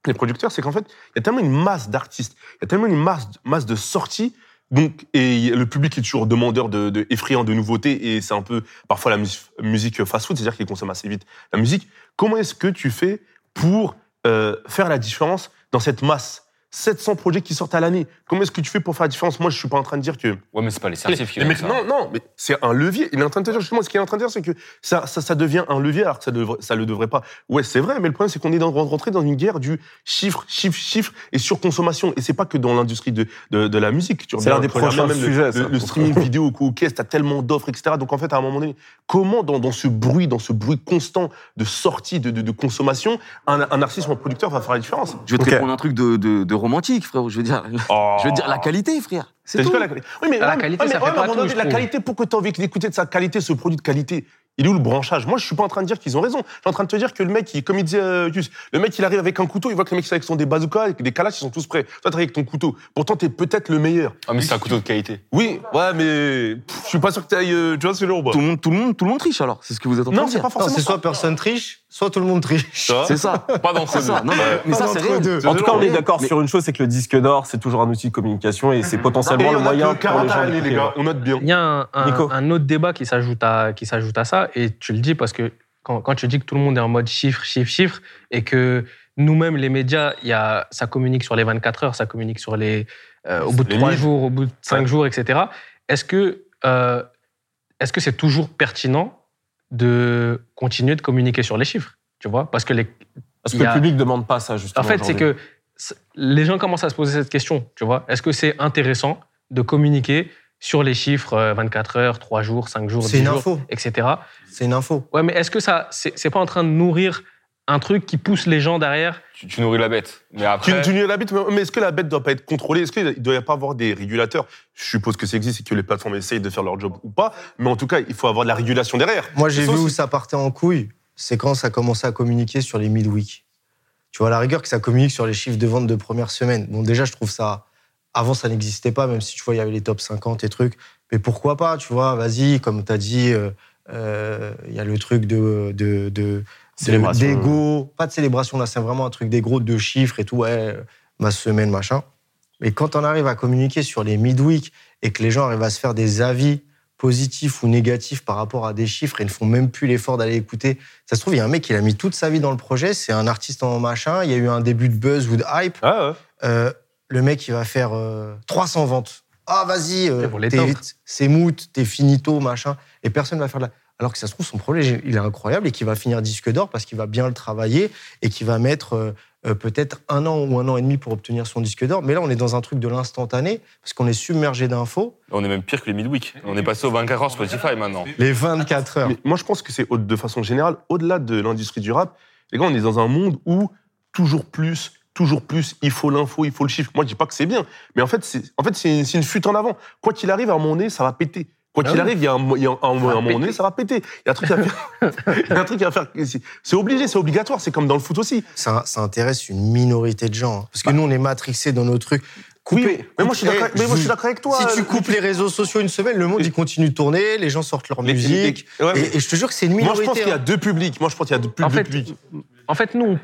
Les 0.07 0.15
producteurs, 0.15 0.51
c'est 0.51 0.61
qu'en 0.63 0.73
fait, 0.73 0.85
il 1.15 1.17
y 1.17 1.19
a 1.19 1.23
tellement 1.23 1.41
une 1.41 1.53
masse 1.53 1.89
d'artistes, 1.91 2.37
il 2.55 2.59
y 2.63 2.65
a 2.65 2.69
tellement 2.69 2.87
une 2.87 2.97
masse, 2.97 3.29
masse 3.45 3.67
de 3.67 3.77
sorties. 3.77 4.35
Donc, 4.71 5.07
et 5.13 5.51
le 5.51 5.67
public 5.67 5.99
est 5.99 6.03
toujours 6.03 6.27
demandeur 6.27 6.69
de, 6.69 6.91
de 6.91 7.07
effrayant 7.11 7.45
de 7.45 7.53
nouveautés 7.55 8.17
et 8.17 8.21
c'est 8.21 8.35
un 8.35 8.43
peu 8.43 8.65
parfois 8.89 9.11
la 9.11 9.19
mus- 9.19 9.51
musique 9.61 10.05
fast-food, 10.05 10.37
c'est-à-dire 10.37 10.57
qu'il 10.57 10.67
consomme 10.67 10.91
assez 10.91 11.09
vite 11.09 11.27
la 11.53 11.59
musique. 11.59 11.89
Comment 12.17 12.37
est-ce 12.39 12.55
que 12.55 12.69
tu 12.69 12.91
fais 12.91 13.23
pour 13.53 13.95
euh, 14.27 14.57
faire 14.67 14.89
la 14.89 14.99
différence 14.99 15.51
dans 15.71 15.81
cette 15.81 16.03
masse 16.03 16.44
700 16.75 17.15
projets 17.15 17.41
qui 17.41 17.55
sortent 17.55 17.75
à 17.77 17.81
l'année. 17.81 18.07
Comment 18.29 18.43
est-ce 18.43 18.51
que 18.51 18.61
tu 18.61 18.69
fais 18.69 18.81
pour 18.81 18.97
faire 18.97 19.05
la 19.05 19.09
différence? 19.09 19.39
Moi, 19.39 19.49
je 19.51 19.57
suis 19.57 19.69
pas 19.69 19.79
en 19.79 19.83
train 19.85 19.97
de 19.97 20.03
dire 20.03 20.19
que 20.19 20.29
Ouais, 20.53 20.63
mais 20.63 20.71
c'est 20.71 20.81
pas 20.83 20.89
les 20.91 20.97
certifs 20.97 21.31
qui 21.33 21.39
les 21.39 21.47
viennent 21.47 21.57
mecs- 21.57 21.69
non, 21.69 21.85
non, 21.87 22.11
mais 22.13 22.21
c'est 22.37 22.57
un 22.65 22.73
levier. 22.73 23.09
Il 23.13 23.21
est 23.21 23.23
en 23.23 23.31
train 23.31 23.43
de 23.43 23.47
te 23.47 23.51
dire 23.53 23.61
justement, 23.61 23.81
ce 23.83 23.89
qu'il 23.89 23.99
est 23.99 24.03
en 24.03 24.07
train 24.07 24.17
de 24.17 24.23
dire, 24.23 24.31
c'est 24.31 24.43
que 24.43 24.51
ça, 24.83 25.07
ça, 25.07 25.21
ça 25.21 25.37
devient 25.37 25.65
un 25.69 25.79
levier 25.79 26.03
alors 26.03 26.19
que 26.19 26.25
ça 26.25 26.33
ne 26.33 26.45
ça 26.59 26.75
le 26.75 26.85
devrait 26.85 27.07
pas. 27.07 27.23
Ouais, 27.49 27.63
c'est 27.63 27.79
vrai, 27.81 28.01
mais 28.01 28.09
le 28.09 28.13
problème, 28.15 28.29
c'est 28.29 28.41
qu'on 28.43 28.53
est 28.53 28.59
dans, 28.59 28.73
rentré 28.73 29.13
dans 29.13 29.23
une 29.23 29.37
guerre 29.37 29.61
du 29.61 29.81
chiffre, 30.05 30.45
chiffre, 30.49 30.77
chiffre 30.77 31.13
et 31.31 31.39
surconsommation. 31.39 32.13
Et 32.17 32.21
c'est 32.23 32.33
pas 32.33 32.45
que 32.45 32.59
dans 32.59 32.75
l'industrie 32.75 33.13
de, 33.13 33.27
de, 33.53 33.69
de 33.69 33.79
la 33.79 33.93
musique. 33.93 34.27
C'est 34.39 34.51
l'un 34.51 34.59
des 34.59 34.69
prochains 34.69 35.07
même 35.07 35.17
le- 35.19 35.25
sujets, 35.27 35.47
Le, 35.47 35.53
ça. 35.53 35.69
le 35.71 35.79
streaming 35.79 36.19
vidéo, 36.19 36.51
caisse, 36.75 36.95
t'as 36.95 37.05
tellement 37.05 37.43
d'offres, 37.43 37.69
etc. 37.69 37.97
Donc 37.99 38.13
en 38.13 38.19
fait, 38.19 38.33
à 38.33 38.39
un 38.39 38.41
moment 38.41 38.59
donné, 38.61 38.75
comment 39.07 39.43
dans, 39.45 39.61
dans 39.61 39.73
ce 39.73 39.87
bruit, 39.87 40.27
dans 40.27 40.39
ce 40.41 40.53
bruit 40.53 40.81
constant 40.85 41.31
de 41.57 41.65
sortie, 41.65 42.19
de, 42.21 42.31
de, 42.31 42.41
de 42.43 42.51
consommation, 42.51 43.19
un, 43.47 43.61
un 43.71 43.83
artiste 43.83 44.09
ou 44.09 44.13
un 44.13 44.17
producteur 44.17 44.51
va 44.51 44.61
faire 44.61 44.73
la 44.73 44.81
différence? 44.81 45.17
Je 45.27 45.33
vais 45.33 45.39
te 45.39 45.45
Ok. 45.45 45.51
répondre 45.51 45.73
un 45.73 45.77
truc 45.77 45.93
de, 45.95 46.17
de, 46.17 46.43
de 46.45 46.55
romantique, 46.65 47.05
frère. 47.07 47.29
Je 47.29 47.37
veux 47.37 47.43
dire, 47.43 47.63
je 47.71 48.25
veux 48.27 48.33
dire 48.33 48.49
la 48.49 48.59
qualité, 48.59 49.01
frère. 49.01 49.33
C'est 49.45 49.59
C'est 49.59 49.65
tout. 49.65 49.71
quoi 49.71 49.79
la 49.81 49.89
qualité 49.89 50.07
Oui, 50.23 50.29
mais, 50.31 50.39
la 50.39 50.51
ouais, 50.55 50.57
qualité, 50.61 50.87
ça 50.89 50.95
mais- 50.95 50.99
fait 50.99 51.11
ouais, 51.11 51.15
pas 51.15 51.29
tout, 51.29 51.35
donné, 51.37 51.55
La 51.55 51.67
qualité, 51.67 52.01
pourquoi 52.01 52.25
tu 52.27 52.35
as 52.35 52.39
envie 52.39 52.53
d'écouter 52.53 52.89
de 52.89 52.95
sa 52.95 53.05
qualité, 53.07 53.41
ce 53.43 53.53
produit 53.53 53.77
de 53.77 53.83
qualité? 53.83 54.25
Il 54.57 54.67
est 54.67 54.69
où 54.69 54.73
le 54.73 54.79
branchage? 54.79 55.27
Moi, 55.27 55.37
je 55.37 55.45
suis 55.45 55.57
pas 55.57 55.65
en 55.65 55.69
train 55.69 55.83
de 55.83 55.87
dire 55.89 55.99
qu'ils 55.99 56.17
ont 56.17 56.21
raison. 56.21 56.39
Je 56.39 56.53
suis 56.61 56.61
en 56.67 56.71
train 56.73 56.85
de 56.85 56.89
te 56.89 56.95
dire 56.97 57.13
que 57.13 57.23
le 57.25 57.31
mec, 57.33 57.53
il- 57.55 57.63
comme 57.65 57.77
il 57.79 57.85
disait 57.85 58.01
euh, 58.01 58.31
le 58.73 58.79
mec, 58.79 58.97
il 58.99 59.05
arrive 59.05 59.19
avec 59.19 59.39
un 59.41 59.47
couteau, 59.47 59.69
il 59.71 59.75
voit 59.75 59.85
que 59.85 59.95
les 59.95 60.01
mecs, 60.01 60.25
sont 60.25 60.37
des 60.37 60.47
bazookas, 60.47 60.83
avec 60.85 61.03
des 61.03 61.13
calaches, 61.13 61.39
ils 61.39 61.41
sont 61.41 61.51
tous 61.51 61.67
prêts. 61.67 61.85
Toi, 62.03 62.11
tu 62.11 62.17
avec 62.17 62.33
ton 62.33 62.45
couteau. 62.45 62.75
Pourtant, 62.95 63.17
tu 63.17 63.27
es 63.27 63.29
peut-être 63.29 63.69
le 63.69 63.81
meilleur. 63.81 64.15
Ah, 64.29 64.33
mais 64.33 64.41
c'est 64.43 64.55
un 64.55 64.59
couteau 64.59 64.77
de 64.77 64.83
qualité. 64.85 65.21
Oui, 65.33 65.61
ouais, 65.75 65.93
mais 65.93 66.57
pff, 66.57 66.83
je 66.85 66.89
suis 66.89 66.99
pas 67.01 67.11
sûr 67.11 67.25
que 67.27 67.29
tu 67.29 67.35
ailles. 67.35 67.53
euh, 67.53 67.77
tu 67.77 67.85
vois, 67.87 67.95
c'est 67.97 68.07
lourd. 68.07 68.31
Tout 68.31 68.39
le 68.39 68.45
monde, 68.47 68.61
tout 68.61 68.71
le 68.71 68.77
monde, 68.79 68.97
tout 68.97 69.05
le 69.05 69.11
monde 69.11 69.21
triche 69.21 69.41
alors. 69.43 69.59
C'est 69.63 69.75
ce 69.75 69.81
que 69.81 69.89
vous 69.89 70.01
êtes 70.01 70.07
en 70.07 70.13
train 70.13 70.21
Non, 70.21 70.27
de 70.27 70.31
c'est 70.31 70.39
dire. 70.39 70.43
pas 70.43 70.49
Non, 70.49 70.53
forcément 70.53 70.77
c'est 70.77 70.83
soit 70.83 71.01
personne 71.03 71.35
triche, 71.37 71.84
soit 71.97 72.11
tout 72.11 72.19
le 72.19 72.27
monde 72.27 72.43
triche. 72.43 72.67
C'est 73.07 73.17
ça. 73.17 73.39
Pas 73.63 73.73
dans 73.73 73.87
C'est 73.87 74.01
ça. 74.01 74.21
Non, 74.25 74.33
mais, 74.37 74.61
mais 74.67 74.75
ça, 74.75 74.89
c'est 74.89 74.99
réel. 75.01 75.21
deux. 75.23 75.47
En 75.47 75.55
tout 75.55 75.63
cas, 75.63 75.73
on 75.75 75.81
est 75.81 75.91
d'accord 75.91 76.19
Mais- 76.21 76.27
sur 76.27 76.41
une 76.41 76.49
chose, 76.49 76.65
c'est 76.65 76.73
que 76.73 76.83
le 76.83 76.89
disque 76.89 77.15
d'or, 77.17 77.47
c'est 77.47 77.59
toujours 77.59 77.83
un 77.83 77.89
outil 77.89 78.09
de 78.09 78.13
communication 78.13 78.73
et 78.73 78.83
c'est 78.83 78.99
potentiellement 78.99 79.53
le 79.53 79.61
moyen 79.61 79.95
que 79.95 80.09
pour 80.09 80.27
40 80.27 80.49
les 80.51 80.71
gens 80.71 80.77
gars. 80.87 80.95
On 80.97 81.05
note 81.05 81.21
bien. 81.21 81.39
Il 81.41 81.47
y 81.49 81.53
a 81.53 81.61
un, 81.61 81.89
un- 81.93 82.07
Nico. 82.07 82.29
un 82.33 82.51
autre 82.51 82.65
débat 82.65 82.93
qui 82.93 83.07
s'ajoute 83.07 83.43
à, 83.45 83.73
qui 83.75 83.87
s'ajoute 83.87 84.19
à 84.19 84.25
ça, 84.25 84.49
et 84.57 84.71
tu 84.77 84.93
le 84.93 84.99
dis 84.99 85.15
parce 85.15 85.33
que 85.33 85.53
quand, 85.85 86.01
quand 86.01 86.17
tu 86.17 86.27
dis 86.27 86.41
que 86.41 86.45
tout 86.45 86.57
le 86.57 86.61
monde 86.63 86.77
est 86.79 86.81
en 86.81 86.89
mode 86.89 87.07
chiffre, 87.07 87.45
chiffre, 87.45 87.71
chiffre, 87.71 88.01
et 88.33 88.43
que 88.43 88.85
nous-mêmes, 89.17 89.57
les 89.57 89.69
médias, 89.69 90.15
il 90.23 90.29
y 90.29 90.33
a, 90.33 90.67
ça 90.73 90.87
communique 90.89 91.23
sur 91.23 91.37
les 91.37 91.45
24 91.45 91.85
heures, 91.85 91.95
ça 91.95 92.07
communique 92.07 92.41
sur 92.41 92.57
les, 92.57 92.87
euh, 93.29 93.43
au 93.45 93.53
bout 93.53 93.63
de 93.63 93.69
Les 93.71 93.77
3 93.77 93.91
minutes. 93.91 94.03
jours, 94.03 94.23
au 94.25 94.31
bout 94.31 94.47
de 94.47 94.51
5 94.63 94.81
Ouais. 94.81 94.87
jours, 94.87 95.07
etc. 95.07 95.43
Est-ce 95.89 96.05
que 96.05 96.43
euh, 96.65 97.03
est-ce 97.79 97.93
que 97.93 98.01
c'est 98.01 98.15
toujours 98.17 98.49
pertinent 98.49 99.17
de 99.77 100.41
continuer 100.55 100.95
de 100.97 101.03
communiquer 101.03 101.43
sur 101.43 101.57
les 101.59 101.65
chiffres 101.65 101.99
tu 102.21 102.29
vois 102.29 102.51
Parce 102.51 102.65
que 102.65 102.73
les, 102.73 102.85
Parce 103.43 103.55
que 103.55 103.63
a- 103.63 103.69
le 103.69 103.75
public 103.75 103.95
ne 103.95 103.99
demande 103.99 104.27
pas 104.27 104.41
ça, 104.41 104.57
justement. 104.57 104.85
en 104.85 104.89
fait, 104.89 105.05
c'est 105.05 105.15
que 105.15 105.37
les 106.15 106.45
gens 106.47 106.57
commencent 106.59 106.85
à 106.85 106.89
se 106.91 106.95
poser 106.95 107.21
cette 107.21 107.29
question, 107.31 107.69
tu 107.77 107.85
vois. 107.85 108.05
Est-ce 108.09 108.23
que 108.23 108.33
c'est 108.33 108.55
intéressant 108.61 109.21
de 109.51 109.61
communiquer 109.63 110.31
sur 110.61 110.83
les 110.83 110.95
chiffres 110.95 111.35
euh, 111.35 111.53
24 111.53 111.97
heures, 111.99 112.19
3 112.19 112.43
jours, 112.43 112.69
5 112.69 112.89
jours, 112.89 113.03
C'est 113.03 113.19
10 113.19 113.19
une 113.19 113.25
jours, 113.27 113.37
info. 113.39 113.61
etc. 113.69 114.09
C'est 114.51 114.65
une 114.65 114.73
info. 114.73 115.07
Ouais, 115.13 115.23
mais 115.23 115.35
est-ce 115.35 115.51
que 115.51 115.61
ça, 115.61 115.89
c'est 115.91 116.17
c'est 116.19 116.31
pas 116.31 116.41
en 116.41 116.47
train 116.47 116.65
de 116.65 116.69
nourrir 116.71 117.23
un 117.67 117.79
truc 117.79 118.05
qui 118.05 118.19
pousse 118.19 118.47
les 118.47 118.61
gens 118.61 118.79
derrière 118.79 119.23
Tu, 119.35 119.47
tu 119.47 119.61
nourris 119.61 119.79
la 119.79 119.89
bête. 119.89 120.27
Mais 120.33 120.45
après. 120.45 120.83
tu 120.83 120.93
nuis 120.93 121.07
la 121.07 121.17
bête, 121.17 121.33
mais 121.51 121.63
est-ce 121.63 121.73
que 121.73 121.81
la 121.81 121.93
bête 121.93 122.09
doit 122.09 122.23
pas 122.23 122.33
être 122.33 122.45
contrôlée? 122.45 122.83
Est-ce 122.83 122.93
qu'il 122.93 123.23
doit 123.23 123.35
y 123.35 123.41
pas 123.41 123.55
avoir 123.55 123.75
des 123.75 123.95
régulateurs? 123.95 124.47
Je 124.75 124.85
suppose 124.85 125.17
que 125.17 125.27
ça 125.27 125.37
existe 125.37 125.61
et 125.61 125.65
que 125.65 125.75
les 125.75 125.83
plateformes 125.83 126.15
essayent 126.17 126.41
de 126.41 126.51
faire 126.51 126.63
leur 126.63 126.79
job 126.79 126.95
ou 127.03 127.11
pas, 127.11 127.35
mais 127.59 127.71
en 127.71 127.77
tout 127.77 127.87
cas, 127.87 128.01
il 128.01 128.15
faut 128.15 128.29
avoir 128.29 128.45
de 128.45 128.49
la 128.49 128.55
régulation 128.55 128.99
derrière. 128.99 129.25
Moi, 129.37 129.49
j'ai 129.49 129.63
vu 129.63 129.71
où 129.71 129.89
ça 129.89 130.07
partait 130.07 130.37
en 130.37 130.51
couille. 130.51 130.91
C'est 131.17 131.37
quand 131.37 131.55
ça 131.55 131.71
commençait 131.71 132.07
à 132.07 132.13
communiquer 132.13 132.61
sur 132.61 132.79
les 132.79 132.89
midweek. 132.89 133.45
Tu 134.11 134.19
vois, 134.19 134.29
à 134.29 134.31
la 134.31 134.39
rigueur, 134.39 134.63
que 134.63 134.69
ça 134.69 134.79
communique 134.79 135.11
sur 135.11 135.27
les 135.27 135.33
chiffres 135.33 135.59
de 135.59 135.67
vente 135.67 135.87
de 135.87 135.95
première 135.97 136.31
semaine. 136.31 136.67
Bon, 136.69 136.83
déjà, 136.83 137.05
je 137.05 137.13
trouve 137.13 137.31
ça. 137.31 137.67
Avant, 138.13 138.35
ça 138.35 138.49
n'existait 138.49 138.93
pas, 138.93 139.07
même 139.07 139.21
si 139.21 139.35
tu 139.35 139.43
vois, 139.43 139.55
il 139.55 139.59
y 139.59 139.61
avait 139.61 139.73
les 139.73 139.81
top 139.81 140.01
50 140.01 140.45
et 140.45 140.49
trucs. 140.49 140.75
Mais 141.11 141.19
pourquoi 141.19 141.57
pas, 141.57 141.77
tu 141.79 141.93
vois, 141.93 142.15
vas-y, 142.15 142.61
comme 142.61 142.85
tu 142.85 142.93
as 142.93 142.99
dit, 142.99 143.33
euh, 143.33 143.51
euh, 143.91 144.55
il 144.69 144.75
y 144.75 144.81
a 144.81 144.85
le 144.85 144.99
truc 144.99 145.27
de. 145.27 145.73
de. 145.73 146.45
D'ego. 147.21 147.93
Pas 147.97 148.07
de 148.07 148.13
célébration, 148.13 148.59
là, 148.59 148.67
c'est 148.67 148.81
vraiment 148.81 149.07
un 149.07 149.11
truc 149.11 149.29
d'ego, 149.29 149.61
de 149.61 149.79
chiffres 149.79 150.19
et 150.21 150.25
tout, 150.25 150.39
ouais, 150.39 150.77
ma 151.19 151.31
semaine, 151.31 151.71
machin. 151.71 152.03
Mais 152.61 152.73
quand 152.73 152.97
on 152.97 153.05
arrive 153.05 153.27
à 153.27 153.35
communiquer 153.35 153.83
sur 153.83 154.05
les 154.05 154.17
midweek 154.17 154.73
et 155.03 155.11
que 155.13 155.23
les 155.23 155.31
gens 155.31 155.45
arrivent 155.47 155.63
à 155.63 155.71
se 155.71 155.79
faire 155.81 155.95
des 155.95 156.23
avis 156.23 156.63
positifs 156.97 157.63
ou 157.63 157.69
négatifs 157.69 158.25
par 158.25 158.37
rapport 158.37 158.67
à 158.67 158.73
des 158.73 158.87
chiffres 158.87 159.21
et 159.21 159.25
ne 159.25 159.29
font 159.29 159.45
même 159.47 159.71
plus 159.71 159.87
l'effort 159.87 160.17
d'aller 160.17 160.37
écouter, 160.37 160.79
ça 161.07 161.17
se 161.17 161.21
trouve, 161.21 161.35
il 161.35 161.39
y 161.39 161.41
a 161.41 161.45
un 161.45 161.49
mec 161.49 161.63
qui 161.63 161.75
a 161.75 161.81
mis 161.81 161.97
toute 161.97 162.15
sa 162.15 162.31
vie 162.31 162.41
dans 162.41 162.53
le 162.53 162.57
projet, 162.57 162.95
c'est 162.95 163.13
un 163.13 163.27
artiste 163.27 163.63
en 163.63 163.81
machin, 163.81 164.23
il 164.25 164.31
y 164.31 164.35
a 164.35 164.37
eu 164.37 164.49
un 164.49 164.61
début 164.61 164.89
de 164.89 164.95
buzz 164.95 165.29
ou 165.29 165.37
de 165.37 165.45
hype. 165.55 165.77
Ah 165.83 166.11
ouais. 166.11 166.15
Euh, 166.45 166.73
le 167.09 167.21
mec, 167.23 167.47
il 167.49 167.53
va 167.53 167.65
faire 167.65 167.91
euh, 167.93 168.35
300 168.47 168.87
ventes. 168.87 169.25
Ah, 169.47 169.65
vas-y, 169.67 170.09
euh, 170.09 170.23
C'est 170.23 170.29
les 170.39 170.49
t'es- 170.49 170.57
finito, 171.85 172.41
machin. 172.41 172.77
Et 173.03 173.11
personne 173.11 173.39
va 173.39 173.49
faire 173.49 173.61
de 173.61 173.67
la. 173.67 173.73
Alors 173.99 174.13
que 174.13 174.19
ça 174.19 174.27
se 174.27 174.33
trouve, 174.33 174.45
son 174.45 174.59
projet, 174.59 175.01
il 175.05 175.15
est 175.15 175.21
incroyable 175.21 175.69
et 175.69 175.71
qu'il 175.71 175.87
va 175.87 175.95
finir 175.95 176.21
disque 176.21 176.51
d'or 176.51 176.69
parce 176.69 176.85
qu'il 176.85 176.99
va 176.99 177.07
bien 177.07 177.29
le 177.29 177.35
travailler 177.35 177.91
et 178.23 178.29
qu'il 178.29 178.47
va 178.47 178.59
mettre 178.59 178.95
euh, 178.95 179.13
euh, 179.47 179.55
peut-être 179.55 180.01
un 180.09 180.27
an 180.27 180.39
ou 180.39 180.59
un 180.59 180.67
an 180.69 180.77
et 180.77 180.83
demi 180.83 180.97
pour 180.97 181.13
obtenir 181.13 181.47
son 181.47 181.61
disque 181.61 181.87
d'or. 181.87 182.03
Mais 182.03 182.15
là, 182.15 182.21
on 182.21 182.29
est 182.29 182.37
dans 182.37 182.57
un 182.57 182.61
truc 182.61 182.81
de 182.81 182.89
l'instantané 182.89 183.61
parce 183.83 183.93
qu'on 183.93 184.09
est 184.09 184.13
submergé 184.13 184.67
d'infos. 184.67 185.19
On 185.31 185.45
est 185.45 185.49
même 185.49 185.63
pire 185.63 185.81
que 185.81 185.87
les 185.87 185.93
midweek. 185.93 186.35
On 186.45 186.57
est 186.57 186.63
passé 186.63 186.87
aux 186.87 186.91
24 186.91 187.23
heures 187.23 187.31
Spotify 187.31 187.77
maintenant. 187.77 188.05
Les 188.19 188.33
24 188.33 188.99
heures. 188.99 189.09
Mais 189.09 189.19
moi, 189.25 189.37
je 189.37 189.45
pense 189.45 189.63
que 189.63 189.71
c'est 189.71 189.87
de 189.91 190.17
façon 190.17 190.43
générale, 190.43 190.77
au-delà 190.89 191.21
de 191.21 191.41
l'industrie 191.41 191.81
du 191.81 191.93
rap, 191.93 192.19
les 192.53 192.59
gars, 192.59 192.65
on 192.65 192.75
est 192.75 192.81
dans 192.81 192.99
un 192.99 193.07
monde 193.07 193.39
où 193.47 193.71
toujours 194.13 194.45
plus, 194.45 194.93
toujours 195.13 195.43
plus, 195.43 195.77
il 195.83 195.91
faut 195.91 196.11
l'info, 196.11 196.45
il 196.45 196.53
faut 196.53 196.65
le 196.65 196.69
chiffre. 196.69 196.91
Moi, 196.95 197.05
je 197.05 197.09
dis 197.09 197.15
pas 197.15 197.27
que 197.27 197.35
c'est 197.35 197.47
bien, 197.47 197.65
mais 197.95 198.03
en 198.03 198.07
fait, 198.07 198.25
c'est 198.25 198.43
en 198.57 198.63
fait, 198.63 198.85
une 198.85 199.23
fuite 199.23 199.47
en 199.47 199.55
avant. 199.55 199.77
Quoi 200.01 200.13
qu'il 200.13 200.31
arrive, 200.31 200.51
à 200.51 200.55
un 200.55 200.59
moment 200.59 200.77
donné, 200.77 200.91
ça 200.91 201.05
va 201.05 201.13
péter. 201.13 201.49
Quoi 201.75 201.83
Ah 201.87 201.91
qu'il 201.91 201.97
oui. 201.97 202.01
arrive, 202.03 202.19
il 202.19 202.25
y 202.25 202.27
a 202.29 202.33
un, 202.33 202.39
mo- 202.39 202.57
il 202.57 202.63
y 202.63 202.67
a 202.67 202.71
un, 202.71 202.79
un- 202.83 202.95
va 202.95 203.11
un 203.13 203.21
moment 203.21 203.39
donné, 203.41 203.53
ça 203.53 203.65
va 203.65 203.73
péter. 203.73 203.97
Il 203.97 204.23
y 204.27 204.29
a 204.29 204.31
un 204.31 204.35
truc 204.35 204.51
à 204.51 204.57
faire. 204.63 204.91
Il 205.49 205.51
y 205.51 205.53
a 205.53 205.61
un 205.61 205.65
truc 205.65 205.83
à 205.83 205.91
faire. 205.91 206.07
C'est- 206.63 206.77
obligé, 206.77 207.09
c'est 207.09 207.19
obligatoire. 207.19 207.61
C'est 207.61 207.73
comme 207.73 207.89
dans 207.89 207.95
le 207.95 208.01
foot 208.01 208.17
aussi. 208.19 208.45
Ça, 208.55 208.85
ça 208.87 209.01
intéresse 209.01 209.49
une 209.49 209.73
minorité 209.73 210.29
de 210.29 210.35
gens. 210.35 210.61
hein. 210.61 210.69
Parce 210.73 210.85
que 210.85 210.91
nous, 210.91 211.03
on 211.03 211.11
est 211.11 211.19
matrixés 211.19 211.73
dans 211.73 211.85
nos 211.85 211.99
trucs. 211.99 212.23
Couper- 212.65 212.87
Oui, 212.87 213.05
mais 213.19 213.25
moi, 213.25 213.35
je 213.35 213.39
suis 213.41 213.47
d'accord- 213.49 213.69
Eh, 213.75 213.79
mais 213.79 213.87
moi, 213.87 213.97
je 213.97 214.01
suis 214.01 214.03
vous- 214.05 214.09
d'accord 214.09 214.25
avec 214.27 214.41
toi. 214.41 214.59
Si 214.71 214.77
tu 214.77 214.85
coupes 214.85 215.09
les 215.09 215.19
réseaux 215.19 215.49
sociaux 215.51 215.81
une 215.81 215.89
semaine, 215.89 216.17
le 216.17 216.27
monde, 216.29 216.41
il 216.43 216.53
continue 216.53 216.89
de 216.91 216.95
tourner, 216.95 217.37
les 217.39 217.51
gens 217.51 217.61
sortent 217.63 217.89
leur 217.91 218.01
Les- 218.03 218.13
musique. 218.15 218.67
ouais, 218.81 218.99
et, 218.99 219.17
et 219.17 219.21
je 219.21 219.29
te 219.29 219.35
jure 219.37 219.49
que 219.49 219.55
c'est 219.55 219.67
une 219.67 219.73
Moi, 219.73 219.81
minorité. 219.83 220.05
je 220.05 220.09
pense 220.11 220.19
qu'il 220.21 220.29
y 220.29 220.31
a 220.31 220.37
hein. 220.37 220.39
deux 220.39 220.57
publics. 220.57 220.99
Moi, 221.01 221.11
je 221.11 221.17
pense 221.17 221.27
qu'il 221.27 221.37
y 221.37 221.39
a 221.39 221.43
deux, 221.43 221.51
En 221.63 221.69
fait, 221.71 221.83
publics. 221.85 222.15
En 222.69 222.75
fait, 222.75 222.95
nous, 222.95 223.19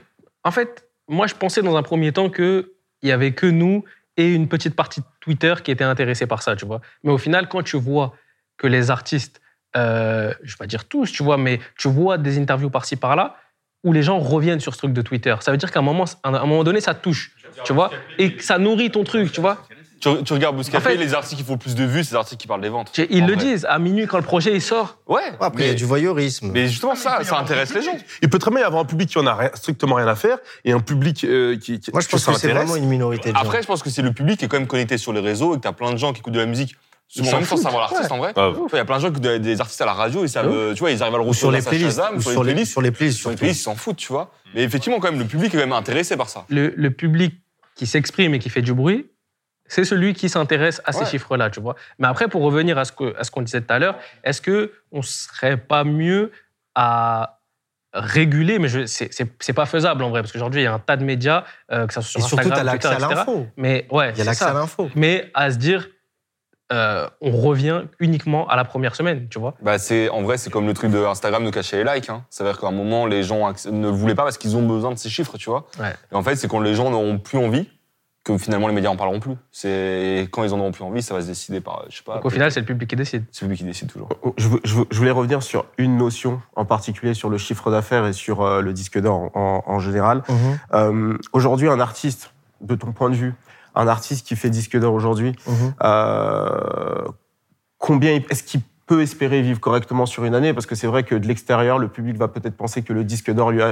en 0.44 0.50
fait, 0.50 0.84
moi, 1.08 1.26
je 1.28 1.34
pensais 1.34 1.62
dans 1.62 1.76
un 1.76 1.82
premier 1.84 2.12
temps 2.12 2.28
que 2.28 2.72
il 3.02 3.08
y 3.08 3.12
avait 3.12 3.32
que 3.32 3.46
nous 3.46 3.84
et 4.18 4.34
une 4.34 4.48
petite 4.48 4.74
partie 4.76 5.00
de 5.00 5.06
Twitter 5.20 5.54
qui 5.64 5.70
étaient 5.70 5.84
intéressés 5.84 6.26
par 6.26 6.42
ça, 6.42 6.54
tu 6.56 6.66
vois. 6.66 6.80
Mais 7.04 7.12
au 7.12 7.16
final, 7.18 7.48
quand 7.48 7.62
tu 7.62 7.78
vois 7.78 8.12
que 8.60 8.66
les 8.66 8.90
artistes, 8.90 9.40
euh, 9.76 10.32
je 10.42 10.52
vais 10.52 10.58
pas 10.58 10.66
dire 10.66 10.84
tous, 10.84 11.10
tu 11.10 11.22
vois, 11.22 11.38
mais 11.38 11.60
tu 11.78 11.88
vois 11.88 12.18
des 12.18 12.38
interviews 12.38 12.68
par-ci 12.70 12.96
par-là 12.96 13.36
où 13.84 13.92
les 13.94 14.02
gens 14.02 14.18
reviennent 14.18 14.60
sur 14.60 14.74
ce 14.74 14.78
truc 14.78 14.92
de 14.92 15.00
Twitter. 15.00 15.34
Ça 15.40 15.50
veut 15.50 15.56
dire 15.56 15.70
qu'à 15.72 15.78
un 15.78 15.82
moment, 15.82 16.04
à 16.22 16.28
un 16.28 16.44
moment 16.46 16.62
donné, 16.64 16.82
ça 16.82 16.92
te 16.92 17.02
touche, 17.02 17.32
tu 17.64 17.72
vois, 17.72 17.90
et 18.18 18.34
que 18.34 18.44
ça 18.44 18.58
nourrit 18.58 18.90
ton 18.90 19.02
truc, 19.02 19.32
tu 19.32 19.40
vois. 19.40 19.56
Tu, 20.02 20.08
tu 20.24 20.32
regardes 20.34 20.56
Bouscapé, 20.56 20.76
En 20.78 20.80
fait- 20.80 20.96
les 20.96 21.12
artistes 21.14 21.36
qui 21.36 21.44
font 21.44 21.52
le 21.54 21.58
plus 21.58 21.74
de 21.74 21.84
vues, 21.84 22.04
c'est 22.04 22.12
les 22.12 22.16
artistes 22.16 22.40
qui 22.40 22.46
parlent 22.46 22.60
des 22.62 22.68
ventes. 22.70 22.90
Tu 22.92 23.06
Ils 23.10 23.26
le 23.26 23.34
vrai. 23.34 23.44
disent, 23.44 23.66
à 23.68 23.78
minuit, 23.78 24.06
quand 24.06 24.16
le 24.18 24.22
projet 24.24 24.54
il 24.54 24.62
sort. 24.62 24.98
Ouais. 25.06 25.20
Après, 25.40 25.64
il 25.64 25.68
y 25.68 25.70
a 25.70 25.74
du 25.74 25.84
voyeurisme. 25.84 26.50
Mais 26.52 26.68
justement, 26.68 26.94
ça, 26.94 27.22
ça 27.22 27.38
intéresse 27.38 27.74
les 27.74 27.82
gens. 27.82 27.96
Il 28.22 28.28
peut 28.30 28.38
très 28.38 28.50
bien 28.50 28.60
y 28.60 28.62
avoir 28.64 28.80
un 28.82 28.86
public 28.86 29.10
qui 29.10 29.18
en 29.18 29.26
a 29.26 29.34
rien- 29.34 29.50
strictement 29.54 29.96
rien 29.96 30.06
à 30.08 30.14
faire 30.14 30.38
et 30.64 30.72
un 30.72 30.80
public 30.80 31.24
euh, 31.24 31.56
qui, 31.58 31.80
qui 31.80 31.90
Moi, 31.92 32.00
je 32.00 32.08
pense 32.08 32.24
que 32.24 32.32
c'est 32.34 32.48
vraiment 32.52 32.76
une 32.76 32.86
minorité 32.88 33.30
de 33.30 33.34
gens. 33.36 33.42
Après, 33.42 33.60
je 33.60 33.66
pense 33.66 33.82
que 33.82 33.90
c'est 33.90 34.00
le 34.02 34.12
public 34.12 34.38
qui 34.38 34.46
est 34.46 34.48
quand 34.48 34.58
même 34.58 34.66
connecté 34.66 34.96
sur 34.96 35.12
les 35.12 35.20
réseaux 35.20 35.52
et 35.54 35.56
que 35.58 35.62
t'as 35.62 35.72
plein 35.72 35.92
de 35.92 35.98
gens 35.98 36.12
qui 36.14 36.20
écoutent 36.20 36.32
de 36.32 36.38
la 36.40 36.46
musique. 36.46 36.76
Souvent, 37.12 37.32
même 37.38 37.44
sans 37.44 37.56
savoir 37.56 37.90
l'artiste 37.90 38.12
en 38.12 38.18
vrai. 38.18 38.32
Ah, 38.36 38.52
Il 38.72 38.76
y 38.76 38.78
a 38.78 38.84
plein 38.84 38.96
de 38.98 39.00
gens 39.02 39.08
qui 39.10 39.18
écoutent 39.18 39.40
des- 39.42 39.60
artistes 39.60 39.80
à 39.80 39.86
la 39.86 39.94
radio, 39.94 40.22
ils 40.24 40.28
savent, 40.28 40.48
euh, 40.48 40.72
tu 40.74 40.78
vois, 40.80 40.92
ils 40.92 41.02
arrivent 41.02 41.16
à 41.16 41.18
le 41.18 41.24
Ou 41.24 41.34
sur 41.34 41.50
les 41.50 41.60
playlists. 41.60 41.96
Shazam, 41.98 42.16
ou 42.16 42.20
sur 42.22 42.30
sur 42.30 42.44
les 42.44 42.52
playlists. 42.52 42.70
sur 42.72 42.80
les 42.82 42.90
playlists, 42.92 43.18
Sur 43.18 43.30
les 43.30 43.34
surtout. 43.34 43.38
playlists, 43.40 43.60
ils 43.60 43.64
s'en 43.64 43.74
foutent, 43.74 43.96
tu 43.96 44.12
vois. 44.12 44.30
Mais 44.54 44.62
effectivement, 44.62 45.00
quand 45.00 45.10
même, 45.10 45.18
le 45.20 45.26
public 45.26 45.52
est 45.52 45.56
quand 45.58 45.64
même 45.64 45.72
intéressé 45.72 46.16
par 46.16 46.28
ça. 46.28 46.44
Le, 46.48 46.72
le 46.76 46.90
public 46.92 47.34
qui 47.74 47.86
s'exprime 47.86 48.34
et 48.34 48.38
qui 48.38 48.48
fait 48.48 48.62
du 48.62 48.74
bruit, 48.74 49.10
c'est 49.66 49.84
celui 49.84 50.14
qui 50.14 50.28
s'intéresse 50.28 50.80
à 50.84 50.92
ces 50.92 51.00
Ouais. 51.00 51.06
chiffres-là, 51.06 51.50
tu 51.50 51.60
vois. 51.60 51.74
Mais 51.98 52.06
après, 52.06 52.28
pour 52.28 52.42
revenir 52.42 52.78
à 52.78 52.84
ce 52.84 52.92
que- 52.92 53.16
à 53.18 53.24
ce 53.24 53.30
qu'on 53.32 53.42
disait 53.42 53.60
tout 53.60 53.72
à 53.72 53.78
l'heure, 53.80 53.98
est-ce 54.22 54.40
que 54.40 54.72
on 54.92 55.02
serait 55.02 55.56
pas 55.56 55.82
mieux 55.82 56.30
à 56.76 57.38
réguler, 57.92 58.60
mais 58.60 58.68
c'est 58.86 59.52
pas 59.52 59.66
faisable 59.66 60.04
en 60.04 60.10
vrai, 60.10 60.20
parce 60.22 60.30
qu'aujourd'hui, 60.32 60.60
il 60.60 60.64
y 60.64 60.68
a 60.68 60.72
un 60.74 60.78
tas 60.78 60.96
de 60.96 61.02
médias, 61.04 61.42
euh, 61.72 61.88
que 61.88 61.92
ça 61.92 62.02
soit 62.02 62.20
Et 62.20 62.22
sur 62.22 62.28
surtout, 62.38 62.44
tu 62.44 62.50
as 62.52 62.58
Instagram, 62.60 62.66
l'accès 62.74 62.88
Twitter, 62.88 63.04
à 63.04 63.06
etc. 63.10 63.24
l'info. 63.26 63.46
Mais 63.56 63.86
ouais, 63.90 64.10
Il 64.12 64.18
y 64.18 64.20
a 64.20 64.24
l'accès 64.24 64.44
à 64.44 64.52
l'info. 64.52 64.88
Mais 64.94 65.30
à 65.34 65.50
se 65.50 65.56
dire, 65.56 65.88
euh, 66.72 67.08
on 67.20 67.30
revient 67.32 67.82
uniquement 67.98 68.46
à 68.48 68.56
la 68.56 68.64
première 68.64 68.94
semaine, 68.94 69.26
tu 69.28 69.38
vois. 69.38 69.54
Bah, 69.62 69.78
c'est, 69.78 70.08
en 70.08 70.22
vrai, 70.22 70.38
c'est 70.38 70.50
comme 70.50 70.66
le 70.66 70.74
truc 70.74 70.90
de 70.90 70.98
Instagram 71.04 71.44
de 71.44 71.50
cacher 71.50 71.82
les 71.82 71.94
likes. 71.94 72.08
Hein. 72.10 72.24
Ça 72.30 72.44
veut 72.44 72.50
dire 72.50 72.60
qu'à 72.60 72.68
un 72.68 72.72
moment, 72.72 73.06
les 73.06 73.22
gens 73.22 73.52
ne 73.70 73.88
voulaient 73.88 74.14
pas 74.14 74.22
parce 74.24 74.38
qu'ils 74.38 74.56
ont 74.56 74.66
besoin 74.66 74.90
de 74.92 74.98
ces 74.98 75.08
chiffres, 75.08 75.36
tu 75.38 75.50
vois. 75.50 75.66
Ouais. 75.80 75.92
Et 76.12 76.14
en 76.14 76.22
fait, 76.22 76.36
c'est 76.36 76.48
quand 76.48 76.60
les 76.60 76.74
gens 76.74 76.90
n'auront 76.90 77.18
plus 77.18 77.38
envie 77.38 77.68
que 78.22 78.36
finalement 78.36 78.68
les 78.68 78.74
médias 78.74 78.90
en 78.90 78.96
parleront 78.96 79.18
plus. 79.18 79.34
C'est 79.50 80.28
quand 80.30 80.44
ils 80.44 80.52
en 80.52 80.60
auront 80.60 80.72
plus 80.72 80.84
envie, 80.84 81.00
ça 81.02 81.14
va 81.14 81.22
se 81.22 81.26
décider 81.26 81.62
par, 81.62 81.84
je 81.88 81.96
sais 81.96 82.02
pas. 82.04 82.16
Donc 82.16 82.26
au 82.26 82.30
final, 82.30 82.52
c'est 82.52 82.60
le 82.60 82.66
public 82.66 82.90
qui 82.90 82.94
décide. 82.94 83.24
c'est 83.32 83.46
lui 83.46 83.56
qui 83.56 83.64
décide 83.64 83.90
toujours. 83.90 84.10
Je, 84.36 84.46
veux- 84.46 84.60
je 84.90 84.98
voulais 84.98 85.10
revenir 85.10 85.42
sur 85.42 85.64
une 85.78 85.96
notion 85.96 86.40
en 86.54 86.66
particulier 86.66 87.14
sur 87.14 87.30
le 87.30 87.38
chiffre 87.38 87.70
d'affaires 87.70 88.04
et 88.06 88.12
sur 88.12 88.42
euh, 88.42 88.60
le 88.60 88.74
disque 88.74 88.98
d'or 89.00 89.30
en, 89.34 89.62
en- 89.66 89.72
en 89.72 89.78
général. 89.78 90.22
Mhm. 90.28 90.58
Euh, 90.74 91.18
aujourd'hui, 91.32 91.68
un 91.68 91.80
artiste, 91.80 92.32
de 92.60 92.74
ton 92.74 92.92
point 92.92 93.08
de 93.08 93.14
vue, 93.14 93.34
un 93.74 93.88
artiste 93.88 94.26
qui 94.26 94.36
fait 94.36 94.50
disque 94.50 94.76
d'or 94.78 94.94
aujourd'hui, 94.94 95.32
Mhm. 95.46 95.74
euh, 95.82 97.04
combien 97.78 98.20
est-ce 98.30 98.42
qu'il 98.42 98.60
peut 98.86 99.02
espérer 99.02 99.40
vivre 99.42 99.60
correctement 99.60 100.04
sur 100.06 100.24
une 100.24 100.34
année? 100.34 100.52
Parce 100.52 100.66
que 100.66 100.74
c'est 100.74 100.86
vrai 100.88 101.04
que 101.04 101.14
de 101.14 101.26
l'extérieur, 101.26 101.78
le 101.78 101.88
public 101.88 102.16
va 102.16 102.28
peut-être 102.28 102.56
penser 102.56 102.82
que 102.82 102.92
le 102.92 103.04
disque 103.04 103.30
d'or 103.30 103.52
lui, 103.52 103.62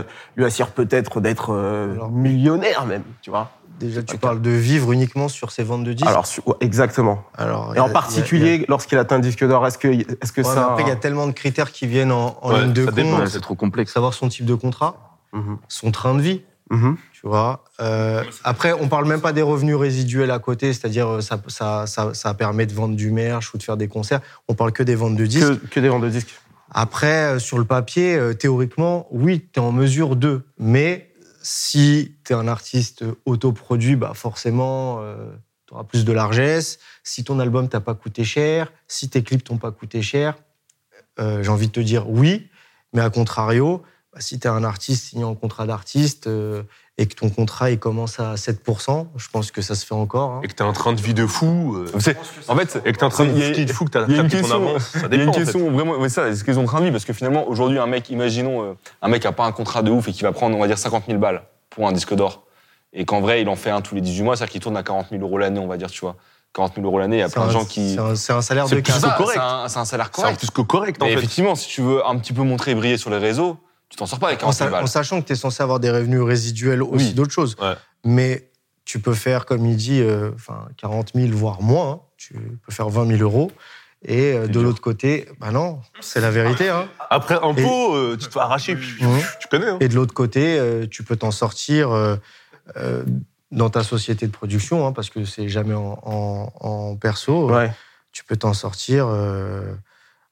assure 0.45 0.69
peut-être 0.71 1.21
d'être 1.21 1.53
euh, 1.53 1.97
millionnaire 2.11 2.87
même, 2.87 3.03
tu 3.23 3.31
vois 3.31 3.51
Déjà, 3.81 4.03
tu 4.03 4.19
parles 4.19 4.43
de 4.43 4.51
vivre 4.51 4.91
uniquement 4.91 5.29
sur 5.29 5.53
ses 5.53 5.63
ventes 5.63 5.85
de 5.85 5.93
disques? 5.93 6.09
Alors, 6.09 6.27
exactement. 6.61 7.23
Alors, 7.37 7.77
Et 7.77 7.79
a- 7.79 7.85
en 7.85 7.87
a- 7.87 7.91
particulier, 7.91 8.65
lorsqu'il 8.69 8.99
atteint 8.99 9.15
le 9.17 9.23
disque 9.23 9.47
d'or, 9.47 9.65
est-ce 9.69 9.79
que, 9.79 9.87
est-ce 9.87 10.33
que 10.33 10.41
Ouais, 10.41 10.53
ça... 10.53 10.71
après, 10.71 10.83
il 10.83 10.89
y 10.89 10.93
a 10.93 10.97
tellement 10.97 11.29
de 11.29 11.33
critères 11.33 11.71
qui 11.71 11.87
viennent 11.87 12.11
en, 12.11 12.37
en 12.43 12.51
Ouais, 12.53 12.65
ligne 12.65 12.73
de 12.73 12.85
ça 12.85 12.91
dépend, 12.91 13.19
compte. 13.19 13.29
C'est 13.29 13.41
trop 13.41 13.55
complexe. 13.55 13.93
Savoir 13.93 14.15
son 14.15 14.29
type 14.29 14.47
de 14.47 14.55
contrat, 14.57 15.21
Mhm. 15.33 15.59
son 15.69 15.93
train 15.93 16.15
de 16.17 16.21
vie, 16.21 16.43
Mhm. 16.71 16.97
Tu 17.21 17.27
vois. 17.27 17.64
Euh, 17.81 18.23
après, 18.45 18.73
on 18.73 18.89
parle 18.89 19.07
même 19.07 19.21
pas 19.21 19.33
des 19.33 19.43
revenus 19.43 19.77
résiduels 19.77 20.31
à 20.31 20.39
côté, 20.39 20.73
c'est-à-dire 20.73 21.09
euh, 21.09 21.21
ça, 21.21 21.41
ça, 21.49 21.87
ça, 21.87 22.14
ça 22.14 22.35
permet 22.35 22.66
de 22.66 22.73
vendre 22.73 22.97
du 22.97 23.11
merch 23.11 23.53
ou 23.55 23.59
de 23.59 23.62
faire 23.62 23.77
des 23.77 23.89
concerts. 23.89 24.21
On 24.47 24.55
parle 24.55 24.73
que 24.73 24.83
des 24.83 24.95
ventes 24.95 25.16
de 25.16 25.27
disques. 25.27 25.61
que, 25.61 25.66
que 25.66 25.81
des 25.81 25.89
ventes 25.89 26.03
de 26.03 26.11
disques. 26.11 26.35
Après, 26.71 27.35
euh, 27.35 27.39
sur 27.39 27.59
le 27.59 27.64
papier, 27.64 28.14
euh, 28.14 28.35
théoriquement, 28.35 29.09
oui, 29.11 29.49
tu 29.53 29.59
es 29.59 29.62
en 29.62 29.73
mesure 29.73 30.16
de. 30.16 30.43
Mais 30.59 31.12
si 31.43 32.16
tu 32.25 32.33
es 32.33 32.37
un 32.37 32.47
artiste 32.47 33.05
autoproduit, 33.27 33.97
bah 33.97 34.12
forcément, 34.14 35.01
tu 35.66 35.75
auras 35.75 35.85
plus 35.85 36.05
de 36.05 36.12
largesse. 36.12 36.79
Si 37.05 37.25
ton 37.25 37.39
album 37.39 37.69
t'a 37.69 37.81
pas 37.81 37.95
coûté 37.95 38.25
cher, 38.25 38.73
si 38.87 39.09
tes 39.09 39.23
clips 39.23 39.45
t'ont 39.45 39.59
pas 39.59 39.71
coûté 39.71 40.03
cher, 40.03 40.35
euh, 41.21 41.43
j'ai 41.43 41.51
envie 41.51 41.66
de 41.66 41.73
te 41.73 41.81
dire 41.81 42.09
oui. 42.09 42.49
Mais 42.93 43.03
à 43.03 43.11
contrario, 43.11 43.83
bah, 44.12 44.21
si 44.21 44.39
tu 44.39 44.47
es 44.47 44.51
un 44.51 44.64
artiste 44.64 45.05
signé 45.05 45.25
en 45.25 45.35
contrat 45.35 45.66
d'artiste 45.66 46.27
euh, 46.27 46.62
et 47.01 47.07
que 47.07 47.15
ton 47.15 47.31
contrat 47.31 47.71
il 47.71 47.79
commence 47.79 48.19
à 48.21 48.35
7%, 48.35 49.07
je 49.17 49.29
pense 49.29 49.51
que 49.53 49.63
ça 49.63 49.75
se 49.77 49.87
fait 49.87 49.95
encore. 49.95 50.31
hein. 50.33 50.41
Et 50.43 50.49
que 50.49 50.53
t'es 50.53 50.65
en 50.65 50.73
train 50.73 50.93
de 50.93 51.01
vie 51.01 51.15
de 51.15 51.27
fou. 51.27 51.77
euh, 51.77 51.87
C'est- 52.01 52.17
En 52.49 52.57
fait, 52.57 52.81
et 52.85 52.93
que 52.93 52.99
t'es 52.99 53.05
en 53.05 53.09
train 53.09 53.25
de 53.25 53.41
ski 53.53 53.65
de 53.65 53.73
fou, 53.73 53.85
que 53.85 53.91
t'as 53.91 54.05
il 54.09 54.17
y 54.17 54.19
a 54.19 54.23
une 54.23 54.29
t'as 54.29 54.37
pris 54.39 54.49
ton 54.49 54.49
question, 54.49 54.69
avance. 54.69 54.83
Ça 54.89 54.99
il 55.11 55.17
y 55.17 55.21
a 55.21 55.23
une 55.23 55.29
en 55.29 55.33
fait. 55.33 55.39
question 55.41 55.71
vraiment, 55.71 55.93
ouais, 55.93 56.09
ça, 56.09 56.29
est-ce 56.29 56.43
qu'ils 56.45 56.59
ont 56.59 56.65
train 56.65 56.81
de 56.81 56.87
vie 56.87 56.91
Parce 56.91 57.05
que 57.05 57.13
finalement, 57.13 57.49
aujourd'hui, 57.49 57.79
un 57.79 57.87
mec, 57.87 58.11
imaginons, 58.11 58.63
euh, 58.65 58.73
un 59.01 59.09
mec 59.09 59.23
qui 59.23 59.29
a 59.29 59.33
pas 59.33 59.45
un 59.45 59.53
contrat 59.53 59.83
de 59.83 59.91
ouf 59.91 60.09
et 60.09 60.13
qui 60.13 60.23
va 60.25 60.33
prendre, 60.33 60.57
on 60.57 60.61
va 60.61 60.67
dire, 60.67 60.77
50 60.79 61.05
000 61.07 61.19
balles 61.19 61.43
pour 61.71 61.87
un 61.87 61.93
disque 61.93 62.15
d'or. 62.15 62.43
Et 62.93 63.05
qu'en 63.05 63.21
vrai, 63.21 63.43
il 63.43 63.49
en 63.49 63.57
fait 63.57 63.71
un 63.71 63.81
tous 63.81 63.95
les 63.95 64.01
18 64.01 64.23
mois, 64.25 64.37
c'est-à-dire 64.37 64.53
qu'il 64.53 64.61
tourne 64.61 64.77
à 64.77 64.83
40 64.83 65.07
000 65.11 65.23
euros 65.23 65.39
l'année, 65.39 65.61
on 65.61 65.67
va 65.69 65.77
dire, 65.77 65.91
tu 65.91 66.01
vois. 66.01 66.17
40 66.55 66.75
000 66.77 66.87
euros 66.87 66.99
l'année, 66.99 67.19
il 67.19 67.21
y 67.21 67.23
a 67.23 67.29
C'est 67.29 67.35
plein 67.35 67.45
de 67.45 67.51
un- 67.51 67.53
gens 67.53 67.65
qui. 67.67 67.93
C'est 67.95 68.01
un, 68.01 68.15
c'est 68.17 68.33
un 68.33 68.41
salaire 68.43 68.67
C'est 68.67 68.75
de 68.77 68.81
plus 68.81 68.93
cadre. 68.93 69.07
ça, 69.07 69.15
correct. 69.19 69.35
c'est 69.39 69.41
un, 69.41 69.69
c'est 69.69 69.79
un 69.79 69.85
salaire 69.85 70.11
C'est 70.13 70.21
un 70.21 70.25
correct. 70.25 70.39
plus 70.39 70.51
que 70.51 70.63
correct, 70.63 71.01
en 71.03 71.05
Mais 71.05 71.13
fait. 71.13 71.19
effectivement, 71.19 71.55
si 71.55 71.69
tu 71.69 71.83
veux 71.83 72.05
un 72.05 72.17
petit 72.19 72.33
peu 72.33 72.43
montrer 72.43 72.71
et 72.73 72.75
briller 72.75 72.97
sur 72.97 73.11
les 73.11 73.19
réseaux, 73.19 73.59
tu 73.89 73.97
t'en 73.97 74.07
sors 74.07 74.18
pas 74.18 74.28
avec 74.28 74.41
en, 74.41 74.51
40 74.51 74.55
000 74.57 74.66
sa- 74.68 74.72
balles. 74.72 74.84
en 74.84 74.86
sachant 74.86 75.20
que 75.22 75.26
tu 75.26 75.32
es 75.32 75.36
censé 75.36 75.62
avoir 75.62 75.80
des 75.80 75.91
revenus 75.91 76.20
résiduels 76.22 76.82
aussi 76.82 77.07
Oui. 77.09 77.14
d'autres 77.14 77.32
choses. 77.32 77.57
Ouais. 77.61 77.74
Mais 78.05 78.51
tu 78.84 79.01
peux 79.01 79.14
faire, 79.14 79.47
comme 79.47 79.66
il 79.66 79.76
dit, 79.76 80.01
euh, 80.01 80.30
enfin 80.34 80.68
40 80.76 81.12
000, 81.14 81.28
voire 81.36 81.62
moins. 81.62 81.91
hein. 81.91 82.01
Tu 82.16 82.34
peux 82.34 82.72
faire 82.72 82.89
20 82.89 83.07
000 83.07 83.20
euros. 83.22 83.51
Et 84.05 84.32
euh, 84.34 84.47
de 84.47 84.61
l'autre 84.61 84.80
côté, 84.80 85.28
bah 85.41 85.51
non, 85.51 85.80
c'est 86.01 86.20
la 86.20 86.30
vérité. 86.30 86.68
Hein. 86.68 86.89
Après, 87.11 87.39
pot, 87.41 87.95
euh, 87.97 88.16
tu 88.16 88.26
te 88.28 88.32
fais 88.32 88.39
arracher. 88.41 88.74
Mhm. 88.76 89.20
Tu 89.41 89.49
connais, 89.49 89.68
hein. 89.68 89.78
Et 89.80 89.89
de 89.89 89.95
l'autre 89.95 90.14
côté, 90.14 90.59
euh, 90.59 90.86
tu 90.89 91.03
peux 91.03 91.16
t'en 91.16 91.30
sortir 91.32 91.91
euh, 91.91 92.16
dans 93.51 93.70
ta 93.70 93.82
société 93.82 94.26
de 94.26 94.32
production, 94.32 94.93
parce 94.93 95.11
que 95.11 95.24
c'est 95.24 95.49
jamais 95.49 95.74
en, 95.74 95.99
en- 96.05 96.53
en 96.61 96.97
perso. 96.97 97.51
Ouais. 97.51 97.72
Tu 98.12 98.22
peux 98.24 98.36
t'en 98.36 98.53
sortir 98.55 99.09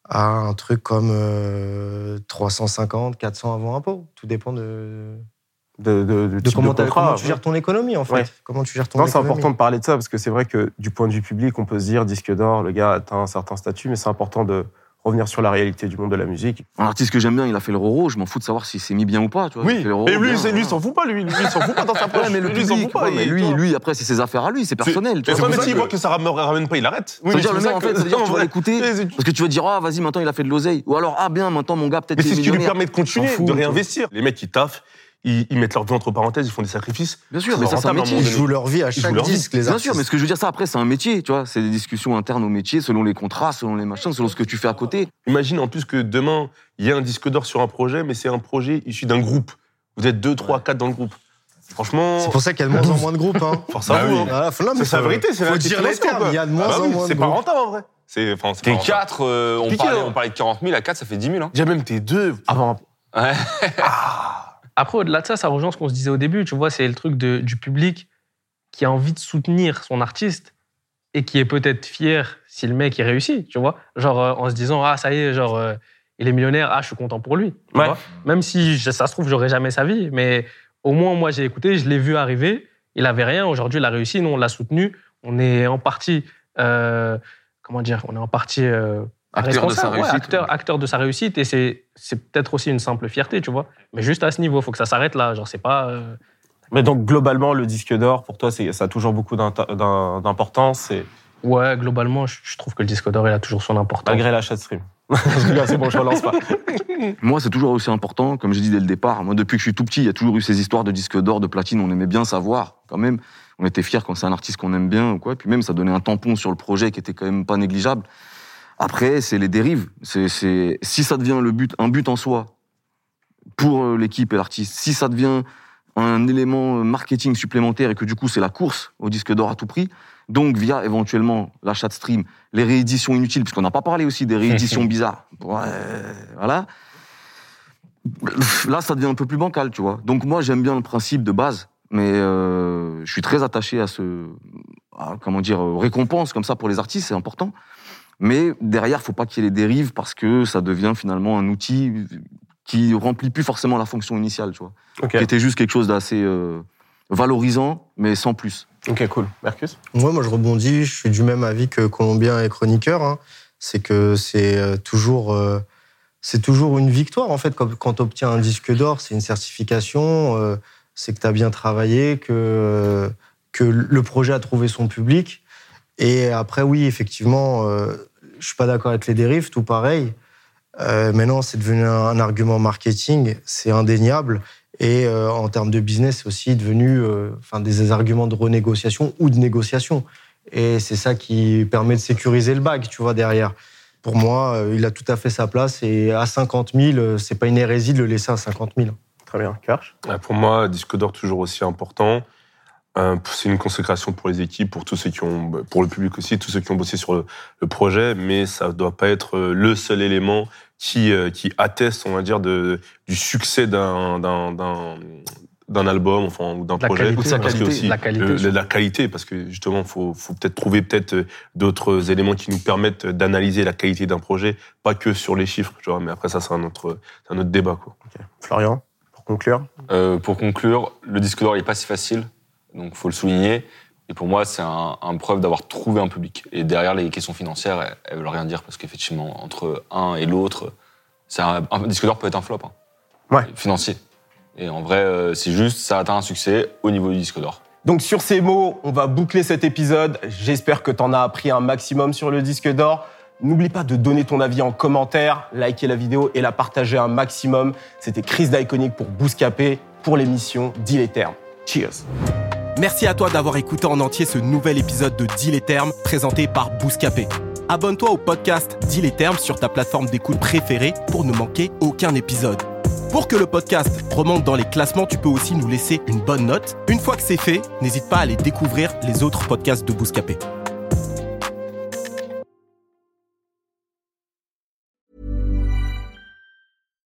à 0.08 0.26
un 0.28 0.54
truc 0.54 0.82
comme 0.82 1.10
euh, 1.10 2.18
350, 2.28 3.16
400 3.16 3.54
avant 3.54 3.76
impôt. 3.76 4.06
Tout 4.14 4.26
dépend 4.26 4.52
de, 4.52 5.16
De, 5.78 6.04
de, 6.04 6.04
de 6.04 6.28
de 6.28 6.40
type 6.40 6.54
comment, 6.54 6.74
contrat, 6.74 7.14
tu 7.16 7.22
ouais. 7.22 7.28
gères 7.28 7.40
ton 7.40 7.54
économie, 7.54 7.96
en 7.96 8.04
fait. 8.04 8.14
Ouais. 8.14 8.24
Comment 8.44 8.62
tu 8.62 8.72
gères 8.74 8.88
ton 8.88 8.98
Non, 8.98 9.06
c'est 9.06 9.18
important 9.18 9.50
de 9.50 9.56
parler 9.56 9.78
de 9.78 9.84
ça 9.84 9.92
parce 9.92 10.08
que 10.08 10.18
c'est 10.18 10.30
vrai 10.30 10.44
que 10.44 10.72
du 10.78 10.90
point 10.90 11.08
de 11.08 11.12
vue 11.12 11.22
public, 11.22 11.58
on 11.58 11.64
peut 11.64 11.78
se 11.78 11.86
dire 11.86 12.04
disque 12.06 12.32
d'or, 12.34 12.62
le 12.62 12.70
gars 12.72 12.92
atteint 12.92 13.18
un 13.18 13.26
certain 13.26 13.56
statut, 13.56 13.88
mais 13.88 13.96
c'est 13.96 14.08
important 14.08 14.44
de 14.44 14.64
revenir 15.06 15.28
sur 15.28 15.40
la 15.42 15.50
réalité 15.50 15.86
du 15.88 15.96
monde 15.96 16.10
de 16.10 16.16
la 16.16 16.26
musique. 16.26 16.62
Un 16.78 16.84
artiste 16.86 17.10
que 17.12 17.18
j'aime 17.18 17.36
bien, 17.36 17.46
il 17.46 17.54
a 17.56 17.60
fait 17.60 17.72
le 17.72 17.78
Roro, 17.78 18.08
je 18.10 18.18
m'en 18.18 18.26
fous 18.26 18.38
de 18.38 18.44
savoir 18.44 18.66
s'il 18.66 18.80
s'est 18.80 18.94
mis 18.94 19.04
bien 19.04 19.22
ou 19.22 19.28
pas. 19.28 19.48
Tu 19.48 19.58
vois, 19.58 19.66
Oui, 19.66 19.82
Roro, 19.90 20.08
et 20.08 20.16
lui, 20.18 20.32
bien. 20.32 20.52
lui, 20.52 20.60
il 20.60 20.64
s'en 20.66 20.80
fout 20.80 20.94
pas, 20.94 21.06
lui. 21.06 21.24
Lui, 21.24 21.32
il 21.40 21.48
s'en 21.48 21.60
fout 21.60 21.74
pas 21.74 21.84
dans 21.84 21.94
sa 21.94 22.08
poche. 22.08 22.24
Ouais, 22.24 22.30
mais 22.30 22.40
le 22.40 22.48
lui, 22.48 22.62
public, 22.64 22.92
pas. 22.92 23.04
ouais, 23.04 23.12
mais 23.14 23.24
lui, 23.24 23.74
après, 23.74 23.94
c'est 23.94 24.04
ses 24.04 24.20
affaires 24.20 24.44
à 24.44 24.50
lui, 24.50 24.66
c'est 24.66 24.76
personnel. 24.76 25.22
tu 25.22 25.32
vois. 25.32 25.52
ça 25.52 25.62
s'il 25.62 25.74
voit 25.76 25.88
que 25.88 25.96
ça 25.96 26.08
ram- 26.10 26.26
ramène 26.26 26.68
pas, 26.68 26.76
il 26.76 26.84
arrête. 26.86 27.20
Oui, 27.24 27.30
Ça 27.32 27.36
veut 27.36 27.36
mais 27.36 27.40
dire, 27.42 27.52
le 27.54 27.60
mec, 27.60 27.74
en 27.76 27.80
fait, 27.80 27.96
ça 27.96 28.02
veut 28.02 28.08
dire 28.08 28.18
tu 28.24 28.32
vas 28.32 28.40
l'écouter 28.42 28.80
Mais 28.80 29.06
parce 29.06 29.24
que 29.24 29.30
tu 29.30 29.42
vas 29.42 29.48
dire, 29.48 29.66
ah, 29.66 29.80
vas-y, 29.80 30.00
maintenant 30.00 30.20
il 30.20 30.28
a 30.28 30.32
fait 30.32 30.42
de 30.44 30.48
l'oseille. 30.48 30.82
Ou 30.86 30.96
alors, 30.96 31.16
ah, 31.18 31.28
bien, 31.28 31.50
maintenant 31.50 31.76
mon 31.76 31.88
gars, 31.88 32.00
peut-être 32.00 32.18
Mais 32.18 32.24
c'est 32.24 32.32
est 32.32 32.36
ce 32.36 32.40
qui 32.40 32.50
lui 32.50 32.58
permet 32.64 32.86
de 32.86 32.90
continuer, 32.90 33.28
de 33.38 33.52
réinvestir. 33.52 34.08
Les 34.12 34.22
mecs 34.22 34.34
qui 34.34 34.48
taffent, 34.48 34.82
ils, 35.24 35.46
ils 35.50 35.58
mettent 35.58 35.74
leur 35.74 35.84
vie 35.84 35.92
entre 35.92 36.10
parenthèses, 36.10 36.46
ils 36.46 36.50
font 36.52 36.62
des 36.62 36.68
sacrifices. 36.68 37.18
Bien 37.30 37.40
sûr, 37.40 37.58
mais 37.58 37.66
ça, 37.66 37.76
c'est 37.78 37.88
un 37.88 37.92
métier. 37.92 38.18
Ils 38.18 38.26
jouent 38.26 38.46
leur 38.46 38.66
vie 38.66 38.82
à 38.82 38.90
chaque 38.90 39.12
disque, 39.24 39.52
les 39.54 39.60
Bien 39.60 39.68
artistes. 39.70 39.84
sûr, 39.86 39.96
mais 39.96 40.04
ce 40.04 40.10
que 40.10 40.16
je 40.16 40.22
veux 40.22 40.26
dire, 40.28 40.36
ça 40.38 40.48
après, 40.48 40.66
c'est 40.66 40.78
un 40.78 40.84
métier, 40.84 41.22
tu 41.22 41.32
vois. 41.32 41.46
C'est 41.46 41.60
des 41.62 41.70
discussions 41.70 42.16
internes 42.16 42.44
au 42.44 42.48
métier, 42.48 42.80
selon 42.80 43.02
les 43.02 43.14
contrats, 43.14 43.52
selon 43.52 43.74
les 43.76 43.84
machins, 43.84 44.12
selon 44.12 44.28
ce 44.28 44.36
que 44.36 44.44
tu 44.44 44.56
fais 44.56 44.68
à 44.68 44.74
côté. 44.74 45.08
Imagine 45.26 45.58
en 45.58 45.66
plus 45.68 45.84
que 45.84 45.96
demain, 46.00 46.48
il 46.78 46.86
y 46.86 46.92
a 46.92 46.96
un 46.96 47.00
disque 47.00 47.28
d'or 47.28 47.44
sur 47.46 47.60
un 47.60 47.66
projet, 47.68 48.02
mais 48.04 48.14
c'est 48.14 48.28
un 48.28 48.38
projet 48.38 48.82
issu 48.86 49.06
d'un 49.06 49.18
groupe. 49.18 49.50
Vous 49.96 50.06
êtes 50.06 50.20
deux, 50.20 50.34
trois, 50.36 50.60
quatre 50.60 50.78
dans 50.78 50.86
le 50.88 50.92
groupe. 50.92 51.14
Franchement, 51.68 52.20
C'est 52.20 52.30
pour 52.30 52.40
ça 52.42 52.52
qu'il 52.52 52.64
y 52.64 52.68
a 52.68 52.72
de 52.72 52.78
moins 52.86 52.94
en 52.94 52.98
moins 52.98 53.10
de 53.12 53.16
groupes. 53.18 53.42
Hein. 53.42 53.60
force 53.72 53.90
à 53.90 53.94
Bah 53.94 54.02
oui. 54.08 54.16
hein. 54.30 54.50
Mais 54.78 54.84
C'est 54.84 54.96
la 54.96 55.02
faut- 55.02 55.08
vérité, 55.08 55.28
c'est 55.32 55.40
la 55.40 55.46
faut 55.50 55.56
vérité 55.56 55.68
dire 55.70 55.82
les 55.82 55.96
termes. 55.96 56.24
Il 56.28 56.34
y 56.34 56.38
a 56.38 56.46
de 56.46 56.52
moins 56.52 56.66
Ah 56.70 56.78
en 56.78 56.82
oui, 56.82 56.88
moins 56.90 57.02
de 57.02 57.08
C'est 57.08 57.14
pas 57.16 57.26
rentable 57.26 57.58
en 57.58 57.70
vrai. 57.70 57.82
C'est 58.06 58.32
enfin, 58.34 58.52
c'est 58.54 58.60
pas 58.64 58.70
T'es 58.70 58.76
rentable. 58.76 58.86
4, 58.86 59.20
on, 59.24 59.64
Piqué, 59.64 59.76
parlait, 59.78 59.98
hein. 60.00 60.04
on 60.06 60.12
parlait 60.12 60.28
de 60.28 60.34
40 60.34 60.60
000, 60.62 60.72
à 60.74 60.80
4, 60.80 60.96
ça 60.96 61.04
fait 61.06 61.16
10 61.16 61.26
000. 61.26 61.42
Hein. 61.42 61.50
Déjà 61.52 61.64
même 61.64 61.82
t'es 61.82 61.98
deux. 61.98 62.36
Avant, 62.46 62.78
Ouais. 63.16 63.32
Après, 64.76 64.98
au-delà 64.98 65.22
de 65.22 65.26
ça, 65.26 65.36
ça 65.36 65.48
rejoint 65.48 65.70
ce 65.72 65.76
qu'on 65.76 65.88
se 65.88 65.94
disait 65.94 66.10
au 66.10 66.16
début. 66.18 66.44
Tu 66.44 66.54
vois, 66.54 66.70
c'est 66.70 66.86
le 66.86 66.94
truc 66.94 67.16
de- 67.16 67.38
du 67.38 67.56
public 67.56 68.08
qui 68.72 68.84
a 68.84 68.90
envie 68.90 69.12
de 69.14 69.18
soutenir 69.18 69.82
son 69.84 70.00
artiste 70.00 70.54
et 71.14 71.24
qui 71.24 71.38
est 71.38 71.44
peut-être 71.46 71.86
fier 71.86 72.38
si 72.46 72.66
le 72.66 72.74
mec 72.74 72.98
il 72.98 73.02
réussit. 73.02 73.48
Tu 73.48 73.58
vois, 73.58 73.78
genre 73.96 74.20
euh, 74.22 74.32
en 74.34 74.50
se 74.50 74.54
disant 74.54 74.82
ah 74.84 74.96
ça 74.98 75.12
y 75.14 75.16
est, 75.16 75.32
genre 75.32 75.56
euh, 75.56 75.74
il 76.18 76.28
est 76.28 76.32
millionnaire, 76.32 76.68
ah 76.70 76.82
je 76.82 76.88
suis 76.88 76.96
content 76.96 77.20
pour 77.20 77.36
lui. 77.36 77.52
tu 77.72 77.78
Ouais. 77.78 77.86
vois. 77.86 77.96
Même 78.26 78.42
si 78.42 78.78
ça 78.78 79.06
se 79.06 79.12
trouve 79.12 79.28
j'aurais 79.28 79.48
jamais 79.48 79.70
sa 79.70 79.84
vie, 79.84 80.10
mais 80.12 80.46
au 80.82 80.92
moins 80.92 81.14
moi 81.14 81.30
j'ai 81.30 81.44
écouté, 81.44 81.78
je 81.78 81.88
l'ai 81.88 81.98
vu 81.98 82.16
arriver. 82.16 82.68
Il 82.94 83.04
avait 83.06 83.24
rien. 83.24 83.46
Aujourd'hui, 83.46 83.78
il 83.80 83.84
a 83.84 83.90
réussi. 83.90 84.20
Nous, 84.22 84.30
on 84.30 84.36
l'a 84.38 84.48
soutenu. 84.48 84.96
On 85.22 85.38
est 85.38 85.66
en 85.66 85.78
partie, 85.78 86.24
euh, 86.58 87.18
comment 87.62 87.82
dire, 87.82 88.02
on 88.08 88.16
est 88.16 88.18
en 88.18 88.28
partie 88.28 88.64
Acteur 89.32 89.66
de 89.66 89.72
sa 89.74 89.90
ouais, 89.90 89.96
réussite. 89.96 90.14
acteur, 90.14 90.50
acteur 90.50 90.78
de 90.78 90.86
sa 90.86 90.96
réussite. 90.98 91.36
Et 91.38 91.44
c'est, 91.44 91.84
c'est 91.94 92.30
peut-être 92.32 92.54
aussi 92.54 92.70
une 92.70 92.78
simple 92.78 93.08
fierté, 93.08 93.40
tu 93.40 93.50
vois. 93.50 93.66
Mais 93.92 94.00
juste 94.02 94.22
à 94.24 94.30
ce 94.30 94.40
niveau, 94.40 94.60
il 94.60 94.62
faut 94.62 94.72
que 94.72 94.78
ça 94.78 94.86
s'arrête 94.86 95.14
là. 95.14 95.34
Genre, 95.34 95.46
c'est 95.48 95.58
pas. 95.58 95.88
euh, 95.88 96.16
Mais 96.72 96.82
donc, 96.82 97.04
globalement, 97.04 97.52
le 97.52 97.66
disque 97.66 97.92
d'or, 97.94 98.24
pour 98.24 98.38
toi, 98.38 98.50
c'est- 98.50 98.72
ça 98.72 98.84
a 98.84 98.88
toujours 98.88 99.12
beaucoup 99.12 99.36
d'importance, 99.36 100.90
et 100.90 101.04
Ouais, 101.42 101.76
globalement, 101.76 102.26
je, 102.26 102.38
je 102.42 102.56
trouve 102.56 102.74
que 102.74 102.82
le 102.82 102.86
disque 102.88 103.08
d'or, 103.10 103.28
il 103.28 103.32
a 103.32 103.38
toujours 103.38 103.62
son 103.62 103.76
importance. 103.76 104.06
malgré 104.08 104.30
l'achat 104.30 104.56
de 104.56 104.60
stream. 104.60 104.80
c'est 105.66 105.76
bon, 105.76 105.90
je 105.90 105.98
relance 105.98 106.22
pas. 106.22 106.32
Moi, 107.22 107.40
c'est 107.40 107.50
toujours 107.50 107.70
aussi 107.72 107.90
important, 107.90 108.36
comme 108.38 108.52
j'ai 108.52 108.62
dit 108.62 108.70
dès 108.70 108.80
le 108.80 108.86
départ. 108.86 109.22
Moi, 109.22 109.34
depuis 109.34 109.56
que 109.56 109.58
je 109.60 109.64
suis 109.64 109.74
tout 109.74 109.84
petit, 109.84 110.00
il 110.00 110.06
y 110.06 110.08
a 110.08 110.12
toujours 110.12 110.36
eu 110.36 110.40
ces 110.40 110.58
histoires 110.60 110.82
de 110.82 110.90
disques 110.90 111.20
d'or, 111.20 111.38
de 111.40 111.46
platine. 111.46 111.80
On 111.80 111.90
aimait 111.90 112.06
bien 112.06 112.24
savoir, 112.24 112.76
quand 112.88 112.96
même. 112.96 113.18
On 113.58 113.66
était 113.66 113.82
fiers 113.82 114.00
quand 114.04 114.14
c'est 114.16 114.26
un 114.26 114.32
artiste 114.32 114.56
qu'on 114.56 114.72
aime 114.74 114.88
bien 114.88 115.12
ou 115.12 115.18
quoi. 115.18 115.36
Puis 115.36 115.48
même, 115.48 115.62
ça 115.62 115.72
donnait 115.74 115.92
un 115.92 116.00
tampon 116.00 116.34
sur 116.36 116.50
le 116.50 116.56
projet 116.56 116.90
qui 116.90 116.98
était 116.98 117.14
quand 117.14 117.26
même 117.26 117.44
pas 117.46 117.58
négligeable. 117.58 118.02
Après, 118.78 119.20
c'est 119.20 119.38
les 119.38 119.48
dérives. 119.48 119.88
C'est, 120.02 120.28
c'est, 120.28 120.78
si 120.82 121.04
ça 121.04 121.16
devient 121.16 121.40
le 121.42 121.52
but, 121.52 121.74
un 121.78 121.88
but 121.88 122.08
en 122.08 122.16
soi 122.16 122.46
pour 123.56 123.84
euh, 123.84 123.96
l'équipe 123.96 124.32
et 124.32 124.36
l'artiste, 124.36 124.74
si 124.74 124.92
ça 124.92 125.08
devient 125.08 125.42
un 125.96 126.28
élément 126.28 126.84
marketing 126.84 127.34
supplémentaire 127.34 127.90
et 127.90 127.94
que 127.94 128.04
du 128.04 128.14
coup, 128.14 128.28
c'est 128.28 128.40
la 128.40 128.50
course 128.50 128.92
au 128.98 129.08
disque 129.08 129.32
d'or 129.32 129.50
à 129.50 129.54
tout 129.54 129.66
prix, 129.66 129.88
donc 130.28 130.58
via 130.58 130.84
éventuellement 130.84 131.52
l'achat 131.62 131.88
de 131.88 131.92
stream, 131.94 132.24
les 132.52 132.64
rééditions 132.64 133.14
inutiles, 133.14 133.44
puisqu'on 133.44 133.62
n'a 133.62 133.70
pas 133.70 133.82
parlé 133.82 134.04
aussi 134.04 134.26
des 134.26 134.36
rééditions 134.36 134.84
bizarres. 134.94 135.24
Ouais, 135.40 135.62
voilà. 136.36 136.66
Là, 138.68 138.80
ça 138.82 138.94
devient 138.94 139.06
un 139.06 139.14
peu 139.14 139.26
plus 139.26 139.38
bancal, 139.38 139.70
tu 139.70 139.80
vois. 139.80 140.00
Donc 140.04 140.24
moi, 140.24 140.42
j'aime 140.42 140.62
bien 140.62 140.74
le 140.74 140.82
principe 140.82 141.22
de 141.22 141.32
base, 141.32 141.68
mais 141.90 142.12
euh, 142.12 143.04
je 143.04 143.12
suis 143.12 143.22
très 143.22 143.42
attaché 143.42 143.80
à 143.80 143.86
ce, 143.86 144.26
à, 144.96 145.16
comment 145.20 145.40
dire, 145.40 145.60
aux 145.60 145.78
récompenses 145.78 146.32
comme 146.32 146.44
ça 146.44 146.56
pour 146.56 146.68
les 146.68 146.78
artistes, 146.78 147.08
c'est 147.08 147.14
important. 147.14 147.52
Mais 148.18 148.52
derrière, 148.60 149.02
faut 149.02 149.12
pas 149.12 149.26
qu'il 149.26 149.42
y 149.42 149.46
ait 149.46 149.50
les 149.50 149.54
dérives 149.54 149.92
parce 149.92 150.14
que 150.14 150.44
ça 150.44 150.60
devient 150.60 150.92
finalement 150.96 151.38
un 151.38 151.48
outil 151.48 151.92
qui 152.64 152.94
remplit 152.94 153.30
plus 153.30 153.44
forcément 153.44 153.78
la 153.78 153.86
fonction 153.86 154.16
initiale, 154.16 154.52
tu 154.52 154.58
vois. 154.58 154.72
Ok. 155.02 155.10
Qui 155.10 155.16
était 155.18 155.38
juste 155.38 155.56
quelque 155.56 155.70
chose 155.70 155.86
d'assez 155.88 156.20
euh, 156.22 156.60
valorisant, 157.10 157.90
mais 157.96 158.14
sans 158.14 158.34
plus. 158.34 158.66
Ok, 158.88 159.06
cool. 159.08 159.26
Mercus 159.42 159.78
Moi, 159.94 160.12
moi, 160.12 160.22
je 160.22 160.28
rebondis. 160.28 160.84
Je 160.84 160.94
suis 160.94 161.10
du 161.10 161.22
même 161.22 161.44
avis 161.44 161.68
que 161.68 161.86
Colombien 161.86 162.42
et 162.42 162.48
Chroniqueur. 162.48 163.02
hein. 163.02 163.18
C'est 163.58 163.80
que 163.80 164.16
c'est 164.16 164.56
euh, 164.56 164.76
toujours, 164.76 165.32
euh, 165.34 165.60
c'est 166.20 166.40
toujours 166.42 166.78
une 166.78 166.90
victoire, 166.90 167.30
en 167.30 167.38
fait, 167.38 167.54
quand, 167.54 167.74
quand 167.76 167.94
tu 167.94 168.02
obtiens 168.02 168.30
un 168.30 168.38
disque 168.38 168.74
d'or. 168.74 169.00
C'est 169.00 169.14
une 169.14 169.20
certification. 169.20 170.36
euh, 170.36 170.56
c'est 170.94 171.14
que 171.14 171.20
tu 171.20 171.26
as 171.26 171.32
bien 171.32 171.50
travaillé, 171.50 172.18
que, 172.18 173.10
que 173.52 173.64
le 173.64 174.02
projet 174.02 174.32
a 174.32 174.40
trouvé 174.40 174.66
son 174.66 174.88
public. 174.88 175.42
Et 175.98 176.28
après, 176.28 176.62
oui, 176.62 176.84
effectivement, 176.84 177.68
euh, 177.68 177.94
je 178.38 178.46
suis 178.46 178.56
pas 178.56 178.66
d'accord 178.66 178.90
avec 178.90 179.06
les 179.06 179.14
dérives, 179.14 179.50
tout 179.50 179.62
pareil. 179.62 180.12
Euh, 180.80 181.12
maintenant, 181.12 181.42
c'est 181.42 181.58
devenu 181.58 181.84
un, 181.84 181.90
un 181.90 182.20
argument 182.20 182.58
marketing, 182.58 183.36
c'est 183.44 183.70
indéniable. 183.70 184.42
Et 184.78 185.06
euh, 185.06 185.30
en 185.30 185.48
termes 185.48 185.70
de 185.70 185.80
business, 185.80 186.18
c'est 186.18 186.26
aussi 186.26 186.54
devenu 186.54 187.00
euh, 187.00 187.30
enfin, 187.38 187.60
des 187.60 187.92
arguments 187.92 188.26
de 188.26 188.34
renégociation 188.34 189.14
ou 189.18 189.30
de 189.30 189.38
négociation. 189.38 190.04
Et 190.52 190.78
c'est 190.80 190.96
ça 190.96 191.14
qui 191.14 191.66
permet 191.70 191.94
de 191.94 192.00
sécuriser 192.00 192.54
le 192.54 192.60
bac, 192.60 192.88
tu 192.88 193.02
vois, 193.02 193.14
derrière. 193.14 193.54
Pour 194.02 194.14
moi, 194.14 194.54
euh, 194.54 194.74
il 194.76 194.84
a 194.84 194.90
tout 194.90 195.04
à 195.08 195.16
fait 195.16 195.30
sa 195.30 195.46
place. 195.46 195.82
Et 195.82 196.12
à 196.12 196.26
50 196.26 196.72
000, 196.74 196.98
euh, 196.98 197.18
c'est 197.18 197.34
pas 197.34 197.46
une 197.46 197.58
hérésie 197.58 197.94
de 197.94 197.98
le 197.98 198.06
laisser 198.06 198.30
à 198.30 198.36
50 198.36 198.72
000. 198.76 198.90
Très 199.24 199.38
bien. 199.38 199.58
Kirsch 199.64 199.96
Ouais, 200.06 200.18
Pour 200.18 200.34
moi, 200.34 200.68
disque 200.68 200.96
d'or 200.96 201.12
toujours 201.12 201.40
aussi 201.40 201.64
important. 201.64 202.22
C'est 203.24 203.48
une 203.50 203.58
consécration 203.58 204.12
pour 204.12 204.28
les 204.28 204.40
équipes, 204.40 204.70
pour 204.70 204.84
tous 204.84 204.96
ceux 204.96 205.10
qui 205.10 205.22
ont, 205.22 205.50
pour 205.70 205.82
le 205.82 205.88
public 205.88 206.16
aussi, 206.18 206.38
tous 206.38 206.50
ceux 206.50 206.60
qui 206.60 206.70
ont 206.72 206.76
bossé 206.76 206.96
sur 206.96 207.14
le, 207.14 207.24
le 207.60 207.66
projet, 207.66 208.14
mais 208.14 208.46
ça 208.46 208.72
doit 208.72 208.96
pas 208.96 209.08
être 209.08 209.36
euh, 209.36 209.52
le 209.52 209.74
seul 209.74 210.00
élément 210.00 210.48
qui 210.78 211.12
euh, 211.12 211.30
qui 211.30 211.52
atteste, 211.58 212.04
on 212.06 212.14
va 212.14 212.22
dire, 212.22 212.40
de 212.40 212.80
du 213.06 213.14
succès 213.16 213.66
d'un 213.66 214.18
d'un 214.18 214.52
d'un 214.52 214.96
d'un 215.68 215.86
album, 215.88 216.24
enfin 216.24 216.54
ou 216.54 216.64
d'un 216.64 216.78
La 216.80 216.86
projet, 216.86 217.02
qualité, 217.02 217.22
que 217.58 217.64
ouais. 217.64 217.68
aussi 217.68 217.88
La 217.88 217.98
qualité, 217.98 218.24
le- 218.24 218.50
la 218.50 218.64
qualité, 218.64 219.08
parce 219.08 219.24
que 219.24 219.48
justement, 219.50 219.82
faut 219.84 220.14
faut 220.14 220.32
peut-être 220.34 220.54
trouver 220.54 220.80
peut-être 220.80 221.14
euh, 221.14 221.26
d'autres 221.56 222.10
éléments 222.10 222.34
qui 222.36 222.50
nous 222.50 222.58
permettent 222.60 223.04
d'analyser 223.04 223.64
la 223.64 223.72
qualité 223.72 224.06
d'un 224.06 224.20
projet, 224.20 224.56
pas 224.84 224.94
que 224.94 225.12
sur 225.12 225.34
les 225.36 225.44
chiffres, 225.44 225.74
tu 225.82 225.90
vois. 225.90 225.98
Mais 226.00 226.12
après 226.12 226.28
ça, 226.28 226.40
c'est 226.40 226.54
un 226.54 226.62
autre 226.62 226.98
c'est 227.26 227.34
un 227.34 227.38
autre 227.38 227.50
débat, 227.50 227.76
quoi. 227.82 227.96
Florian, 228.40 228.82
pour 229.12 229.24
conclure 229.24 229.66
Euh, 229.90 230.18
pour 230.18 230.36
conclure, 230.38 230.92
le 231.02 231.18
disque 231.20 231.40
d'or, 231.40 231.56
il 231.56 231.60
est 231.60 231.64
pas 231.64 231.74
si 231.74 231.84
facile, 231.84 232.28
donc 232.76 232.94
faut 232.94 233.08
le 233.08 233.14
souligner. 233.14 233.64
Et 234.08 234.14
pour 234.14 234.28
moi, 234.28 234.44
c'est 234.44 234.62
un, 234.62 234.96
un 235.02 235.16
preuve 235.16 235.40
d'avoir 235.40 235.66
trouvé 235.66 236.00
un 236.00 236.06
public. 236.06 236.44
Et 236.52 236.62
derrière, 236.62 236.94
les 236.94 237.10
questions 237.10 237.34
financières, 237.34 237.82
elles, 237.82 237.96
elles 238.04 238.18
veulent 238.18 238.28
rien 238.28 238.44
dire 238.44 238.62
parce 238.62 238.76
qu'effectivement, 238.76 239.42
entre 239.42 239.82
un 239.90 240.14
et 240.14 240.26
l'autre, 240.26 240.72
un, 241.38 241.62
un 241.70 241.78
disque 241.88 242.04
d'or 242.06 242.18
peut 242.18 242.28
être 242.28 242.36
un 242.36 242.42
flop, 242.42 242.58
hein, 242.64 242.70
Ouais. 243.32 243.42
financier. 243.56 243.96
Et 244.58 244.68
en 244.68 244.80
vrai, 244.82 244.98
euh, 244.98 245.34
c'est 245.34 245.50
juste, 245.50 245.78
ça 245.78 245.96
a 245.98 246.00
atteint 246.02 246.16
un 246.16 246.22
succès 246.22 246.70
au 246.84 246.90
niveau 246.92 247.10
du 247.10 247.16
disque 247.16 247.40
d'or. 247.40 247.62
Donc 247.84 248.00
sur 248.00 248.20
ces 248.22 248.40
mots, 248.40 248.80
on 248.84 248.92
va 248.92 249.06
boucler 249.08 249.42
cet 249.42 249.64
épisode. 249.64 250.18
J'espère 250.28 250.82
que 250.84 250.90
t'en 250.92 251.12
as 251.12 251.20
appris 251.20 251.50
un 251.50 251.60
maximum 251.60 252.12
sur 252.14 252.30
le 252.30 252.42
disque 252.42 252.68
d'or. 252.72 253.06
N'oublie 253.42 253.68
pas 253.68 253.84
de 253.84 253.96
donner 253.96 254.24
ton 254.24 254.40
avis 254.40 254.62
en 254.62 254.72
commentaire, 254.72 255.48
liker 255.52 255.86
la 255.88 255.94
vidéo 255.96 256.30
et 256.34 256.40
la 256.40 256.52
partager 256.52 256.96
un 256.96 257.08
maximum. 257.08 257.74
C'était 258.00 258.22
Chris 258.22 258.48
d'Iconic 258.48 258.94
pour 258.94 259.06
Bouscapé 259.08 259.78
pour 260.02 260.16
l'émission 260.16 260.72
Deal 260.84 261.00
et 261.00 261.08
Terme. 261.08 261.34
Cheers 261.66 262.04
Merci 262.78 263.06
à 263.06 263.14
toi 263.14 263.30
d'avoir 263.30 263.56
écouté 263.56 263.86
en 263.86 264.00
entier 264.00 264.26
ce 264.26 264.36
nouvel 264.36 264.76
épisode 264.76 265.16
de 265.16 265.26
Deal 265.38 265.54
et 265.54 265.62
Terme 265.62 265.92
présenté 266.04 266.46
par 266.46 266.70
Bouscapé. 266.76 267.26
Abonne-toi 267.70 268.10
au 268.10 268.18
podcast 268.18 268.76
Deal 268.88 269.06
et 269.06 269.16
Terme 269.16 269.38
sur 269.38 269.58
ta 269.58 269.70
plateforme 269.70 270.06
d'écoute 270.06 270.38
préférée 270.38 270.92
pour 271.10 271.24
ne 271.24 271.32
manquer 271.32 271.70
aucun 271.80 272.14
épisode. 272.14 272.62
Pour 273.10 273.28
que 273.28 273.36
le 273.36 273.46
podcast 273.46 273.90
remonte 274.14 274.44
dans 274.44 274.56
les 274.56 274.64
classements, 274.64 275.06
tu 275.06 275.16
peux 275.16 275.30
aussi 275.30 275.54
nous 275.54 275.68
laisser 275.68 276.02
une 276.06 276.20
bonne 276.20 276.44
note. 276.44 276.76
Une 276.88 277.00
fois 277.00 277.16
que 277.16 277.22
c'est 277.22 277.40
fait, 277.40 277.62
n'hésite 277.80 278.10
pas 278.10 278.16
à 278.18 278.20
aller 278.20 278.36
découvrir 278.36 278.92
les 279.04 279.22
autres 279.22 279.46
podcasts 279.46 279.86
de 279.86 279.94
Bouscapé. 279.94 280.36